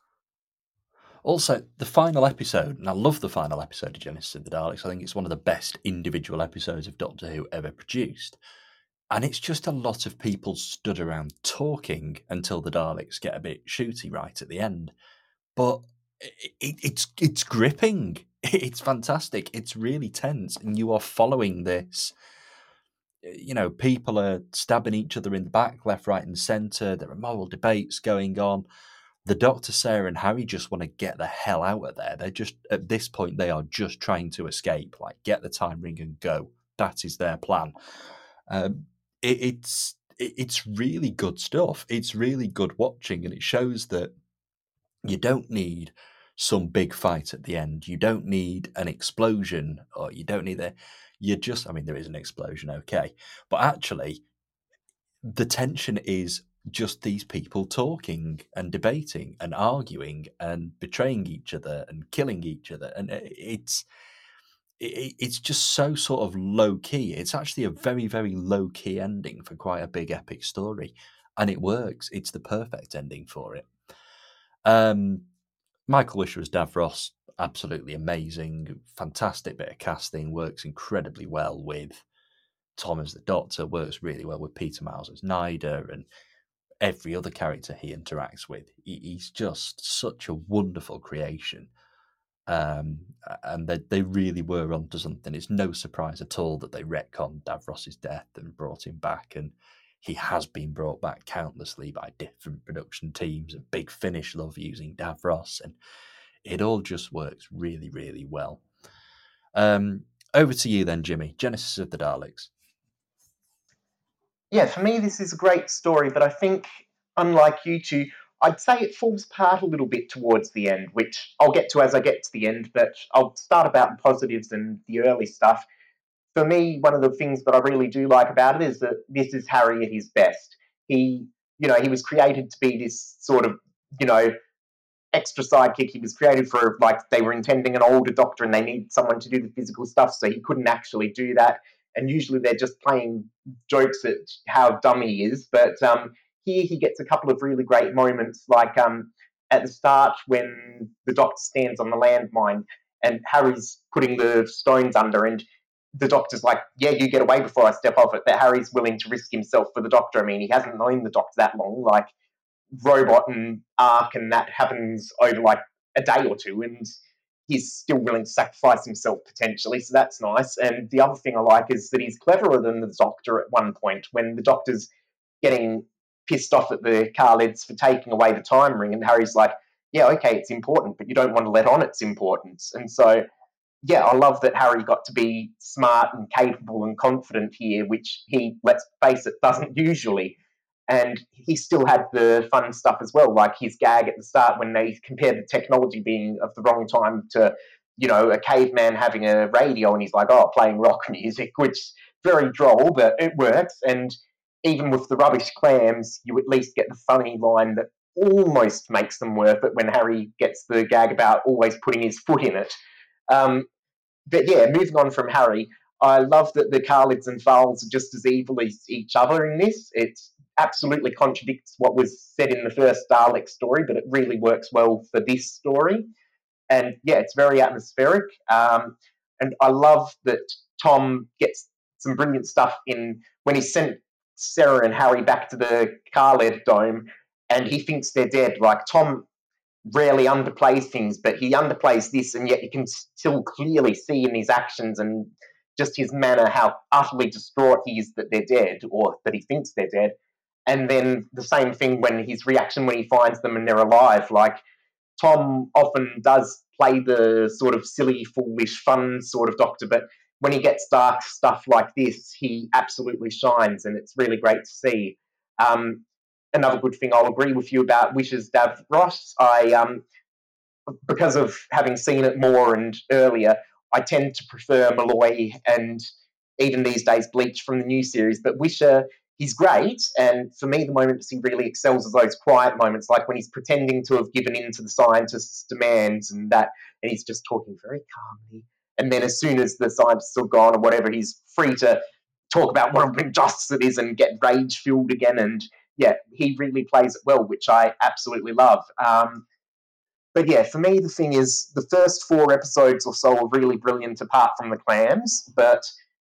Also, 1.22 1.62
the 1.78 1.84
final 1.84 2.24
episode, 2.24 2.78
and 2.78 2.88
I 2.88 2.92
love 2.92 3.20
the 3.20 3.28
final 3.28 3.60
episode 3.60 3.96
of 3.96 4.02
Genesis 4.02 4.34
of 4.34 4.44
the 4.44 4.50
Daleks. 4.50 4.86
I 4.86 4.88
think 4.88 5.02
it's 5.02 5.14
one 5.14 5.26
of 5.26 5.30
the 5.30 5.36
best 5.36 5.78
individual 5.84 6.40
episodes 6.40 6.86
of 6.86 6.96
Doctor 6.96 7.30
Who 7.30 7.46
ever 7.52 7.70
produced. 7.70 8.38
And 9.10 9.24
it's 9.24 9.40
just 9.40 9.66
a 9.66 9.72
lot 9.72 10.06
of 10.06 10.18
people 10.18 10.54
stood 10.54 11.00
around 11.00 11.34
talking 11.42 12.18
until 12.28 12.60
the 12.60 12.70
Daleks 12.70 13.20
get 13.20 13.36
a 13.36 13.40
bit 13.40 13.66
shooty 13.66 14.10
right 14.10 14.40
at 14.40 14.48
the 14.48 14.60
end. 14.60 14.92
But 15.56 15.80
it, 16.20 16.52
it, 16.60 16.76
it's 16.82 17.06
it's 17.20 17.44
gripping. 17.44 18.18
It's 18.42 18.80
fantastic. 18.80 19.50
It's 19.52 19.76
really 19.76 20.08
tense, 20.08 20.56
and 20.56 20.78
you 20.78 20.94
are 20.94 21.00
following 21.00 21.64
this. 21.64 22.14
You 23.22 23.52
know, 23.52 23.68
people 23.68 24.18
are 24.18 24.40
stabbing 24.54 24.94
each 24.94 25.18
other 25.18 25.34
in 25.34 25.44
the 25.44 25.50
back, 25.50 25.84
left, 25.84 26.06
right, 26.06 26.24
and 26.24 26.38
centre. 26.38 26.96
There 26.96 27.10
are 27.10 27.14
moral 27.14 27.44
debates 27.44 27.98
going 27.98 28.38
on 28.38 28.64
the 29.26 29.34
Doctor, 29.34 29.72
Sarah, 29.72 30.08
and 30.08 30.18
Harry 30.18 30.44
just 30.44 30.70
want 30.70 30.82
to 30.82 30.86
get 30.86 31.18
the 31.18 31.26
hell 31.26 31.62
out 31.62 31.84
of 31.84 31.96
there. 31.96 32.16
They're 32.18 32.30
just 32.30 32.54
at 32.70 32.88
this 32.88 33.08
point 33.08 33.36
they 33.36 33.50
are 33.50 33.62
just 33.62 34.00
trying 34.00 34.30
to 34.32 34.46
escape, 34.46 34.96
like 35.00 35.16
get 35.24 35.42
the 35.42 35.50
time 35.50 35.80
ring 35.80 36.00
and 36.00 36.18
go. 36.20 36.50
That 36.78 37.04
is 37.04 37.18
their 37.18 37.36
plan. 37.36 37.74
Um, 38.50 38.86
it, 39.22 39.38
it's 39.40 39.94
it, 40.18 40.32
it's 40.36 40.66
really 40.66 41.10
good 41.10 41.38
stuff. 41.38 41.84
It's 41.88 42.14
really 42.14 42.48
good 42.48 42.78
watching, 42.78 43.24
and 43.24 43.34
it 43.34 43.42
shows 43.42 43.88
that 43.88 44.14
you 45.04 45.16
don't 45.16 45.50
need 45.50 45.92
some 46.36 46.68
big 46.68 46.94
fight 46.94 47.34
at 47.34 47.42
the 47.42 47.56
end. 47.56 47.86
You 47.86 47.98
don't 47.98 48.24
need 48.24 48.72
an 48.76 48.88
explosion, 48.88 49.80
or 49.94 50.10
you 50.12 50.24
don't 50.24 50.44
need 50.44 50.60
a. 50.60 50.72
You 51.18 51.36
just, 51.36 51.68
I 51.68 51.72
mean, 51.72 51.84
there 51.84 51.96
is 51.96 52.06
an 52.06 52.14
explosion, 52.14 52.70
okay, 52.70 53.14
but 53.50 53.60
actually, 53.60 54.24
the 55.22 55.44
tension 55.44 55.98
is 55.98 56.42
just 56.70 57.02
these 57.02 57.24
people 57.24 57.64
talking 57.64 58.40
and 58.54 58.70
debating 58.70 59.36
and 59.40 59.54
arguing 59.54 60.26
and 60.40 60.78
betraying 60.78 61.26
each 61.26 61.54
other 61.54 61.84
and 61.88 62.10
killing 62.10 62.42
each 62.44 62.70
other. 62.70 62.92
And 62.96 63.08
it's 63.10 63.84
it's 64.82 65.38
just 65.38 65.74
so 65.74 65.94
sort 65.94 66.22
of 66.22 66.34
low 66.34 66.78
key 66.78 67.12
it's 67.12 67.34
actually 67.34 67.64
a 67.64 67.70
very 67.70 68.06
very 68.06 68.34
low 68.34 68.66
key 68.70 68.98
ending 68.98 69.42
for 69.42 69.54
quite 69.54 69.82
a 69.82 69.88
big 69.88 70.10
epic 70.10 70.42
story. 70.42 70.94
And 71.36 71.50
it 71.50 71.60
works. 71.60 72.08
It's 72.12 72.30
the 72.30 72.40
perfect 72.40 72.94
ending 72.94 73.26
for 73.26 73.56
it. 73.56 73.66
Um 74.64 75.22
michael 75.88 76.18
wisher 76.18 76.40
as 76.40 76.48
davros 76.48 77.10
absolutely 77.38 77.94
amazing. 77.94 78.80
Fantastic 78.96 79.56
bit 79.56 79.70
of 79.70 79.78
casting. 79.78 80.30
Works 80.30 80.64
incredibly 80.64 81.26
well 81.26 81.62
with 81.62 82.02
tom 82.76 83.00
as 83.00 83.12
the 83.12 83.20
doctor. 83.20 83.66
Works 83.66 84.02
really 84.02 84.24
well 84.24 84.38
with 84.40 84.54
peter 84.54 84.84
miles 84.84 85.10
as 85.10 85.22
nyder 85.22 85.92
and 85.92 86.04
every 86.80 87.14
other 87.14 87.30
character 87.30 87.74
he 87.74 87.94
interacts 87.94 88.48
with. 88.48 88.70
He, 88.82 88.98
he's 89.02 89.30
just 89.30 89.84
such 89.84 90.28
a 90.28 90.34
wonderful 90.34 90.98
creation. 90.98 91.68
Um, 92.46 93.00
and 93.44 93.68
they, 93.68 93.78
they 93.88 94.02
really 94.02 94.42
were 94.42 94.72
onto 94.72 94.98
something. 94.98 95.34
It's 95.34 95.50
no 95.50 95.72
surprise 95.72 96.20
at 96.20 96.38
all 96.38 96.58
that 96.58 96.72
they 96.72 96.82
retconned 96.82 97.44
Davros's 97.44 97.96
death 97.96 98.26
and 98.36 98.56
brought 98.56 98.86
him 98.86 98.96
back. 98.96 99.34
And 99.36 99.52
he 100.00 100.14
has 100.14 100.46
been 100.46 100.72
brought 100.72 101.00
back 101.00 101.26
countlessly 101.26 101.92
by 101.92 102.10
different 102.18 102.64
production 102.64 103.12
teams. 103.12 103.54
And 103.54 103.70
Big 103.70 103.90
Finish 103.90 104.34
love 104.34 104.58
using 104.58 104.94
Davros. 104.94 105.60
And 105.62 105.74
it 106.44 106.62
all 106.62 106.80
just 106.80 107.12
works 107.12 107.48
really, 107.52 107.90
really 107.90 108.24
well. 108.24 108.62
Um, 109.54 110.04
over 110.32 110.54
to 110.54 110.68
you 110.68 110.84
then, 110.84 111.02
Jimmy. 111.02 111.34
Genesis 111.36 111.78
of 111.78 111.90
the 111.90 111.98
Daleks 111.98 112.48
yeah, 114.50 114.66
for 114.66 114.80
me, 114.82 114.98
this 114.98 115.20
is 115.20 115.32
a 115.32 115.36
great 115.36 115.70
story, 115.70 116.10
but 116.10 116.22
I 116.22 116.28
think, 116.28 116.66
unlike 117.16 117.58
you 117.64 117.80
two, 117.80 118.06
I'd 118.42 118.60
say 118.60 118.80
it 118.80 118.94
falls 118.94 119.26
apart 119.30 119.62
a 119.62 119.66
little 119.66 119.86
bit 119.86 120.08
towards 120.08 120.50
the 120.52 120.70
end, 120.70 120.88
which 120.92 121.34
I'll 121.40 121.52
get 121.52 121.68
to 121.70 121.82
as 121.82 121.94
I 121.94 122.00
get 122.00 122.22
to 122.22 122.30
the 122.32 122.46
end, 122.46 122.70
but 122.72 122.92
I'll 123.14 123.36
start 123.36 123.66
about 123.66 123.90
the 123.90 124.02
positives 124.02 124.50
and 124.50 124.78
the 124.88 125.00
early 125.00 125.26
stuff. 125.26 125.64
For 126.34 126.44
me, 126.44 126.78
one 126.80 126.94
of 126.94 127.02
the 127.02 127.10
things 127.10 127.44
that 127.44 127.54
I 127.54 127.58
really 127.58 127.88
do 127.88 128.08
like 128.08 128.30
about 128.30 128.60
it 128.60 128.68
is 128.68 128.80
that 128.80 128.94
this 129.08 129.34
is 129.34 129.46
Harry 129.48 129.84
at 129.84 129.92
his 129.92 130.08
best. 130.08 130.56
He, 130.88 131.26
you 131.58 131.68
know, 131.68 131.74
he 131.80 131.88
was 131.88 132.02
created 132.02 132.50
to 132.50 132.56
be 132.60 132.78
this 132.78 133.16
sort 133.20 133.44
of, 133.44 133.56
you 134.00 134.06
know, 134.06 134.32
extra 135.12 135.44
sidekick. 135.44 135.90
He 135.90 135.98
was 135.98 136.14
created 136.14 136.48
for 136.48 136.78
like 136.80 136.98
they 137.10 137.20
were 137.20 137.32
intending 137.32 137.76
an 137.76 137.82
older 137.82 138.12
doctor 138.12 138.44
and 138.44 138.54
they 138.54 138.62
need 138.62 138.92
someone 138.92 139.20
to 139.20 139.28
do 139.28 139.42
the 139.42 139.52
physical 139.54 139.84
stuff, 139.84 140.14
so 140.14 140.28
he 140.28 140.40
couldn't 140.40 140.68
actually 140.68 141.08
do 141.08 141.34
that 141.34 141.58
and 141.96 142.10
usually 142.10 142.38
they're 142.38 142.54
just 142.54 142.80
playing 142.80 143.24
jokes 143.68 144.04
at 144.04 144.16
how 144.48 144.78
dumb 144.82 145.02
he 145.02 145.24
is. 145.24 145.48
But 145.50 145.82
um, 145.82 146.12
here 146.44 146.64
he 146.64 146.78
gets 146.78 147.00
a 147.00 147.04
couple 147.04 147.30
of 147.30 147.42
really 147.42 147.64
great 147.64 147.94
moments, 147.94 148.44
like 148.48 148.76
um, 148.78 149.12
at 149.50 149.62
the 149.62 149.68
start 149.68 150.16
when 150.26 150.90
the 151.06 151.12
doctor 151.12 151.36
stands 151.38 151.80
on 151.80 151.90
the 151.90 151.96
landmine 151.96 152.64
and 153.02 153.20
Harry's 153.26 153.78
putting 153.94 154.16
the 154.16 154.46
stones 154.46 154.94
under, 154.94 155.24
and 155.24 155.42
the 155.94 156.08
doctor's 156.08 156.44
like, 156.44 156.60
"Yeah, 156.76 156.90
you 156.90 157.08
get 157.08 157.22
away 157.22 157.40
before 157.40 157.66
I 157.66 157.72
step 157.72 157.96
off 157.98 158.14
it." 158.14 158.22
But 158.26 158.38
Harry's 158.38 158.72
willing 158.72 158.98
to 158.98 159.08
risk 159.08 159.28
himself 159.32 159.68
for 159.74 159.82
the 159.82 159.88
doctor. 159.88 160.20
I 160.20 160.24
mean, 160.24 160.40
he 160.40 160.48
hasn't 160.48 160.78
known 160.78 161.02
the 161.02 161.10
doctor 161.10 161.34
that 161.38 161.56
long. 161.56 161.82
Like 161.82 162.06
robot 162.84 163.24
and 163.28 163.60
arc 163.78 164.14
and 164.14 164.32
that 164.32 164.48
happens 164.50 165.10
over 165.20 165.40
like 165.40 165.60
a 165.96 166.02
day 166.02 166.24
or 166.28 166.36
two, 166.36 166.62
and 166.62 166.86
he's 167.50 167.72
still 167.72 167.98
willing 167.98 168.24
to 168.24 168.30
sacrifice 168.30 168.84
himself 168.84 169.18
potentially, 169.26 169.80
so 169.80 169.92
that's 169.92 170.20
nice. 170.20 170.56
And 170.56 170.88
the 170.90 171.00
other 171.00 171.16
thing 171.16 171.36
I 171.36 171.40
like 171.40 171.66
is 171.68 171.90
that 171.90 172.00
he's 172.00 172.16
cleverer 172.16 172.62
than 172.62 172.80
the 172.80 172.94
Doctor 172.98 173.40
at 173.40 173.46
one 173.50 173.74
point 173.74 174.06
when 174.12 174.36
the 174.36 174.42
Doctor's 174.42 174.88
getting 175.42 175.84
pissed 176.28 176.54
off 176.54 176.70
at 176.70 176.82
the 176.82 177.10
Kaleds 177.18 177.66
for 177.66 177.74
taking 177.74 178.12
away 178.12 178.32
the 178.32 178.40
time 178.40 178.80
ring, 178.80 178.94
and 178.94 179.04
Harry's 179.04 179.34
like, 179.34 179.52
yeah, 179.92 180.06
okay, 180.06 180.36
it's 180.36 180.50
important, 180.50 180.96
but 180.96 181.08
you 181.08 181.14
don't 181.14 181.32
want 181.32 181.46
to 181.46 181.50
let 181.50 181.66
on 181.66 181.82
its 181.82 182.00
importance. 182.00 182.72
And 182.74 182.88
so, 182.88 183.24
yeah, 183.82 184.04
I 184.04 184.14
love 184.14 184.40
that 184.42 184.54
Harry 184.54 184.84
got 184.84 185.04
to 185.06 185.12
be 185.12 185.50
smart 185.58 186.10
and 186.14 186.30
capable 186.30 186.84
and 186.84 186.96
confident 186.96 187.56
here, 187.58 187.84
which 187.86 188.22
he, 188.28 188.56
let's 188.62 188.86
face 189.02 189.26
it, 189.26 189.34
doesn't 189.42 189.76
usually. 189.76 190.36
And 190.90 191.20
he 191.32 191.54
still 191.54 191.86
had 191.86 192.06
the 192.12 192.48
fun 192.50 192.72
stuff 192.72 192.98
as 193.00 193.12
well, 193.14 193.32
like 193.32 193.54
his 193.58 193.76
gag 193.78 194.08
at 194.08 194.16
the 194.16 194.24
start 194.24 194.58
when 194.58 194.72
they 194.72 194.98
compared 195.04 195.36
the 195.36 195.46
technology 195.48 196.00
being 196.00 196.38
of 196.42 196.50
the 196.56 196.62
wrong 196.62 196.86
time 196.86 197.28
to, 197.30 197.54
you 197.96 198.08
know, 198.08 198.30
a 198.30 198.38
caveman 198.38 198.96
having 198.96 199.24
a 199.24 199.48
radio, 199.48 199.92
and 199.92 200.02
he's 200.02 200.12
like, 200.12 200.26
oh, 200.30 200.50
playing 200.52 200.78
rock 200.78 201.00
music, 201.10 201.52
which 201.56 201.78
very 202.24 202.50
droll, 202.52 202.92
but 202.92 203.14
it 203.20 203.32
works. 203.36 203.78
And 203.86 204.14
even 204.64 204.90
with 204.90 205.08
the 205.08 205.16
rubbish 205.16 205.50
clams, 205.56 206.20
you 206.24 206.36
at 206.38 206.48
least 206.48 206.74
get 206.74 206.86
the 206.88 206.98
funny 207.06 207.38
line 207.40 207.76
that 207.76 207.86
almost 208.16 208.90
makes 208.90 209.18
them 209.18 209.36
worth 209.36 209.62
it 209.64 209.74
when 209.74 209.88
Harry 209.88 210.30
gets 210.38 210.64
the 210.68 210.84
gag 210.84 211.12
about 211.12 211.42
always 211.46 211.76
putting 211.84 212.02
his 212.02 212.18
foot 212.18 212.42
in 212.42 212.56
it. 212.56 212.74
Um, 213.32 213.66
but 214.26 214.48
yeah, 214.48 214.66
moving 214.70 214.96
on 214.96 215.10
from 215.10 215.28
Harry, 215.28 215.68
I 216.02 216.18
love 216.18 216.52
that 216.54 216.70
the 216.70 216.80
Kaleds 216.80 217.26
and 217.26 217.40
Thals 217.40 217.84
are 217.84 217.90
just 217.90 218.14
as 218.14 218.26
evil 218.26 218.60
as 218.60 218.82
each 218.88 219.12
other 219.16 219.46
in 219.46 219.58
this. 219.58 219.90
It 219.92 220.18
absolutely 220.60 221.10
contradicts 221.10 221.74
what 221.78 221.96
was 221.96 222.22
said 222.36 222.52
in 222.52 222.64
the 222.64 222.70
first 222.70 223.04
Dalek 223.10 223.48
story, 223.48 223.84
but 223.86 223.96
it 223.96 224.04
really 224.08 224.38
works 224.38 224.68
well 224.72 225.02
for 225.10 225.20
this 225.26 225.52
story. 225.52 226.04
And 226.68 226.96
yeah, 227.02 227.16
it's 227.16 227.34
very 227.34 227.60
atmospheric. 227.60 228.24
Um, 228.50 228.96
and 229.40 229.54
I 229.60 229.68
love 229.68 230.14
that 230.24 230.40
Tom 230.82 231.26
gets 231.40 231.68
some 231.98 232.14
brilliant 232.14 232.46
stuff 232.46 232.76
in 232.86 233.20
when 233.44 233.56
he 233.56 233.62
sent 233.62 233.96
Sarah 234.36 234.84
and 234.84 234.94
Harry 234.94 235.22
back 235.22 235.48
to 235.50 235.56
the 235.56 235.98
Kaled 236.14 236.60
dome 236.64 237.06
and 237.48 237.66
he 237.66 237.80
thinks 237.80 238.12
they're 238.12 238.28
dead. 238.28 238.58
Like 238.60 238.86
Tom 238.86 239.24
rarely 239.92 240.24
underplays 240.24 240.84
things, 240.84 241.18
but 241.18 241.36
he 241.36 241.52
underplays 241.52 242.10
this, 242.10 242.34
and 242.34 242.48
yet 242.48 242.62
you 242.62 242.70
can 242.70 242.86
still 242.86 243.42
clearly 243.42 243.94
see 243.94 244.24
in 244.24 244.34
his 244.34 244.50
actions 244.50 244.98
and 244.98 245.26
just 245.78 245.96
his 245.96 246.12
manner 246.12 246.48
how 246.48 246.74
utterly 246.92 247.28
distraught 247.30 247.80
he 247.86 247.98
is 247.98 248.12
that 248.14 248.26
they're 248.30 248.44
dead 248.46 248.78
or 248.90 249.16
that 249.24 249.34
he 249.34 249.40
thinks 249.42 249.72
they're 249.72 249.88
dead. 249.92 250.12
And 250.66 250.88
then 250.88 251.28
the 251.32 251.42
same 251.42 251.72
thing 251.72 252.00
when 252.00 252.28
his 252.28 252.46
reaction 252.46 252.86
when 252.86 252.96
he 252.96 253.08
finds 253.08 253.40
them 253.42 253.56
and 253.56 253.66
they're 253.66 253.76
alive. 253.76 254.30
Like 254.30 254.58
Tom 255.20 255.70
often 255.74 256.20
does 256.22 256.62
play 256.80 257.00
the 257.00 257.52
sort 257.54 257.74
of 257.74 257.86
silly, 257.86 258.24
foolish, 258.24 258.82
fun 258.82 259.20
sort 259.20 259.48
of 259.48 259.56
doctor, 259.56 259.86
but 259.86 260.04
when 260.40 260.52
he 260.52 260.58
gets 260.58 260.86
dark 260.90 261.22
stuff 261.22 261.64
like 261.68 261.88
this, 261.96 262.34
he 262.38 262.68
absolutely 262.74 263.30
shines, 263.30 263.84
and 263.84 263.96
it's 263.96 264.14
really 264.16 264.38
great 264.38 264.64
to 264.64 264.70
see. 264.70 265.18
Um, 265.64 266.04
another 266.54 266.80
good 266.80 266.94
thing 266.94 267.12
I'll 267.12 267.28
agree 267.28 267.52
with 267.52 267.72
you 267.72 267.82
about 267.82 268.14
Wisher's 268.14 268.50
Davros. 268.50 269.32
I 269.38 269.72
um, 269.72 270.02
because 271.06 271.36
of 271.36 271.58
having 271.70 271.96
seen 271.96 272.24
it 272.24 272.38
more 272.38 272.74
and 272.74 272.96
earlier, 273.12 273.56
I 273.92 274.00
tend 274.00 274.34
to 274.34 274.44
prefer 274.48 274.94
Molloy 274.94 275.50
and 275.66 276.00
even 276.58 276.82
these 276.82 277.04
days 277.04 277.28
Bleach 277.32 277.62
from 277.64 277.78
the 277.78 277.86
new 277.86 278.02
series. 278.02 278.40
But 278.42 278.58
Wisher, 278.58 279.04
he's 279.40 279.54
great, 279.54 280.02
and 280.18 280.54
for 280.54 280.66
me, 280.66 280.84
the 280.84 280.92
moments 280.92 281.30
he 281.30 281.40
really 281.42 281.66
excels 281.66 282.06
are 282.06 282.20
those 282.20 282.36
quiet 282.36 282.76
moments, 282.76 283.08
like 283.08 283.26
when 283.26 283.38
he's 283.38 283.48
pretending 283.48 284.04
to 284.04 284.14
have 284.16 284.30
given 284.32 284.54
in 284.54 284.70
to 284.72 284.82
the 284.82 284.88
scientist's 284.88 285.64
demands 285.66 286.30
and 286.30 286.50
that, 286.50 286.68
and 287.02 287.10
he's 287.10 287.24
just 287.24 287.42
talking 287.48 287.74
very 287.82 288.02
calmly. 288.14 288.62
And 288.98 289.10
then 289.10 289.22
as 289.22 289.40
soon 289.40 289.58
as 289.58 289.78
the 289.78 289.88
scientists 289.88 290.36
are 290.36 290.44
gone 290.44 290.76
or 290.76 290.80
whatever, 290.80 291.10
he's 291.10 291.40
free 291.56 291.74
to 291.76 292.02
talk 292.52 292.70
about 292.70 292.92
what 292.92 293.08
an 293.08 293.26
injustice 293.26 293.70
it 293.70 293.82
is 293.82 293.96
and 293.96 294.14
get 294.14 294.32
rage 294.42 294.78
filled 294.78 295.10
again 295.10 295.38
and 295.38 295.64
yeah, 295.96 296.14
he 296.32 296.54
really 296.58 296.84
plays 296.84 297.14
it 297.14 297.22
well, 297.24 297.42
which 297.46 297.68
I 297.68 297.94
absolutely 298.02 298.52
love. 298.52 298.82
Um, 299.04 299.46
but 300.34 300.48
yeah, 300.48 300.64
for 300.64 300.78
me, 300.78 300.98
the 300.98 301.08
thing 301.08 301.32
is, 301.32 301.70
the 301.74 301.86
first 301.90 302.24
four 302.26 302.52
episodes 302.52 303.06
or 303.06 303.14
so 303.14 303.36
are 303.36 303.48
really 303.48 303.76
brilliant 303.76 304.20
apart 304.20 304.52
from 304.58 304.70
the 304.70 304.76
clams, 304.76 305.50
but 305.56 305.82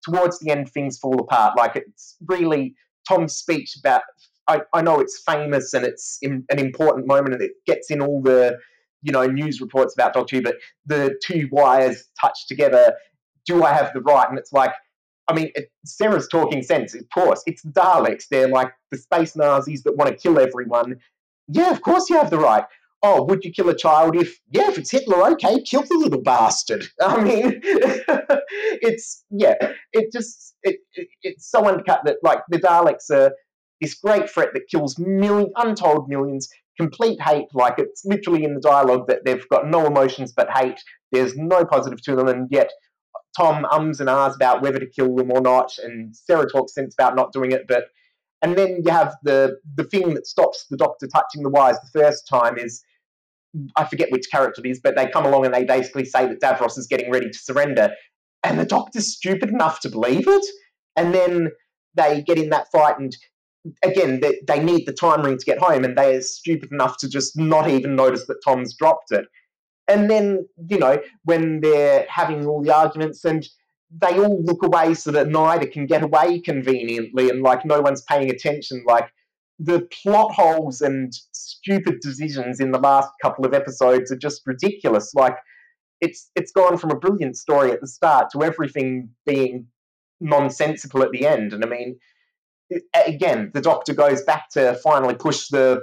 towards 0.04 0.40
the 0.40 0.52
end, 0.52 0.70
things 0.70 0.98
fall 0.98 1.20
apart. 1.20 1.58
Like, 1.58 1.76
it's 1.76 2.16
really 2.28 2.76
Tom's 3.10 3.34
speech 3.34 3.76
about, 3.78 4.04
I, 4.48 4.62
I 4.74 4.82
know 4.82 5.00
it's 5.00 5.22
famous 5.26 5.74
and 5.74 5.84
it's 5.84 6.20
in, 6.22 6.46
an 6.50 6.60
important 6.60 7.08
moment 7.08 7.34
and 7.34 7.42
it 7.42 7.52
gets 7.66 7.90
in 7.90 8.02
all 8.02 8.22
the, 8.22 8.58
you 9.02 9.12
know, 9.12 9.26
news 9.26 9.60
reports 9.60 9.94
about 9.94 10.14
Doctor 10.14 10.42
but 10.42 10.56
the 10.86 11.20
two 11.24 11.50
wires 11.52 12.06
touch 12.22 12.48
together. 12.48 12.94
Do 13.46 13.64
I 13.64 13.74
have 13.74 13.92
the 13.94 14.02
right? 14.02 14.30
And 14.30 14.38
it's 14.38 14.54
like, 14.54 14.74
I 15.28 15.34
mean, 15.34 15.52
it, 15.56 15.72
Sarah's 15.86 16.28
talking 16.28 16.62
sense, 16.62 16.94
of 16.94 17.04
course. 17.14 17.42
It's 17.46 17.64
Daleks. 17.64 18.28
They're 18.30 18.48
like 18.48 18.72
the 18.92 18.98
space 18.98 19.36
Nazis 19.36 19.84
that 19.84 19.96
want 19.96 20.10
to 20.10 20.16
kill 20.16 20.40
everyone. 20.40 20.96
Yeah, 21.48 21.72
of 21.72 21.82
course 21.82 22.10
you 22.10 22.18
have 22.18 22.30
the 22.30 22.40
right. 22.40 22.66
Oh, 23.02 23.24
would 23.24 23.46
you 23.46 23.52
kill 23.52 23.70
a 23.70 23.76
child 23.76 24.16
if, 24.16 24.40
yeah, 24.52 24.70
if 24.70 24.78
it's 24.78 24.92
Hitler, 24.92 25.32
okay, 25.32 25.62
kill 25.62 25.84
the 25.84 25.98
little 25.98 26.22
bastard. 26.22 26.86
I 27.02 27.24
mean, 27.24 27.62
it's, 27.64 29.24
yeah, 29.30 29.56
it 29.94 30.12
just, 30.12 30.56
it, 30.64 30.78
it, 30.94 31.08
it's 31.24 31.50
so 31.50 31.66
undercut 31.66 32.02
that, 32.06 32.18
like, 32.24 32.40
the 32.50 32.60
Daleks 32.60 33.10
are 33.10 33.32
this 33.80 33.94
great 33.94 34.30
threat 34.30 34.50
that 34.54 34.68
kills 34.70 35.00
million, 35.00 35.52
untold 35.56 36.10
millions, 36.10 36.50
complete 36.78 37.22
hate. 37.22 37.48
Like, 37.54 37.76
it's 37.78 38.04
literally 38.04 38.44
in 38.44 38.54
the 38.54 38.62
dialogue 38.62 39.08
that 39.08 39.24
they've 39.24 39.48
got 39.48 39.68
no 39.68 39.86
emotions 39.86 40.34
but 40.34 40.50
hate. 40.50 40.80
There's 41.14 41.38
no 41.38 41.66
positive 41.66 42.02
to 42.04 42.16
them, 42.16 42.28
and 42.28 42.48
yet 42.52 42.70
Tom 43.38 43.66
ums 43.66 44.00
and 44.00 44.10
ahs 44.10 44.36
about 44.36 44.62
whether 44.62 44.80
to 44.80 44.86
kill 44.86 45.16
them 45.16 45.32
or 45.32 45.42
not, 45.42 45.72
and 45.78 46.16
Sarah 46.16 46.50
talks 46.50 46.74
sense 46.74 46.94
about 46.94 47.16
not 47.16 47.32
doing 47.32 47.52
it. 47.52 47.68
But 47.68 47.86
and 48.42 48.58
then 48.58 48.82
you 48.84 48.92
have 48.92 49.16
the 49.24 49.58
the 49.76 49.84
thing 49.84 50.14
that 50.16 50.28
stops 50.28 50.66
the 50.70 50.78
Doctor 50.78 51.08
touching 51.08 51.44
the 51.44 51.50
wires 51.50 51.78
the 51.80 52.00
first 52.00 52.28
time 52.28 52.58
is 52.58 52.84
I 53.76 53.86
forget 53.86 54.12
which 54.12 54.30
character 54.32 54.62
it 54.64 54.70
is, 54.70 54.80
but 54.80 54.96
they 54.96 55.08
come 55.08 55.26
along 55.26 55.46
and 55.46 55.54
they 55.54 55.64
basically 55.64 56.06
say 56.06 56.28
that 56.28 56.42
Davros 56.42 56.78
is 56.78 56.88
getting 56.88 57.12
ready 57.12 57.30
to 57.30 57.38
surrender, 57.38 57.92
and 58.44 58.60
the 58.60 58.66
Doctor's 58.66 59.14
stupid 59.14 59.50
enough 59.50 59.80
to 59.82 59.90
believe 59.90 60.28
it, 60.28 60.46
and 60.96 61.14
then 61.14 61.50
they 61.96 62.22
get 62.22 62.38
in 62.38 62.50
that 62.50 62.72
fight 62.72 63.00
and. 63.00 63.16
Again, 63.84 64.22
they, 64.22 64.40
they 64.48 64.64
need 64.64 64.86
the 64.86 64.94
time 64.94 65.22
ring 65.22 65.38
to 65.38 65.46
get 65.46 65.60
home, 65.60 65.84
and 65.84 65.98
they 65.98 66.16
are 66.16 66.22
stupid 66.22 66.72
enough 66.72 66.96
to 67.00 67.10
just 67.10 67.38
not 67.38 67.70
even 67.70 67.94
notice 67.94 68.26
that 68.28 68.40
Tom's 68.44 68.74
dropped 68.74 69.12
it. 69.12 69.26
And 69.90 70.10
then, 70.10 70.48
you 70.70 70.80
know, 70.80 71.00
when 71.26 71.60
they're 71.60 72.06
having 72.08 72.46
all 72.46 72.64
the 72.64 72.74
arguments 72.74 73.26
and 73.26 73.46
they 73.92 74.18
all 74.18 74.42
look 74.44 74.64
away 74.64 74.94
so 74.94 75.12
that 75.12 75.28
neither 75.28 75.66
can 75.66 75.88
get 75.88 76.04
away 76.04 76.40
conveniently 76.40 77.30
and 77.30 77.44
like 77.44 77.66
no 77.66 77.82
one's 77.82 78.02
paying 78.04 78.30
attention. 78.30 78.84
Like 78.88 79.12
the 79.60 79.88
plot 80.02 80.32
holes 80.32 80.82
and 80.82 81.14
stupid 81.34 82.00
decisions 82.02 82.60
in 82.60 82.72
the 82.72 82.80
last 82.80 83.10
couple 83.22 83.46
of 83.46 83.54
episodes 83.54 84.12
are 84.12 84.18
just 84.18 84.42
ridiculous. 84.46 85.14
Like 85.14 85.36
it's 86.02 86.32
it's 86.36 86.52
gone 86.52 86.78
from 86.78 86.92
a 86.92 87.00
brilliant 87.00 87.38
story 87.38 87.72
at 87.72 87.82
the 87.82 87.88
start 87.88 88.30
to 88.32 88.44
everything 88.44 89.10
being 89.26 89.68
nonsensical 90.22 91.04
at 91.04 91.12
the 91.12 91.28
end. 91.28 91.54
And 91.54 91.64
I 91.64 91.68
mean, 91.68 92.00
again, 93.06 93.52
the 93.54 93.62
Doctor 93.62 93.94
goes 93.94 94.22
back 94.24 94.50
to 94.52 94.76
finally 94.76 95.16
push 95.16 95.50
the 95.50 95.82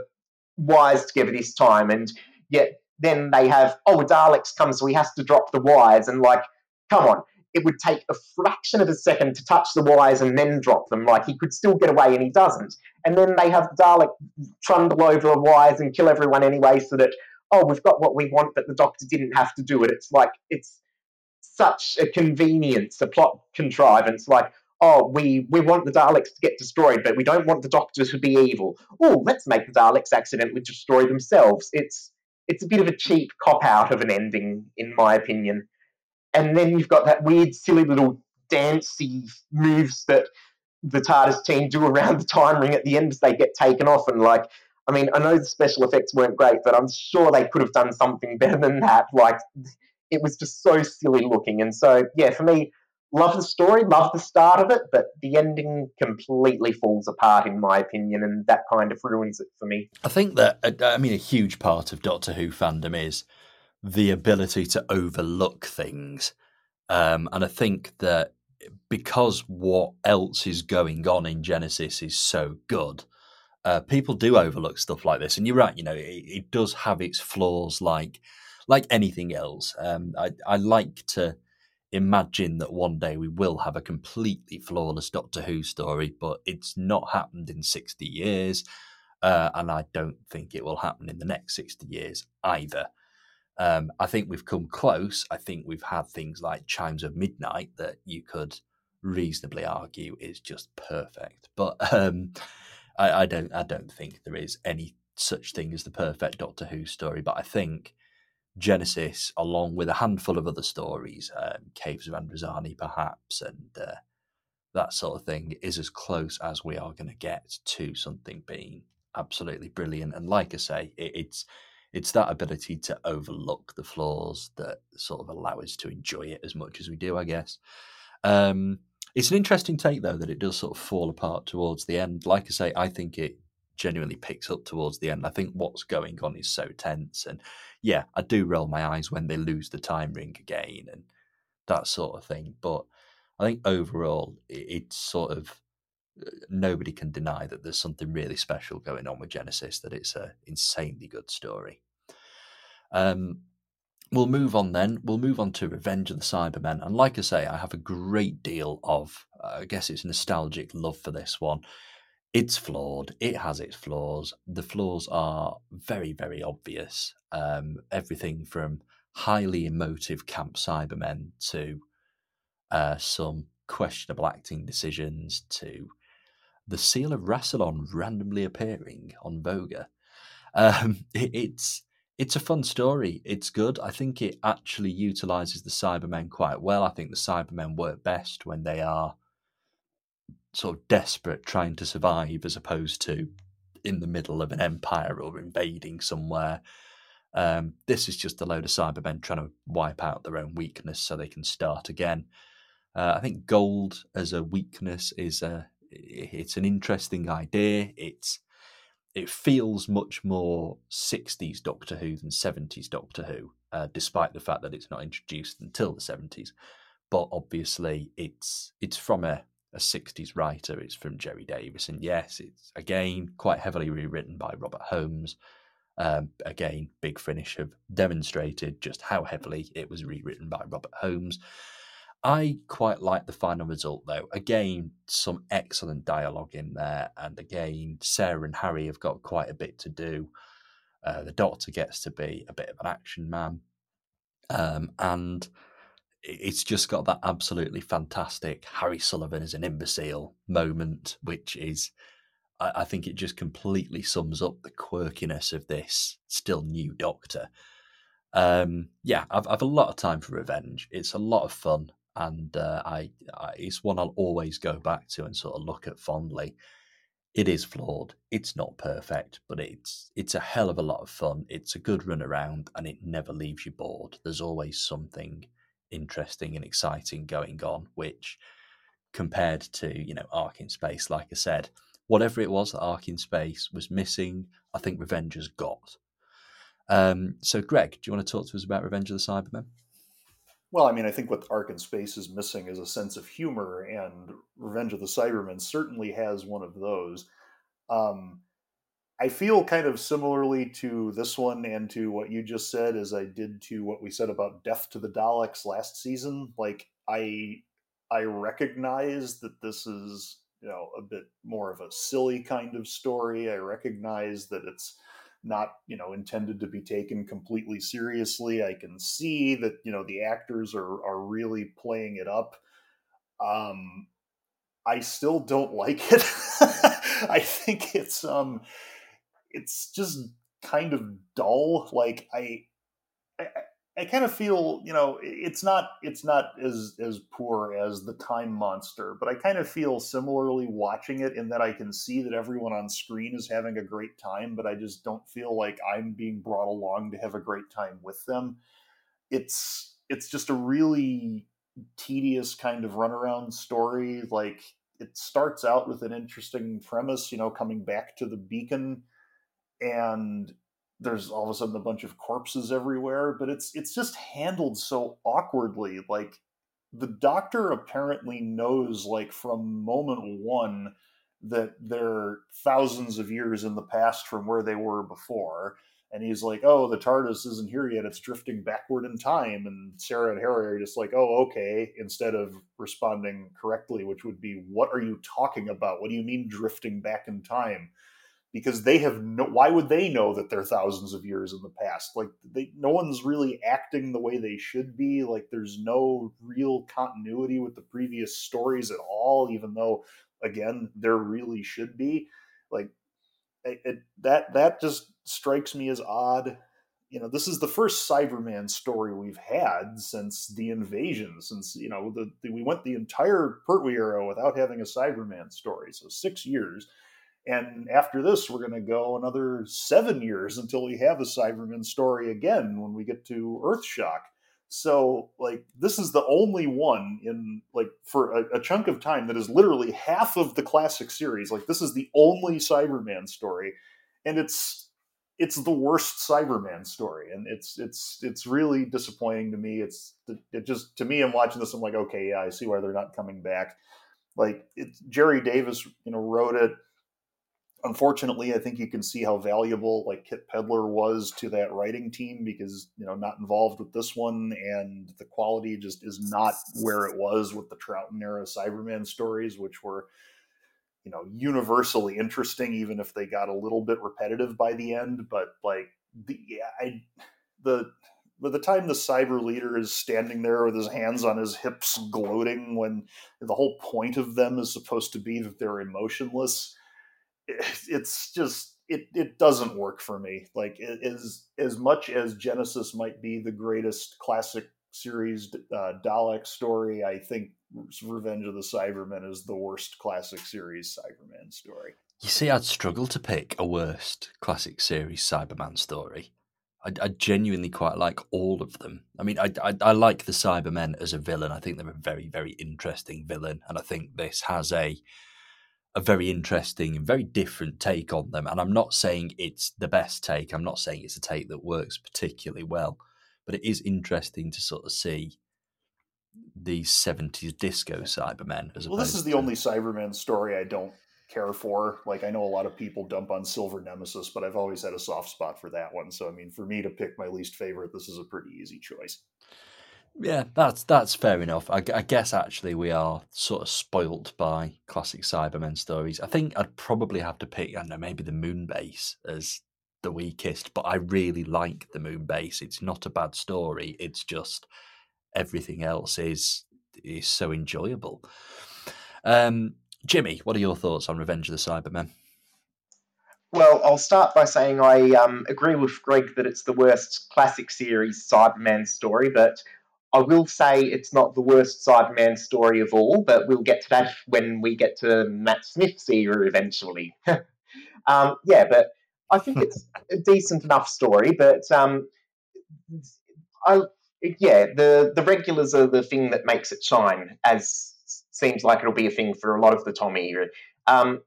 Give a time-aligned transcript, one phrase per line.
[0.56, 2.10] wires together this time, and
[2.48, 6.08] yet then they have, oh, Daleks come, so he has to drop the wires.
[6.08, 6.42] And like,
[6.88, 7.22] come on,
[7.56, 10.88] it would take a fraction of a second to touch the wires and then drop
[10.90, 11.06] them.
[11.06, 12.76] Like, he could still get away and he doesn't.
[13.06, 14.10] And then they have Dalek
[14.62, 17.10] trundle over the wires and kill everyone anyway, so that,
[17.50, 19.90] oh, we've got what we want, but the Doctor didn't have to do it.
[19.90, 20.82] It's like, it's
[21.40, 24.28] such a convenience, a plot contrivance.
[24.28, 24.52] Like,
[24.82, 28.04] oh, we, we want the Daleks to get destroyed, but we don't want the Doctor
[28.04, 28.76] to be evil.
[29.02, 31.70] Oh, let's make the Daleks accidentally destroy themselves.
[31.72, 32.12] It's
[32.48, 35.66] it's a bit of a cheap cop out of an ending, in my opinion.
[36.34, 40.26] And then you've got that weird, silly little dancey moves that
[40.82, 43.88] the TARDIS team do around the time ring at the end as they get taken
[43.88, 44.08] off.
[44.08, 44.44] And like,
[44.88, 47.72] I mean, I know the special effects weren't great, but I'm sure they could have
[47.72, 49.06] done something better than that.
[49.12, 49.38] Like,
[50.10, 51.60] it was just so silly looking.
[51.60, 52.70] And so, yeah, for me,
[53.12, 57.58] love the story, love the start of it, but the ending completely falls apart, in
[57.58, 59.90] my opinion, and that kind of ruins it for me.
[60.04, 63.24] I think that, uh, I mean, a huge part of Doctor Who fandom is
[63.82, 66.34] the ability to overlook things.
[66.88, 68.34] Um, and I think that
[68.88, 73.04] because what else is going on in Genesis is so good,
[73.64, 75.76] Uh, people do overlook stuff like this, and you're right.
[75.76, 78.20] You know, it, it does have its flaws, like
[78.68, 79.74] like anything else.
[79.78, 81.36] Um, I I like to
[81.92, 86.76] imagine that one day we will have a completely flawless Doctor Who story, but it's
[86.76, 88.64] not happened in 60 years.
[89.22, 92.86] Uh, and I don't think it will happen in the next 60 years either.
[93.58, 95.24] Um, I think we've come close.
[95.30, 98.58] I think we've had things like Chimes of Midnight that you could
[99.02, 101.48] reasonably argue is just perfect.
[101.56, 102.32] But um,
[102.98, 103.52] I, I, don't.
[103.54, 107.22] I don't think there is any such thing as the perfect Doctor Who story.
[107.22, 107.94] But I think
[108.58, 113.94] Genesis, along with a handful of other stories, um, Caves of Androzani, perhaps, and uh,
[114.74, 118.42] that sort of thing, is as close as we are going to get to something
[118.46, 118.82] being
[119.16, 120.14] absolutely brilliant.
[120.14, 121.46] And like I say, it, it's
[121.92, 126.40] it's that ability to overlook the flaws that sort of allow us to enjoy it
[126.44, 127.58] as much as we do, I guess.
[128.24, 128.80] Um,
[129.14, 132.26] it's an interesting take though that it does sort of fall apart towards the end.
[132.26, 133.38] Like I say, I think it
[133.76, 135.26] genuinely picks up towards the end.
[135.26, 137.40] I think what's going on is so tense, and
[137.82, 141.04] yeah, I do roll my eyes when they lose the time ring again and
[141.66, 142.54] that sort of thing.
[142.60, 142.84] But
[143.38, 145.54] I think overall, it's sort of
[146.48, 149.80] nobody can deny that there's something really special going on with Genesis.
[149.80, 151.80] That it's a insanely good story.
[152.92, 153.40] Um,
[154.12, 155.00] we'll move on then.
[155.02, 156.84] We'll move on to Revenge of the Cybermen.
[156.84, 160.70] And like I say, I have a great deal of, uh, I guess it's nostalgic
[160.74, 161.60] love for this one.
[162.32, 163.14] It's flawed.
[163.20, 164.34] It has its flaws.
[164.46, 167.14] The flaws are very, very obvious.
[167.32, 171.80] Um, everything from highly emotive camp Cybermen to
[172.70, 175.88] uh, some questionable acting decisions to
[176.68, 179.86] the seal of Rassilon randomly appearing on Voga.
[180.54, 181.82] Um, it, it's
[182.18, 183.20] it's a fun story.
[183.24, 183.78] It's good.
[183.78, 186.82] I think it actually utilizes the Cybermen quite well.
[186.82, 189.16] I think the Cybermen work best when they are
[190.54, 193.28] sort of desperate trying to survive as opposed to
[193.84, 196.62] in the middle of an empire or invading somewhere.
[197.34, 200.98] Um, this is just a load of Cybermen trying to wipe out their own weakness
[200.98, 202.24] so they can start again.
[202.94, 207.90] Uh, I think gold as a weakness is a it's an interesting idea.
[207.96, 208.40] It's
[209.14, 214.60] it feels much more 60s Doctor Who than 70s Doctor Who, uh, despite the fact
[214.60, 216.50] that it's not introduced until the 70s.
[217.10, 220.78] But obviously, it's it's from a, a 60s writer.
[220.78, 225.36] It's from Gerry Davis, and yes, it's again quite heavily rewritten by Robert Holmes.
[225.98, 231.38] Um, again, Big Finish have demonstrated just how heavily it was rewritten by Robert Holmes.
[232.26, 234.28] I quite like the final result though.
[234.32, 239.54] Again, some excellent dialogue in there, and again, Sarah and Harry have got quite a
[239.54, 240.28] bit to do.
[241.04, 243.60] Uh, the Doctor gets to be a bit of an action man,
[244.50, 245.48] um, and
[246.24, 251.92] it's just got that absolutely fantastic Harry Sullivan as an imbecile moment, which is,
[252.58, 257.50] I, I think, it just completely sums up the quirkiness of this still new Doctor.
[258.32, 260.88] Um, yeah, I've, I've a lot of time for revenge.
[260.90, 265.08] It's a lot of fun and uh, I, I, it's one I'll always go back
[265.08, 266.56] to and sort of look at fondly.
[267.34, 268.14] It is flawed.
[268.30, 271.44] It's not perfect, but it's it's a hell of a lot of fun.
[271.48, 274.18] It's a good run around, and it never leaves you bored.
[274.24, 275.44] There's always something
[275.90, 278.38] interesting and exciting going on, which
[279.12, 281.68] compared to you know Ark in Space, like I said,
[282.06, 285.96] whatever it was that Ark in Space was missing, I think Revenge has got.
[286.88, 289.64] Um, so, Greg, do you want to talk to us about Revenge of the Cybermen?
[290.72, 293.26] Well, I mean, I think what Ark in Space is missing is a sense of
[293.26, 297.26] humor, and Revenge of the Cybermen certainly has one of those.
[297.88, 298.40] Um,
[299.20, 303.14] I feel kind of similarly to this one and to what you just said as
[303.14, 306.52] I did to what we said about Death to the Daleks last season.
[306.58, 307.62] Like I
[308.10, 312.86] I recognize that this is, you know, a bit more of a silly kind of
[312.88, 313.50] story.
[313.50, 314.98] I recognize that it's
[315.46, 318.64] not you know intended to be taken completely seriously.
[318.64, 322.56] I can see that you know the actors are are really playing it up.
[323.40, 324.08] Um
[324.86, 326.22] i still don't like it.
[327.30, 328.60] I think it's um
[329.50, 330.18] it's just
[330.62, 331.02] kind of
[331.34, 331.88] dull.
[331.92, 332.64] Like i,
[333.40, 333.46] I
[333.98, 338.12] I kind of feel, you know, it's not it's not as as poor as the
[338.14, 342.20] Time Monster, but I kind of feel similarly watching it in that I can see
[342.22, 345.78] that everyone on screen is having a great time, but I just don't feel like
[345.96, 348.58] I'm being brought along to have a great time with them.
[349.30, 351.46] It's it's just a really
[351.96, 354.22] tedious kind of runaround story.
[354.30, 354.62] Like
[355.00, 359.04] it starts out with an interesting premise, you know, coming back to the beacon
[359.80, 360.52] and
[361.00, 364.78] there's all of a sudden a bunch of corpses everywhere but it's it's just handled
[364.78, 366.36] so awkwardly like
[366.92, 370.94] the doctor apparently knows like from moment one
[371.42, 375.76] that they're thousands of years in the past from where they were before.
[376.12, 380.00] And he's like, "Oh, the TARDIS isn't here yet; it's drifting backward in time." And
[380.00, 384.64] Sarah and Harry are just like, "Oh, okay," instead of responding correctly, which would be,
[384.68, 386.00] "What are you talking about?
[386.00, 387.90] What do you mean drifting back in time?"
[388.52, 391.72] Because they have no why would they know that they're thousands of years in the
[391.80, 392.12] past?
[392.16, 395.22] Like they no one's really acting the way they should be.
[395.24, 400.04] Like there's no real continuity with the previous stories at all even though
[400.42, 402.28] again there really should be.
[402.70, 402.88] Like
[403.64, 406.56] it, it, that that just strikes me as odd.
[407.10, 411.88] You know this is the first cyberman story we've had since the invasion since you
[411.88, 416.08] know the, the we went the entire pertwee era without having a cyberman story so
[416.08, 416.88] six years
[417.46, 421.84] and after this, we're going to go another seven years until we have a Cyberman
[421.84, 424.20] story again when we get to Earthshock.
[424.68, 429.28] So, like, this is the only one in, like, for a, a, chunk of time
[429.28, 431.52] that is literally half of the classic series.
[431.52, 433.74] Like, this is the only Cyberman story.
[434.24, 434.88] And it's,
[435.38, 437.30] it's the worst Cyberman story.
[437.32, 439.82] And it's, it's, it's really disappointing to me.
[439.82, 440.14] It's,
[440.52, 442.92] it just, to me, I'm watching this, I'm like, okay, yeah, I see why they're
[442.92, 443.76] not coming back.
[444.36, 446.72] Like, it's Gerry Davis, you know, wrote it
[447.86, 452.10] unfortunately, I think you can see how valuable like Kit Pedler was to that writing
[452.10, 456.54] team because you know not involved with this one, and the quality just is not
[456.82, 460.06] where it was with the Troughton era Cyberman stories, which were
[461.04, 465.28] you know universally interesting, even if they got a little bit repetitive by the end.
[465.30, 465.88] But like
[466.26, 467.02] the yeah, I
[467.62, 467.92] the
[468.40, 471.98] by the time the cyber leader is standing there with his hands on his hips
[472.10, 473.04] gloating when
[473.40, 476.76] the whole point of them is supposed to be that they're emotionless
[477.48, 480.46] it's just it it doesn't work for me.
[480.54, 487.04] Like as as much as Genesis might be the greatest classic series uh, Dalek story,
[487.04, 487.50] I think
[488.02, 491.94] Revenge of the Cybermen is the worst classic series Cyberman story.
[492.20, 496.32] You see, I'd struggle to pick a worst classic series Cyberman story.
[496.84, 499.04] I, I genuinely quite like all of them.
[499.18, 501.52] I mean, I, I, I like the Cybermen as a villain.
[501.52, 504.96] I think they're a very very interesting villain, and I think this has a
[505.96, 508.46] a very interesting and very different take on them.
[508.46, 510.52] And I'm not saying it's the best take.
[510.52, 512.98] I'm not saying it's a take that works particularly well,
[513.46, 515.38] but it is interesting to sort of see
[516.54, 518.76] these 70s disco Cybermen.
[518.76, 519.38] As well, this is the to...
[519.38, 520.92] only Cyberman story I don't
[521.30, 522.00] care for.
[522.04, 524.92] Like, I know a lot of people dump on Silver Nemesis, but I've always had
[524.92, 526.10] a soft spot for that one.
[526.12, 528.78] So, I mean, for me to pick my least favorite, this is a pretty easy
[528.78, 529.22] choice.
[530.18, 531.68] Yeah, that's that's fair enough.
[531.70, 536.20] I, I, guess actually we are sort of spoilt by classic Cybermen stories.
[536.20, 539.60] I think I'd probably have to pick, I don't know, maybe the Moonbase as
[540.02, 542.62] the weakest, but I really like the Moonbase.
[542.62, 543.94] It's not a bad story.
[544.00, 544.66] It's just
[545.34, 546.64] everything else is
[547.04, 548.22] is so enjoyable.
[549.22, 549.74] Um,
[550.06, 552.08] Jimmy, what are your thoughts on Revenge of the Cybermen?
[553.52, 557.70] Well, I'll start by saying I um, agree with Greg that it's the worst classic
[557.70, 559.62] series Cyberman story, but
[560.16, 563.90] I will say it's not the worst Cyberman story of all, but we'll get to
[563.90, 567.14] that when we get to Matt Smith's era eventually.
[568.06, 568.86] um, yeah, but
[569.30, 572.08] I think it's a decent enough story, but um,
[573.66, 573.82] I,
[574.38, 577.92] yeah, the, the regulars are the thing that makes it shine, as
[578.30, 580.46] seems like it'll be a thing for a lot of the Tommy era.
[580.86, 581.20] Um,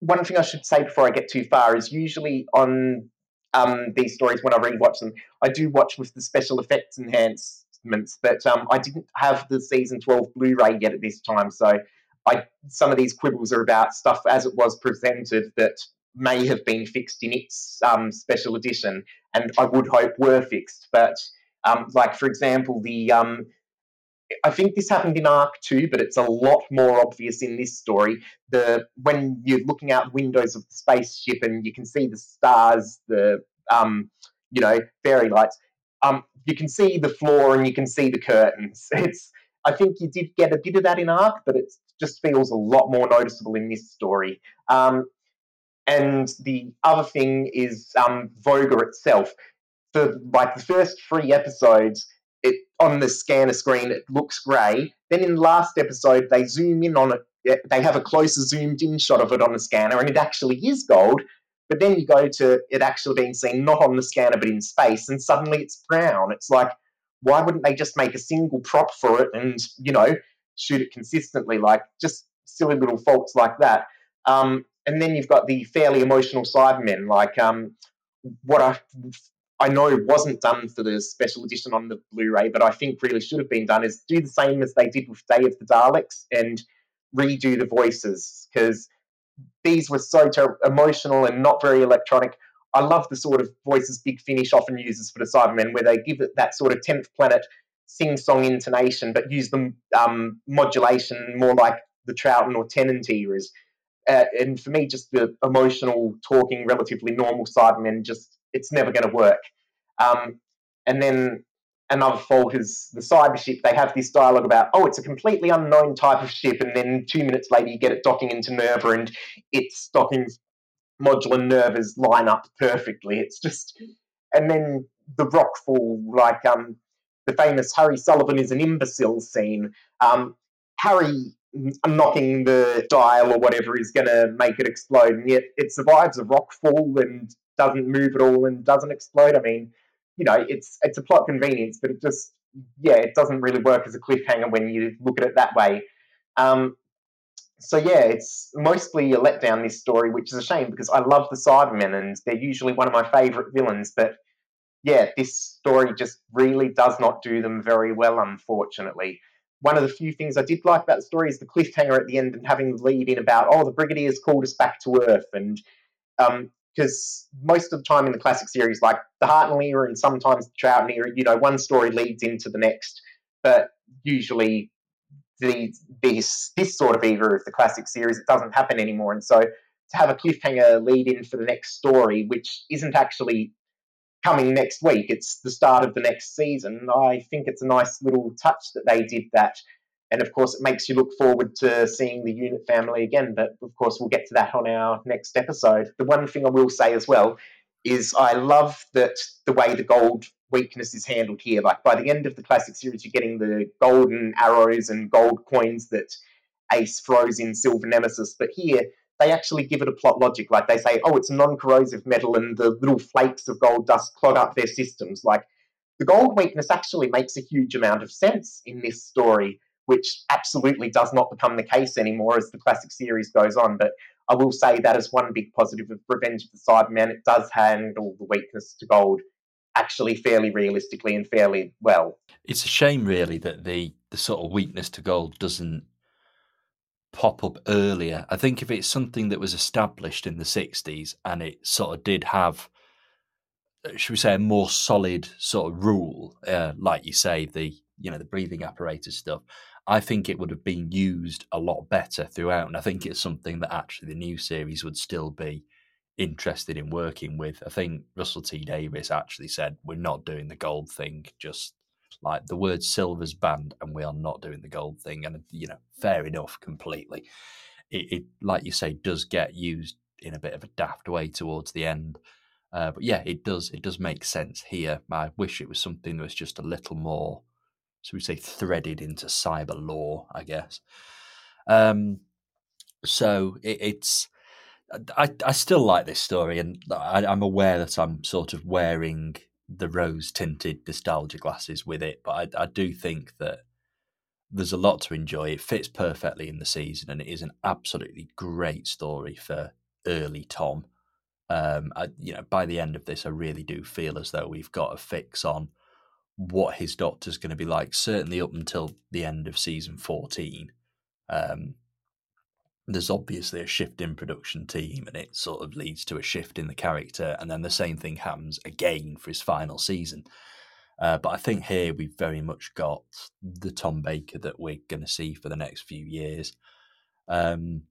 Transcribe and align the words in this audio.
one 0.00 0.24
thing 0.24 0.38
I 0.38 0.42
should 0.42 0.64
say 0.64 0.84
before 0.84 1.06
I 1.06 1.10
get 1.10 1.28
too 1.28 1.44
far 1.44 1.76
is 1.76 1.92
usually 1.92 2.46
on 2.54 3.10
um, 3.52 3.92
these 3.94 4.14
stories 4.14 4.42
when 4.42 4.54
I 4.54 4.58
rewatch 4.58 5.00
them, 5.00 5.12
I 5.42 5.50
do 5.50 5.68
watch 5.68 5.98
with 5.98 6.14
the 6.14 6.22
special 6.22 6.60
effects 6.60 6.96
enhanced 6.96 7.65
but 8.22 8.44
um, 8.46 8.66
I 8.70 8.78
didn't 8.78 9.06
have 9.16 9.46
the 9.48 9.60
season 9.60 10.00
12 10.00 10.34
Blu-ray 10.34 10.78
yet 10.80 10.92
at 10.92 11.00
this 11.00 11.20
time, 11.20 11.50
so 11.50 11.78
I 12.26 12.44
some 12.68 12.90
of 12.90 12.96
these 12.96 13.14
quibbles 13.14 13.52
are 13.52 13.62
about 13.62 13.94
stuff 13.94 14.20
as 14.28 14.46
it 14.46 14.54
was 14.56 14.78
presented 14.78 15.52
that 15.56 15.76
may 16.14 16.46
have 16.46 16.64
been 16.64 16.86
fixed 16.86 17.22
in 17.22 17.32
its 17.32 17.80
um, 17.84 18.10
special 18.10 18.56
edition, 18.56 19.04
and 19.34 19.50
I 19.58 19.66
would 19.66 19.86
hope 19.86 20.12
were 20.18 20.42
fixed. 20.42 20.88
But 20.92 21.14
um, 21.64 21.86
like 21.94 22.16
for 22.16 22.26
example, 22.26 22.80
the 22.82 23.12
um, 23.12 23.46
I 24.44 24.50
think 24.50 24.74
this 24.74 24.88
happened 24.88 25.16
in 25.16 25.26
Ark 25.26 25.54
too, 25.60 25.88
but 25.90 26.00
it's 26.00 26.16
a 26.16 26.22
lot 26.22 26.64
more 26.70 27.00
obvious 27.00 27.42
in 27.42 27.56
this 27.56 27.78
story. 27.78 28.22
The 28.50 28.86
when 29.02 29.40
you're 29.44 29.64
looking 29.64 29.92
out 29.92 30.12
windows 30.12 30.56
of 30.56 30.62
the 30.62 30.74
spaceship 30.74 31.38
and 31.42 31.64
you 31.64 31.72
can 31.72 31.86
see 31.86 32.06
the 32.06 32.16
stars, 32.16 33.00
the 33.08 33.38
um, 33.70 34.10
you 34.50 34.60
know 34.60 34.80
fairy 35.04 35.28
lights 35.28 35.58
um, 36.02 36.24
you 36.44 36.54
can 36.54 36.68
see 36.68 36.98
the 36.98 37.08
floor 37.08 37.54
and 37.54 37.66
you 37.66 37.74
can 37.74 37.86
see 37.86 38.10
the 38.10 38.20
curtains. 38.20 38.88
It's 38.96 39.30
I 39.64 39.72
think 39.72 39.96
you 39.98 40.08
did 40.08 40.30
get 40.38 40.52
a 40.52 40.60
bit 40.62 40.76
of 40.76 40.84
that 40.84 41.00
in 41.00 41.08
Ark, 41.08 41.42
but 41.44 41.56
it 41.56 41.72
just 41.98 42.20
feels 42.22 42.52
a 42.52 42.56
lot 42.56 42.88
more 42.88 43.08
noticeable 43.08 43.56
in 43.56 43.68
this 43.68 43.90
story. 43.90 44.40
Um, 44.68 45.06
and 45.88 46.28
the 46.44 46.72
other 46.84 47.02
thing 47.02 47.50
is 47.52 47.90
um, 47.96 48.30
itself. 48.46 49.32
For 49.92 50.20
like 50.32 50.54
the 50.54 50.62
first 50.62 51.00
three 51.08 51.32
episodes, 51.32 52.06
it 52.42 52.56
on 52.78 53.00
the 53.00 53.08
scanner 53.08 53.52
screen 53.52 53.90
it 53.90 54.04
looks 54.10 54.40
grey. 54.40 54.92
Then 55.10 55.22
in 55.22 55.34
the 55.36 55.40
last 55.40 55.78
episode, 55.78 56.28
they 56.30 56.44
zoom 56.44 56.82
in 56.82 56.96
on 56.96 57.12
it. 57.12 57.60
They 57.68 57.80
have 57.80 57.96
a 57.96 58.00
closer 58.00 58.42
zoomed 58.42 58.82
in 58.82 58.98
shot 58.98 59.20
of 59.20 59.32
it 59.32 59.40
on 59.40 59.52
the 59.52 59.58
scanner, 59.58 59.98
and 59.98 60.10
it 60.10 60.16
actually 60.16 60.56
is 60.56 60.84
gold. 60.84 61.22
But 61.68 61.80
then 61.80 61.98
you 61.98 62.06
go 62.06 62.28
to 62.28 62.60
it 62.70 62.82
actually 62.82 63.14
being 63.14 63.34
seen 63.34 63.64
not 63.64 63.82
on 63.82 63.96
the 63.96 64.02
scanner 64.02 64.36
but 64.36 64.48
in 64.48 64.60
space, 64.60 65.08
and 65.08 65.20
suddenly 65.20 65.62
it's 65.62 65.84
brown. 65.88 66.32
It's 66.32 66.50
like, 66.50 66.70
why 67.22 67.42
wouldn't 67.42 67.64
they 67.64 67.74
just 67.74 67.96
make 67.96 68.14
a 68.14 68.18
single 68.18 68.60
prop 68.60 68.94
for 68.94 69.22
it 69.22 69.30
and, 69.34 69.58
you 69.78 69.92
know, 69.92 70.16
shoot 70.56 70.80
it 70.80 70.92
consistently? 70.92 71.58
Like, 71.58 71.82
just 72.00 72.28
silly 72.44 72.76
little 72.76 72.98
faults 72.98 73.34
like 73.34 73.58
that. 73.58 73.86
Um, 74.26 74.64
and 74.86 75.02
then 75.02 75.16
you've 75.16 75.28
got 75.28 75.46
the 75.46 75.64
fairly 75.64 76.00
emotional 76.00 76.44
Cybermen, 76.44 77.08
like 77.08 77.36
um, 77.38 77.72
what 78.44 78.62
I 78.62 78.78
I 79.58 79.68
know 79.68 79.98
wasn't 80.06 80.40
done 80.40 80.68
for 80.68 80.82
the 80.82 81.00
special 81.00 81.44
edition 81.44 81.72
on 81.72 81.88
the 81.88 82.00
Blu-ray, 82.12 82.50
but 82.50 82.62
I 82.62 82.70
think 82.70 83.02
really 83.02 83.20
should 83.20 83.38
have 83.38 83.48
been 83.48 83.66
done 83.66 83.84
is 83.84 84.04
do 84.06 84.20
the 84.20 84.28
same 84.28 84.62
as 84.62 84.74
they 84.74 84.88
did 84.88 85.08
with 85.08 85.26
Day 85.26 85.44
of 85.44 85.58
the 85.58 85.64
Daleks 85.64 86.26
and 86.30 86.62
redo 87.16 87.58
the 87.58 87.66
voices 87.66 88.48
because 88.52 88.88
these 89.64 89.90
were 89.90 89.98
so 89.98 90.28
ter- 90.28 90.58
emotional 90.64 91.24
and 91.24 91.42
not 91.42 91.60
very 91.60 91.82
electronic. 91.82 92.36
I 92.74 92.80
love 92.80 93.06
the 93.08 93.16
sort 93.16 93.40
of 93.40 93.50
voices 93.64 93.98
Big 93.98 94.20
Finish 94.20 94.52
often 94.52 94.78
uses 94.78 95.10
for 95.10 95.18
the 95.18 95.30
Cybermen, 95.32 95.72
where 95.72 95.82
they 95.82 95.96
give 95.98 96.20
it 96.20 96.30
that 96.36 96.54
sort 96.54 96.72
of 96.72 96.80
10th 96.80 97.06
planet 97.16 97.46
sing 97.86 98.16
song 98.16 98.44
intonation, 98.44 99.12
but 99.12 99.30
use 99.30 99.50
the 99.50 99.72
um, 99.98 100.40
modulation 100.46 101.34
more 101.36 101.54
like 101.54 101.78
the 102.06 102.14
Troughton 102.14 102.54
or 102.54 102.66
Tennant 102.66 103.08
eras. 103.08 103.50
Uh, 104.08 104.24
and 104.38 104.60
for 104.60 104.70
me, 104.70 104.86
just 104.86 105.10
the 105.12 105.34
emotional, 105.44 106.14
talking, 106.26 106.66
relatively 106.66 107.12
normal 107.12 107.44
Cybermen, 107.46 108.02
just 108.02 108.36
it's 108.52 108.70
never 108.72 108.92
going 108.92 109.08
to 109.08 109.14
work. 109.14 109.40
Um, 109.98 110.40
and 110.86 111.02
then 111.02 111.44
another 111.90 112.18
fault 112.18 112.54
is 112.54 112.90
the 112.92 113.00
cyber 113.00 113.38
ship. 113.38 113.58
They 113.62 113.74
have 113.74 113.94
this 113.94 114.10
dialogue 114.10 114.44
about, 114.44 114.68
oh, 114.74 114.86
it's 114.86 114.98
a 114.98 115.02
completely 115.02 115.50
unknown 115.50 115.94
type 115.94 116.22
of 116.22 116.30
ship, 116.30 116.60
and 116.60 116.74
then 116.74 117.06
two 117.08 117.24
minutes 117.24 117.48
later 117.50 117.68
you 117.68 117.78
get 117.78 117.92
it 117.92 118.02
docking 118.02 118.30
into 118.30 118.52
Nerva, 118.54 118.90
and 118.90 119.10
its 119.52 119.88
docking 119.92 120.26
modular 121.02 121.44
Nervas 121.44 121.96
line 121.96 122.28
up 122.28 122.48
perfectly. 122.58 123.20
It's 123.20 123.38
just, 123.38 123.80
and 124.34 124.50
then 124.50 124.86
the 125.16 125.26
rockfall, 125.26 126.02
like 126.08 126.44
um, 126.44 126.76
the 127.26 127.32
famous 127.34 127.74
Harry 127.76 127.96
Sullivan 127.96 128.38
is 128.38 128.50
an 128.50 128.60
imbecile 128.60 129.20
scene. 129.20 129.72
Um, 130.00 130.36
Harry 130.78 131.32
knocking 131.86 132.44
the 132.44 132.86
dial 132.90 133.32
or 133.32 133.38
whatever 133.38 133.78
is 133.78 133.90
going 133.90 134.06
to 134.06 134.34
make 134.38 134.58
it 134.58 134.66
explode, 134.66 135.14
and 135.14 135.28
yet 135.28 135.44
it 135.56 135.72
survives 135.72 136.18
a 136.18 136.24
rockfall 136.24 137.00
and 137.00 137.34
doesn't 137.56 137.88
move 137.88 138.14
at 138.14 138.20
all 138.20 138.44
and 138.44 138.64
doesn't 138.64 138.90
explode. 138.90 139.34
I 139.34 139.40
mean, 139.40 139.72
you 140.16 140.24
know, 140.24 140.44
it's 140.48 140.78
it's 140.82 140.98
a 140.98 141.02
plot 141.02 141.26
convenience, 141.26 141.78
but 141.80 141.90
it 141.90 142.00
just 142.00 142.32
yeah, 142.80 142.96
it 142.96 143.14
doesn't 143.14 143.40
really 143.40 143.60
work 143.60 143.86
as 143.86 143.94
a 143.94 144.00
cliffhanger 144.00 144.50
when 144.50 144.68
you 144.68 144.92
look 145.00 145.20
at 145.20 145.26
it 145.26 145.34
that 145.36 145.54
way. 145.54 145.82
Um, 146.36 146.76
so 147.58 147.78
yeah, 147.78 148.00
it's 148.00 148.50
mostly 148.54 149.12
a 149.12 149.18
letdown 149.18 149.62
this 149.62 149.80
story, 149.80 150.10
which 150.10 150.32
is 150.32 150.38
a 150.38 150.42
shame 150.42 150.70
because 150.70 150.90
I 150.90 151.00
love 151.00 151.28
the 151.30 151.36
Cybermen 151.36 151.94
and 151.94 152.16
they're 152.26 152.36
usually 152.36 152.72
one 152.72 152.86
of 152.86 152.92
my 152.92 153.08
favourite 153.10 153.52
villains, 153.54 153.92
but 153.96 154.16
yeah, 154.82 155.10
this 155.16 155.38
story 155.38 155.92
just 155.94 156.20
really 156.32 156.68
does 156.68 157.00
not 157.00 157.22
do 157.22 157.42
them 157.42 157.62
very 157.62 157.92
well, 157.92 158.20
unfortunately. 158.20 159.20
One 159.60 159.76
of 159.76 159.82
the 159.82 159.88
few 159.88 160.12
things 160.12 160.36
I 160.36 160.44
did 160.44 160.60
like 160.64 160.84
about 160.84 160.96
the 160.96 161.02
story 161.02 161.28
is 161.28 161.38
the 161.38 161.46
cliffhanger 161.46 161.98
at 161.98 162.06
the 162.06 162.18
end 162.18 162.36
and 162.36 162.46
having 162.46 162.76
the 162.76 162.82
lead 162.82 163.08
in 163.08 163.18
about, 163.18 163.48
oh, 163.50 163.64
the 163.64 163.72
Brigadier's 163.72 164.20
called 164.20 164.44
us 164.44 164.54
back 164.54 164.78
to 164.80 165.02
Earth. 165.02 165.24
And 165.32 165.60
because 166.76 167.26
most 167.42 167.72
of 167.72 167.78
the 167.78 167.84
time 167.84 168.06
in 168.06 168.12
the 168.12 168.18
classic 168.18 168.48
series, 168.48 168.80
like 168.82 168.98
the 169.20 169.26
Hartnell 169.26 169.64
era 169.64 169.86
and 169.86 169.98
sometimes 169.98 170.46
the 170.46 170.52
Troughton 170.62 170.94
era, 170.94 171.10
you 171.14 171.24
know, 171.24 171.36
one 171.36 171.58
story 171.58 171.90
leads 171.90 172.22
into 172.22 172.48
the 172.50 172.58
next. 172.58 173.00
But 173.42 173.68
usually 174.04 174.70
the, 175.40 175.72
this, 176.02 176.52
this 176.56 176.76
sort 176.76 176.96
of 176.96 177.04
era 177.04 177.36
of 177.36 177.44
the 177.44 177.52
classic 177.52 177.88
series, 177.88 178.18
it 178.18 178.26
doesn't 178.26 178.54
happen 178.54 178.78
anymore. 178.78 179.12
And 179.12 179.24
so 179.24 179.40
to 179.40 179.96
have 179.96 180.10
a 180.10 180.14
cliffhanger 180.14 180.84
lead 180.84 181.08
in 181.08 181.24
for 181.24 181.36
the 181.36 181.44
next 181.44 181.76
story, 181.76 182.26
which 182.28 182.64
isn't 182.70 182.94
actually 182.94 183.52
coming 184.24 184.54
next 184.54 184.82
week. 184.82 185.06
It's 185.08 185.40
the 185.44 185.50
start 185.50 185.84
of 185.84 185.94
the 185.94 186.00
next 186.00 186.34
season. 186.34 186.88
I 186.92 187.20
think 187.30 187.46
it's 187.46 187.62
a 187.62 187.66
nice 187.66 188.02
little 188.02 188.34
touch 188.42 188.72
that 188.74 188.82
they 188.86 189.02
did 189.04 189.24
that. 189.32 189.54
And 190.10 190.22
of 190.22 190.32
course, 190.32 190.54
it 190.54 190.62
makes 190.62 190.88
you 190.88 190.94
look 190.94 191.10
forward 191.18 191.56
to 191.56 191.88
seeing 191.88 192.24
the 192.24 192.32
unit 192.32 192.62
family 192.66 193.02
again. 193.02 193.34
But 193.34 193.56
of 193.62 193.74
course, 193.76 193.98
we'll 193.98 194.08
get 194.08 194.26
to 194.26 194.34
that 194.34 194.54
on 194.54 194.68
our 194.68 195.00
next 195.04 195.36
episode. 195.36 195.88
The 195.98 196.04
one 196.04 196.26
thing 196.26 196.46
I 196.46 196.50
will 196.50 196.70
say 196.70 196.94
as 196.94 197.08
well 197.08 197.38
is 197.84 198.14
I 198.18 198.34
love 198.34 198.84
that 198.94 199.16
the 199.46 199.52
way 199.52 199.74
the 199.74 199.84
gold 199.84 200.26
weakness 200.50 200.94
is 200.94 201.06
handled 201.06 201.40
here. 201.40 201.60
Like 201.60 201.82
by 201.82 202.00
the 202.00 202.08
end 202.08 202.26
of 202.26 202.36
the 202.36 202.42
classic 202.42 202.76
series, 202.76 203.04
you're 203.04 203.12
getting 203.12 203.38
the 203.38 203.70
golden 203.80 204.32
arrows 204.40 204.88
and 204.88 205.10
gold 205.10 205.44
coins 205.44 205.88
that 205.88 206.14
Ace 206.72 207.00
throws 207.00 207.38
in 207.38 207.54
Silver 207.54 207.86
Nemesis. 207.86 208.34
But 208.38 208.50
here, 208.52 208.82
they 209.18 209.32
actually 209.32 209.64
give 209.64 209.82
it 209.82 209.88
a 209.88 209.92
plot 209.92 210.20
logic. 210.20 210.50
Like 210.50 210.68
they 210.68 210.78
say, 210.78 211.00
oh, 211.04 211.16
it's 211.16 211.30
non-corrosive 211.30 212.06
metal, 212.06 212.36
and 212.36 212.56
the 212.56 212.70
little 212.80 212.98
flakes 212.98 213.48
of 213.48 213.58
gold 213.60 213.86
dust 213.86 214.14
clog 214.14 214.36
up 214.36 214.54
their 214.54 214.66
systems. 214.66 215.22
Like 215.24 215.44
the 215.98 216.04
gold 216.04 216.36
weakness 216.36 216.70
actually 216.70 217.08
makes 217.08 217.36
a 217.36 217.40
huge 217.40 217.74
amount 217.74 218.02
of 218.02 218.12
sense 218.12 218.62
in 218.66 218.80
this 218.80 219.02
story, 219.02 219.60
which 219.86 220.22
absolutely 220.30 220.90
does 220.90 221.12
not 221.12 221.30
become 221.30 221.56
the 221.56 221.62
case 221.62 221.96
anymore 221.96 222.36
as 222.36 222.50
the 222.50 222.58
classic 222.58 222.92
series 222.92 223.30
goes 223.30 223.56
on. 223.56 223.76
But 223.76 223.92
I 224.28 224.34
will 224.34 224.52
say 224.52 224.78
that 224.80 224.96
is 224.96 225.12
one 225.12 225.32
big 225.32 225.52
positive 225.52 225.90
of 225.90 226.00
Revenge 226.08 226.44
of 226.44 226.50
the 226.52 226.58
Cybermen. 226.58 227.10
It 227.10 227.24
does 227.24 227.48
handle 227.52 228.14
the 228.18 228.26
weakness 228.28 228.74
to 228.80 228.86
gold 228.86 229.20
actually 229.76 230.16
fairly 230.16 230.50
realistically 230.50 231.14
and 231.14 231.26
fairly 231.28 231.74
well. 231.80 232.18
It's 232.44 232.64
a 232.64 232.68
shame, 232.68 233.04
really, 233.04 233.38
that 233.38 233.64
the 233.64 233.94
the 234.10 234.16
sort 234.16 234.44
of 234.44 234.52
weakness 234.52 234.88
to 234.90 235.02
gold 235.02 235.38
doesn't 235.38 235.84
pop 237.12 237.44
up 237.44 237.58
earlier. 237.66 238.26
I 238.28 238.36
think 238.36 238.62
if 238.62 238.70
it's 238.70 238.86
something 238.86 239.28
that 239.28 239.40
was 239.40 239.54
established 239.54 240.26
in 240.26 240.36
the 240.36 240.44
60s 240.44 241.14
and 241.24 241.42
it 241.42 241.66
sort 241.66 241.96
of 241.96 242.04
did 242.04 242.24
have, 242.24 242.68
uh, 243.84 243.96
should 243.96 244.12
we 244.12 244.18
say, 244.18 244.34
a 244.34 244.38
more 244.38 244.68
solid 244.68 245.28
sort 245.38 245.72
of 245.72 245.84
rule, 245.84 246.36
uh, 246.46 246.72
like 246.78 247.06
you 247.06 247.12
say, 247.12 247.46
the 247.46 247.72
you 247.98 248.10
know 248.10 248.18
the 248.18 248.24
breathing 248.24 248.62
apparatus 248.62 249.16
stuff, 249.16 249.42
I 249.86 250.00
think 250.00 250.28
it 250.28 250.38
would 250.38 250.50
have 250.50 250.64
been 250.64 250.90
used 250.90 251.46
a 251.52 251.58
lot 251.58 251.88
better 251.88 252.24
throughout. 252.24 252.66
And 252.66 252.76
I 252.76 252.80
think 252.80 253.06
it's 253.06 253.20
something 253.20 253.60
that 253.60 253.74
actually 253.74 254.08
the 254.08 254.18
new 254.18 254.36
series 254.36 254.82
would 254.82 254.96
still 254.96 255.30
be 255.30 255.64
interested 256.18 256.76
in 256.76 256.90
working 256.90 257.38
with. 257.38 257.62
I 257.64 257.70
think 257.70 258.02
Russell 258.16 258.42
T 258.42 258.64
Davies 258.64 259.10
actually 259.10 259.48
said, 259.48 259.76
We're 259.84 259.96
not 259.96 260.24
doing 260.24 260.48
the 260.48 260.56
gold 260.56 260.90
thing, 260.90 261.26
just 261.38 261.74
like 262.22 262.46
the 262.46 262.56
word 262.56 262.82
silver's 262.82 263.34
banned, 263.34 263.74
and 263.80 263.94
we 263.94 264.02
are 264.02 264.14
not 264.14 264.40
doing 264.40 264.62
the 264.62 264.68
gold 264.68 265.00
thing. 265.00 265.24
And 265.24 265.44
you 265.50 265.66
know, 265.68 265.78
fair 266.00 266.26
enough, 266.26 266.58
completely. 266.60 267.24
It, 267.90 268.06
it 268.10 268.24
like 268.42 268.64
you 268.64 268.72
say, 268.72 268.94
does 268.94 269.24
get 269.24 269.54
used 269.54 269.96
in 270.20 270.34
a 270.34 270.40
bit 270.40 270.54
of 270.54 270.64
a 270.64 270.68
daft 270.68 271.08
way 271.08 271.28
towards 271.28 271.72
the 271.72 271.84
end. 271.86 272.18
Uh, 272.72 272.90
but 272.90 273.02
yeah, 273.02 273.22
it 273.24 273.44
does. 273.44 273.70
It 273.70 273.82
does 273.82 274.00
make 274.00 274.24
sense 274.24 274.64
here. 274.68 275.00
I 275.10 275.30
wish 275.36 275.60
it 275.60 275.68
was 275.68 275.78
something 275.78 276.16
that 276.16 276.22
was 276.22 276.34
just 276.34 276.58
a 276.58 276.62
little 276.62 276.96
more, 276.96 277.42
so 278.06 278.12
we 278.12 278.20
say, 278.20 278.36
threaded 278.36 279.00
into 279.00 279.26
cyber 279.26 279.74
law, 279.76 280.28
I 280.32 280.44
guess. 280.44 280.78
Um, 281.66 282.20
so 283.04 283.56
it, 283.64 283.78
it's. 283.80 284.28
I 285.16 285.28
I 285.44 285.50
still 285.50 285.84
like 285.84 286.06
this 286.06 286.20
story, 286.20 286.60
and 286.60 286.80
I, 286.88 287.26
I'm 287.26 287.42
aware 287.42 287.80
that 287.80 287.98
I'm 287.98 288.22
sort 288.22 288.52
of 288.52 288.64
wearing 288.64 289.34
the 289.68 289.88
rose 289.88 290.30
tinted 290.30 290.86
nostalgia 290.86 291.38
glasses 291.38 291.84
with 291.84 292.00
it, 292.00 292.20
but 292.24 292.54
I, 292.54 292.62
I 292.62 292.66
do 292.66 292.94
think 292.94 293.32
that 293.38 293.62
there's 294.52 294.72
a 294.72 294.76
lot 294.76 295.00
to 295.00 295.14
enjoy. 295.14 295.50
It 295.50 295.60
fits 295.60 295.88
perfectly 295.88 296.48
in 296.48 296.58
the 296.58 296.64
season, 296.64 297.10
and 297.10 297.20
it 297.20 297.26
is 297.26 297.42
an 297.42 297.50
absolutely 297.64 298.28
great 298.36 298.86
story 298.86 299.34
for 299.34 299.72
early 300.06 300.44
Tom. 300.44 300.84
Um, 301.50 301.90
I, 301.96 302.06
you 302.20 302.34
know, 302.34 302.44
by 302.48 302.66
the 302.66 302.78
end 302.78 302.94
of 302.94 303.04
this, 303.04 303.26
I 303.26 303.30
really 303.30 303.64
do 303.64 303.82
feel 303.82 304.16
as 304.16 304.30
though 304.30 304.46
we've 304.46 304.70
got 304.70 304.94
a 304.94 304.96
fix 304.96 305.44
on 305.44 305.70
what 306.36 306.76
his 306.76 306.94
doctor's 306.96 307.38
going 307.38 307.50
to 307.50 307.56
be 307.56 307.64
like. 307.64 307.94
Certainly 307.94 308.40
up 308.40 308.54
until 308.54 308.92
the 309.10 309.24
end 309.24 309.48
of 309.48 309.58
season 309.58 309.96
fourteen. 309.96 310.72
Um, 311.28 311.74
there's 312.88 313.10
obviously 313.10 313.60
a 313.60 313.66
shift 313.66 314.00
in 314.00 314.14
production 314.14 314.66
team 314.66 315.04
and 315.06 315.16
it 315.16 315.34
sort 315.34 315.62
of 315.62 315.74
leads 315.74 316.04
to 316.04 316.16
a 316.16 316.22
shift 316.22 316.58
in 316.58 316.68
the 316.68 316.74
character 316.74 317.36
and 317.40 317.50
then 317.50 317.62
the 317.62 317.70
same 317.70 317.96
thing 317.96 318.16
happens 318.16 318.60
again 318.64 319.16
for 319.16 319.30
his 319.30 319.42
final 319.42 319.78
season 319.78 320.24
uh, 321.00 321.18
but 321.18 321.30
i 321.30 321.36
think 321.36 321.64
here 321.64 321.92
we've 321.92 322.16
very 322.18 322.40
much 322.40 322.72
got 322.74 323.02
the 323.42 323.72
tom 323.72 324.02
baker 324.02 324.38
that 324.38 324.60
we're 324.60 324.78
going 324.88 325.00
to 325.00 325.08
see 325.08 325.34
for 325.34 325.48
the 325.48 325.56
next 325.56 325.82
few 325.82 326.04
years 326.04 326.56
um, 327.28 327.82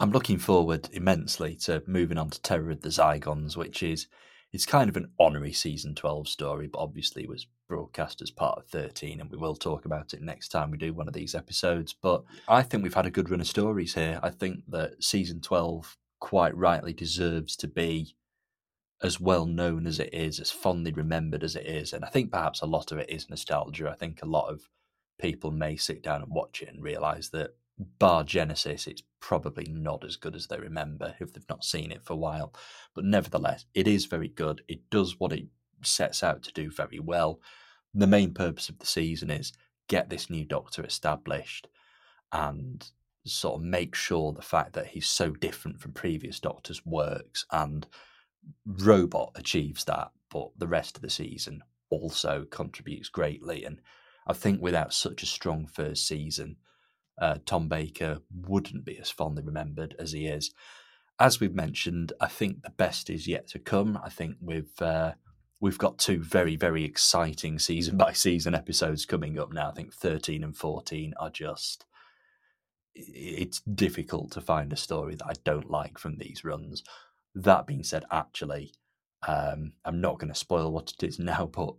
i'm 0.00 0.12
looking 0.12 0.38
forward 0.38 0.88
immensely 0.92 1.54
to 1.54 1.82
moving 1.86 2.16
on 2.16 2.30
to 2.30 2.40
terror 2.40 2.70
of 2.70 2.80
the 2.80 2.88
zygons 2.88 3.56
which 3.56 3.82
is 3.82 4.06
it's 4.52 4.66
kind 4.66 4.88
of 4.90 4.96
an 4.96 5.10
honorary 5.18 5.52
season 5.52 5.94
12 5.94 6.28
story 6.28 6.66
but 6.66 6.80
obviously 6.80 7.26
was 7.26 7.46
broadcast 7.68 8.20
as 8.20 8.30
part 8.30 8.58
of 8.58 8.66
13, 8.66 9.20
and 9.20 9.30
we 9.30 9.38
will 9.38 9.54
talk 9.54 9.84
about 9.84 10.12
it 10.12 10.20
next 10.20 10.48
time 10.48 10.70
we 10.70 10.76
do 10.76 10.92
one 10.92 11.06
of 11.06 11.14
these 11.14 11.34
episodes. 11.34 11.94
But 11.94 12.24
I 12.48 12.62
think 12.62 12.82
we've 12.82 12.92
had 12.94 13.06
a 13.06 13.10
good 13.10 13.30
run 13.30 13.40
of 13.40 13.46
stories 13.46 13.94
here. 13.94 14.18
I 14.22 14.30
think 14.30 14.64
that 14.68 15.02
season 15.02 15.40
12 15.40 15.96
quite 16.18 16.56
rightly 16.56 16.92
deserves 16.92 17.56
to 17.56 17.68
be 17.68 18.16
as 19.02 19.20
well 19.20 19.46
known 19.46 19.86
as 19.86 19.98
it 19.98 20.12
is, 20.12 20.40
as 20.40 20.50
fondly 20.50 20.92
remembered 20.92 21.42
as 21.42 21.56
it 21.56 21.64
is. 21.64 21.92
And 21.92 22.04
I 22.04 22.08
think 22.08 22.30
perhaps 22.30 22.60
a 22.60 22.66
lot 22.66 22.92
of 22.92 22.98
it 22.98 23.08
is 23.08 23.30
nostalgia. 23.30 23.88
I 23.88 23.94
think 23.94 24.20
a 24.20 24.26
lot 24.26 24.48
of 24.48 24.68
people 25.18 25.50
may 25.50 25.76
sit 25.76 26.02
down 26.02 26.22
and 26.22 26.30
watch 26.30 26.60
it 26.60 26.68
and 26.68 26.82
realize 26.82 27.30
that, 27.30 27.56
bar 27.98 28.24
Genesis, 28.24 28.86
it's 28.86 29.02
probably 29.20 29.66
not 29.70 30.04
as 30.04 30.16
good 30.16 30.34
as 30.34 30.46
they 30.46 30.58
remember 30.58 31.14
if 31.20 31.32
they've 31.32 31.44
not 31.48 31.64
seen 31.64 31.90
it 31.90 32.04
for 32.04 32.14
a 32.14 32.16
while. 32.16 32.54
But 32.94 33.04
nevertheless, 33.04 33.66
it 33.74 33.88
is 33.88 34.06
very 34.06 34.28
good. 34.28 34.62
It 34.68 34.90
does 34.90 35.18
what 35.18 35.32
it 35.32 35.46
sets 35.82 36.22
out 36.22 36.42
to 36.42 36.52
do 36.52 36.70
very 36.70 37.00
well 37.00 37.40
the 37.94 38.06
main 38.06 38.32
purpose 38.32 38.68
of 38.68 38.78
the 38.78 38.86
season 38.86 39.30
is 39.30 39.52
get 39.88 40.08
this 40.08 40.30
new 40.30 40.44
doctor 40.44 40.84
established 40.84 41.68
and 42.32 42.88
sort 43.26 43.56
of 43.56 43.62
make 43.62 43.94
sure 43.94 44.32
the 44.32 44.42
fact 44.42 44.72
that 44.74 44.86
he's 44.86 45.06
so 45.06 45.30
different 45.30 45.80
from 45.80 45.92
previous 45.92 46.40
doctors 46.40 46.84
works 46.86 47.44
and 47.50 47.86
robot 48.64 49.32
achieves 49.34 49.84
that 49.84 50.10
but 50.30 50.48
the 50.56 50.66
rest 50.66 50.96
of 50.96 51.02
the 51.02 51.10
season 51.10 51.62
also 51.90 52.46
contributes 52.50 53.08
greatly 53.08 53.64
and 53.64 53.80
i 54.26 54.32
think 54.32 54.62
without 54.62 54.94
such 54.94 55.22
a 55.22 55.26
strong 55.26 55.66
first 55.66 56.06
season 56.06 56.56
uh, 57.20 57.36
Tom 57.44 57.68
Baker 57.68 58.18
wouldn't 58.34 58.84
be 58.84 58.98
as 58.98 59.10
fondly 59.10 59.42
remembered 59.42 59.94
as 59.98 60.12
he 60.12 60.26
is. 60.26 60.52
As 61.18 61.38
we've 61.38 61.54
mentioned, 61.54 62.12
I 62.20 62.28
think 62.28 62.62
the 62.62 62.70
best 62.70 63.10
is 63.10 63.28
yet 63.28 63.46
to 63.48 63.58
come. 63.58 63.98
I 64.02 64.08
think 64.08 64.36
we've 64.40 64.80
uh, 64.80 65.12
we've 65.60 65.78
got 65.78 65.98
two 65.98 66.22
very 66.22 66.56
very 66.56 66.84
exciting 66.84 67.58
season 67.58 67.98
by 67.98 68.12
season 68.12 68.54
episodes 68.54 69.04
coming 69.04 69.38
up 69.38 69.52
now. 69.52 69.68
I 69.68 69.74
think 69.74 69.92
thirteen 69.92 70.42
and 70.42 70.56
fourteen 70.56 71.12
are 71.20 71.30
just. 71.30 71.84
It's 72.94 73.60
difficult 73.60 74.32
to 74.32 74.40
find 74.40 74.72
a 74.72 74.76
story 74.76 75.14
that 75.14 75.26
I 75.26 75.34
don't 75.44 75.70
like 75.70 75.98
from 75.98 76.16
these 76.16 76.44
runs. 76.44 76.82
That 77.34 77.66
being 77.66 77.84
said, 77.84 78.04
actually, 78.10 78.72
um, 79.28 79.74
I'm 79.84 80.00
not 80.00 80.18
going 80.18 80.32
to 80.32 80.38
spoil 80.38 80.72
what 80.72 80.92
it 80.92 81.06
is 81.06 81.18
now, 81.18 81.46
but 81.52 81.74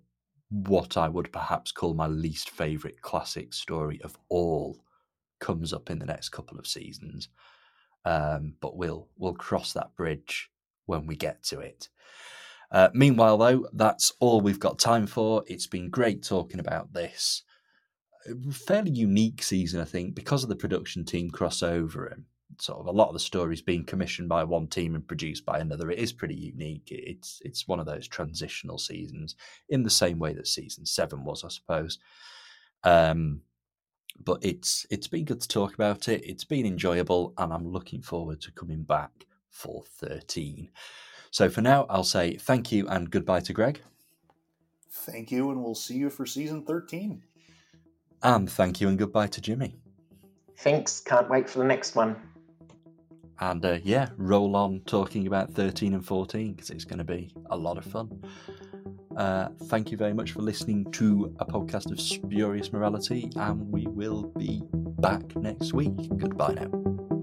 what 0.50 0.98
I 0.98 1.10
would 1.10 1.32
perhaps 1.32 1.72
call 1.72 1.94
my 1.94 2.08
least 2.08 2.50
favourite 2.50 3.02
classic 3.02 3.54
story 3.54 4.00
of 4.04 4.18
all 4.30 4.78
comes 5.42 5.74
up 5.74 5.90
in 5.90 6.00
the 6.00 6.06
next 6.06 6.30
couple 6.30 6.58
of 6.58 6.66
seasons. 6.66 7.28
Um, 8.06 8.54
but 8.62 8.78
we'll 8.78 9.10
we'll 9.18 9.34
cross 9.34 9.74
that 9.74 9.96
bridge 9.96 10.50
when 10.86 11.06
we 11.06 11.16
get 11.16 11.44
to 11.44 11.60
it. 11.60 11.90
Uh, 12.72 12.90
meanwhile, 12.94 13.38
though, 13.38 13.68
that's 13.74 14.14
all 14.22 14.40
we've 14.40 14.60
got 14.60 14.80
time 14.80 15.06
for. 15.06 15.44
It's 15.48 15.68
been 15.68 15.90
great 15.90 16.24
talking 16.24 16.62
about 16.62 16.94
this 16.94 17.44
fairly 18.52 18.92
unique 18.92 19.44
season, 19.44 19.82
I 19.82 19.86
think, 19.86 20.16
because 20.16 20.44
of 20.44 20.50
the 20.50 20.56
production 20.56 21.06
team 21.06 21.32
crossover 21.32 22.12
and 22.12 22.26
sort 22.60 22.80
of 22.80 22.88
a 22.88 22.92
lot 22.92 23.08
of 23.08 23.14
the 23.14 23.20
stories 23.20 23.62
being 23.62 23.84
commissioned 23.84 24.30
by 24.30 24.44
one 24.44 24.68
team 24.68 24.96
and 24.96 25.08
produced 25.08 25.46
by 25.46 25.60
another. 25.60 25.90
It 25.90 26.00
is 26.00 26.14
pretty 26.14 26.36
unique. 26.36 26.88
It's 26.88 27.42
it's 27.44 27.68
one 27.68 27.80
of 27.80 27.86
those 27.86 28.08
transitional 28.08 28.78
seasons 28.78 29.36
in 29.70 29.84
the 29.84 29.90
same 29.90 30.20
way 30.20 30.34
that 30.34 30.48
season 30.48 30.86
seven 30.86 31.24
was, 31.24 31.44
I 31.44 31.50
suppose. 31.50 32.00
Um, 32.84 33.42
but 34.20 34.44
it's 34.44 34.86
it's 34.90 35.08
been 35.08 35.26
good 35.26 35.42
to 35.42 35.48
talk 35.48 35.74
about 35.74 36.08
it. 36.08 36.24
It's 36.26 36.44
been 36.44 36.66
enjoyable, 36.66 37.34
and 37.38 37.52
I'm 37.54 37.68
looking 37.68 38.02
forward 38.02 38.42
to 38.42 38.52
coming 38.52 38.84
back 38.84 39.26
for 39.50 39.84
13. 40.00 40.70
So 41.32 41.50
for 41.50 41.62
now, 41.62 41.86
I'll 41.90 42.04
say 42.04 42.36
thank 42.36 42.72
you 42.72 42.88
and 42.88 43.10
goodbye 43.10 43.42
to 43.42 43.54
Greg. 43.54 43.82
Thank 44.90 45.32
you, 45.32 45.50
and 45.52 45.64
we'll 45.64 45.76
see 45.76 45.96
you 45.96 46.10
for 46.10 46.26
season 46.26 46.64
13. 46.64 47.24
And 48.24 48.52
thank 48.52 48.82
you 48.82 48.88
and 48.88 49.00
goodbye 49.00 49.28
to 49.28 49.42
Jimmy. 49.42 49.78
Thanks. 50.58 51.00
Can't 51.00 51.30
wait 51.30 51.50
for 51.50 51.60
the 51.60 51.66
next 51.66 51.96
one. 51.96 52.16
And 53.40 53.66
uh, 53.66 53.80
yeah, 53.84 54.10
roll 54.18 54.56
on 54.56 54.82
talking 54.86 55.26
about 55.26 55.52
13 55.52 55.96
and 55.96 56.06
14 56.06 56.54
because 56.54 56.70
it's 56.70 56.86
going 56.86 57.00
to 57.00 57.04
be 57.04 57.34
a 57.50 57.58
lot 57.58 57.80
of 57.80 57.86
fun. 57.86 58.24
Uh, 59.18 59.50
thank 59.66 59.92
you 59.92 59.98
very 59.98 60.14
much 60.14 60.32
for 60.32 60.42
listening 60.42 60.90
to 60.92 61.36
a 61.40 61.46
podcast 61.46 61.92
of 61.92 62.00
spurious 62.00 62.72
morality, 62.72 63.32
and 63.36 63.72
we 63.72 63.86
will 63.88 64.24
be 64.38 64.62
back 64.74 65.36
next 65.36 65.74
week. 65.74 65.96
Goodbye 66.18 66.54
now. 66.54 67.20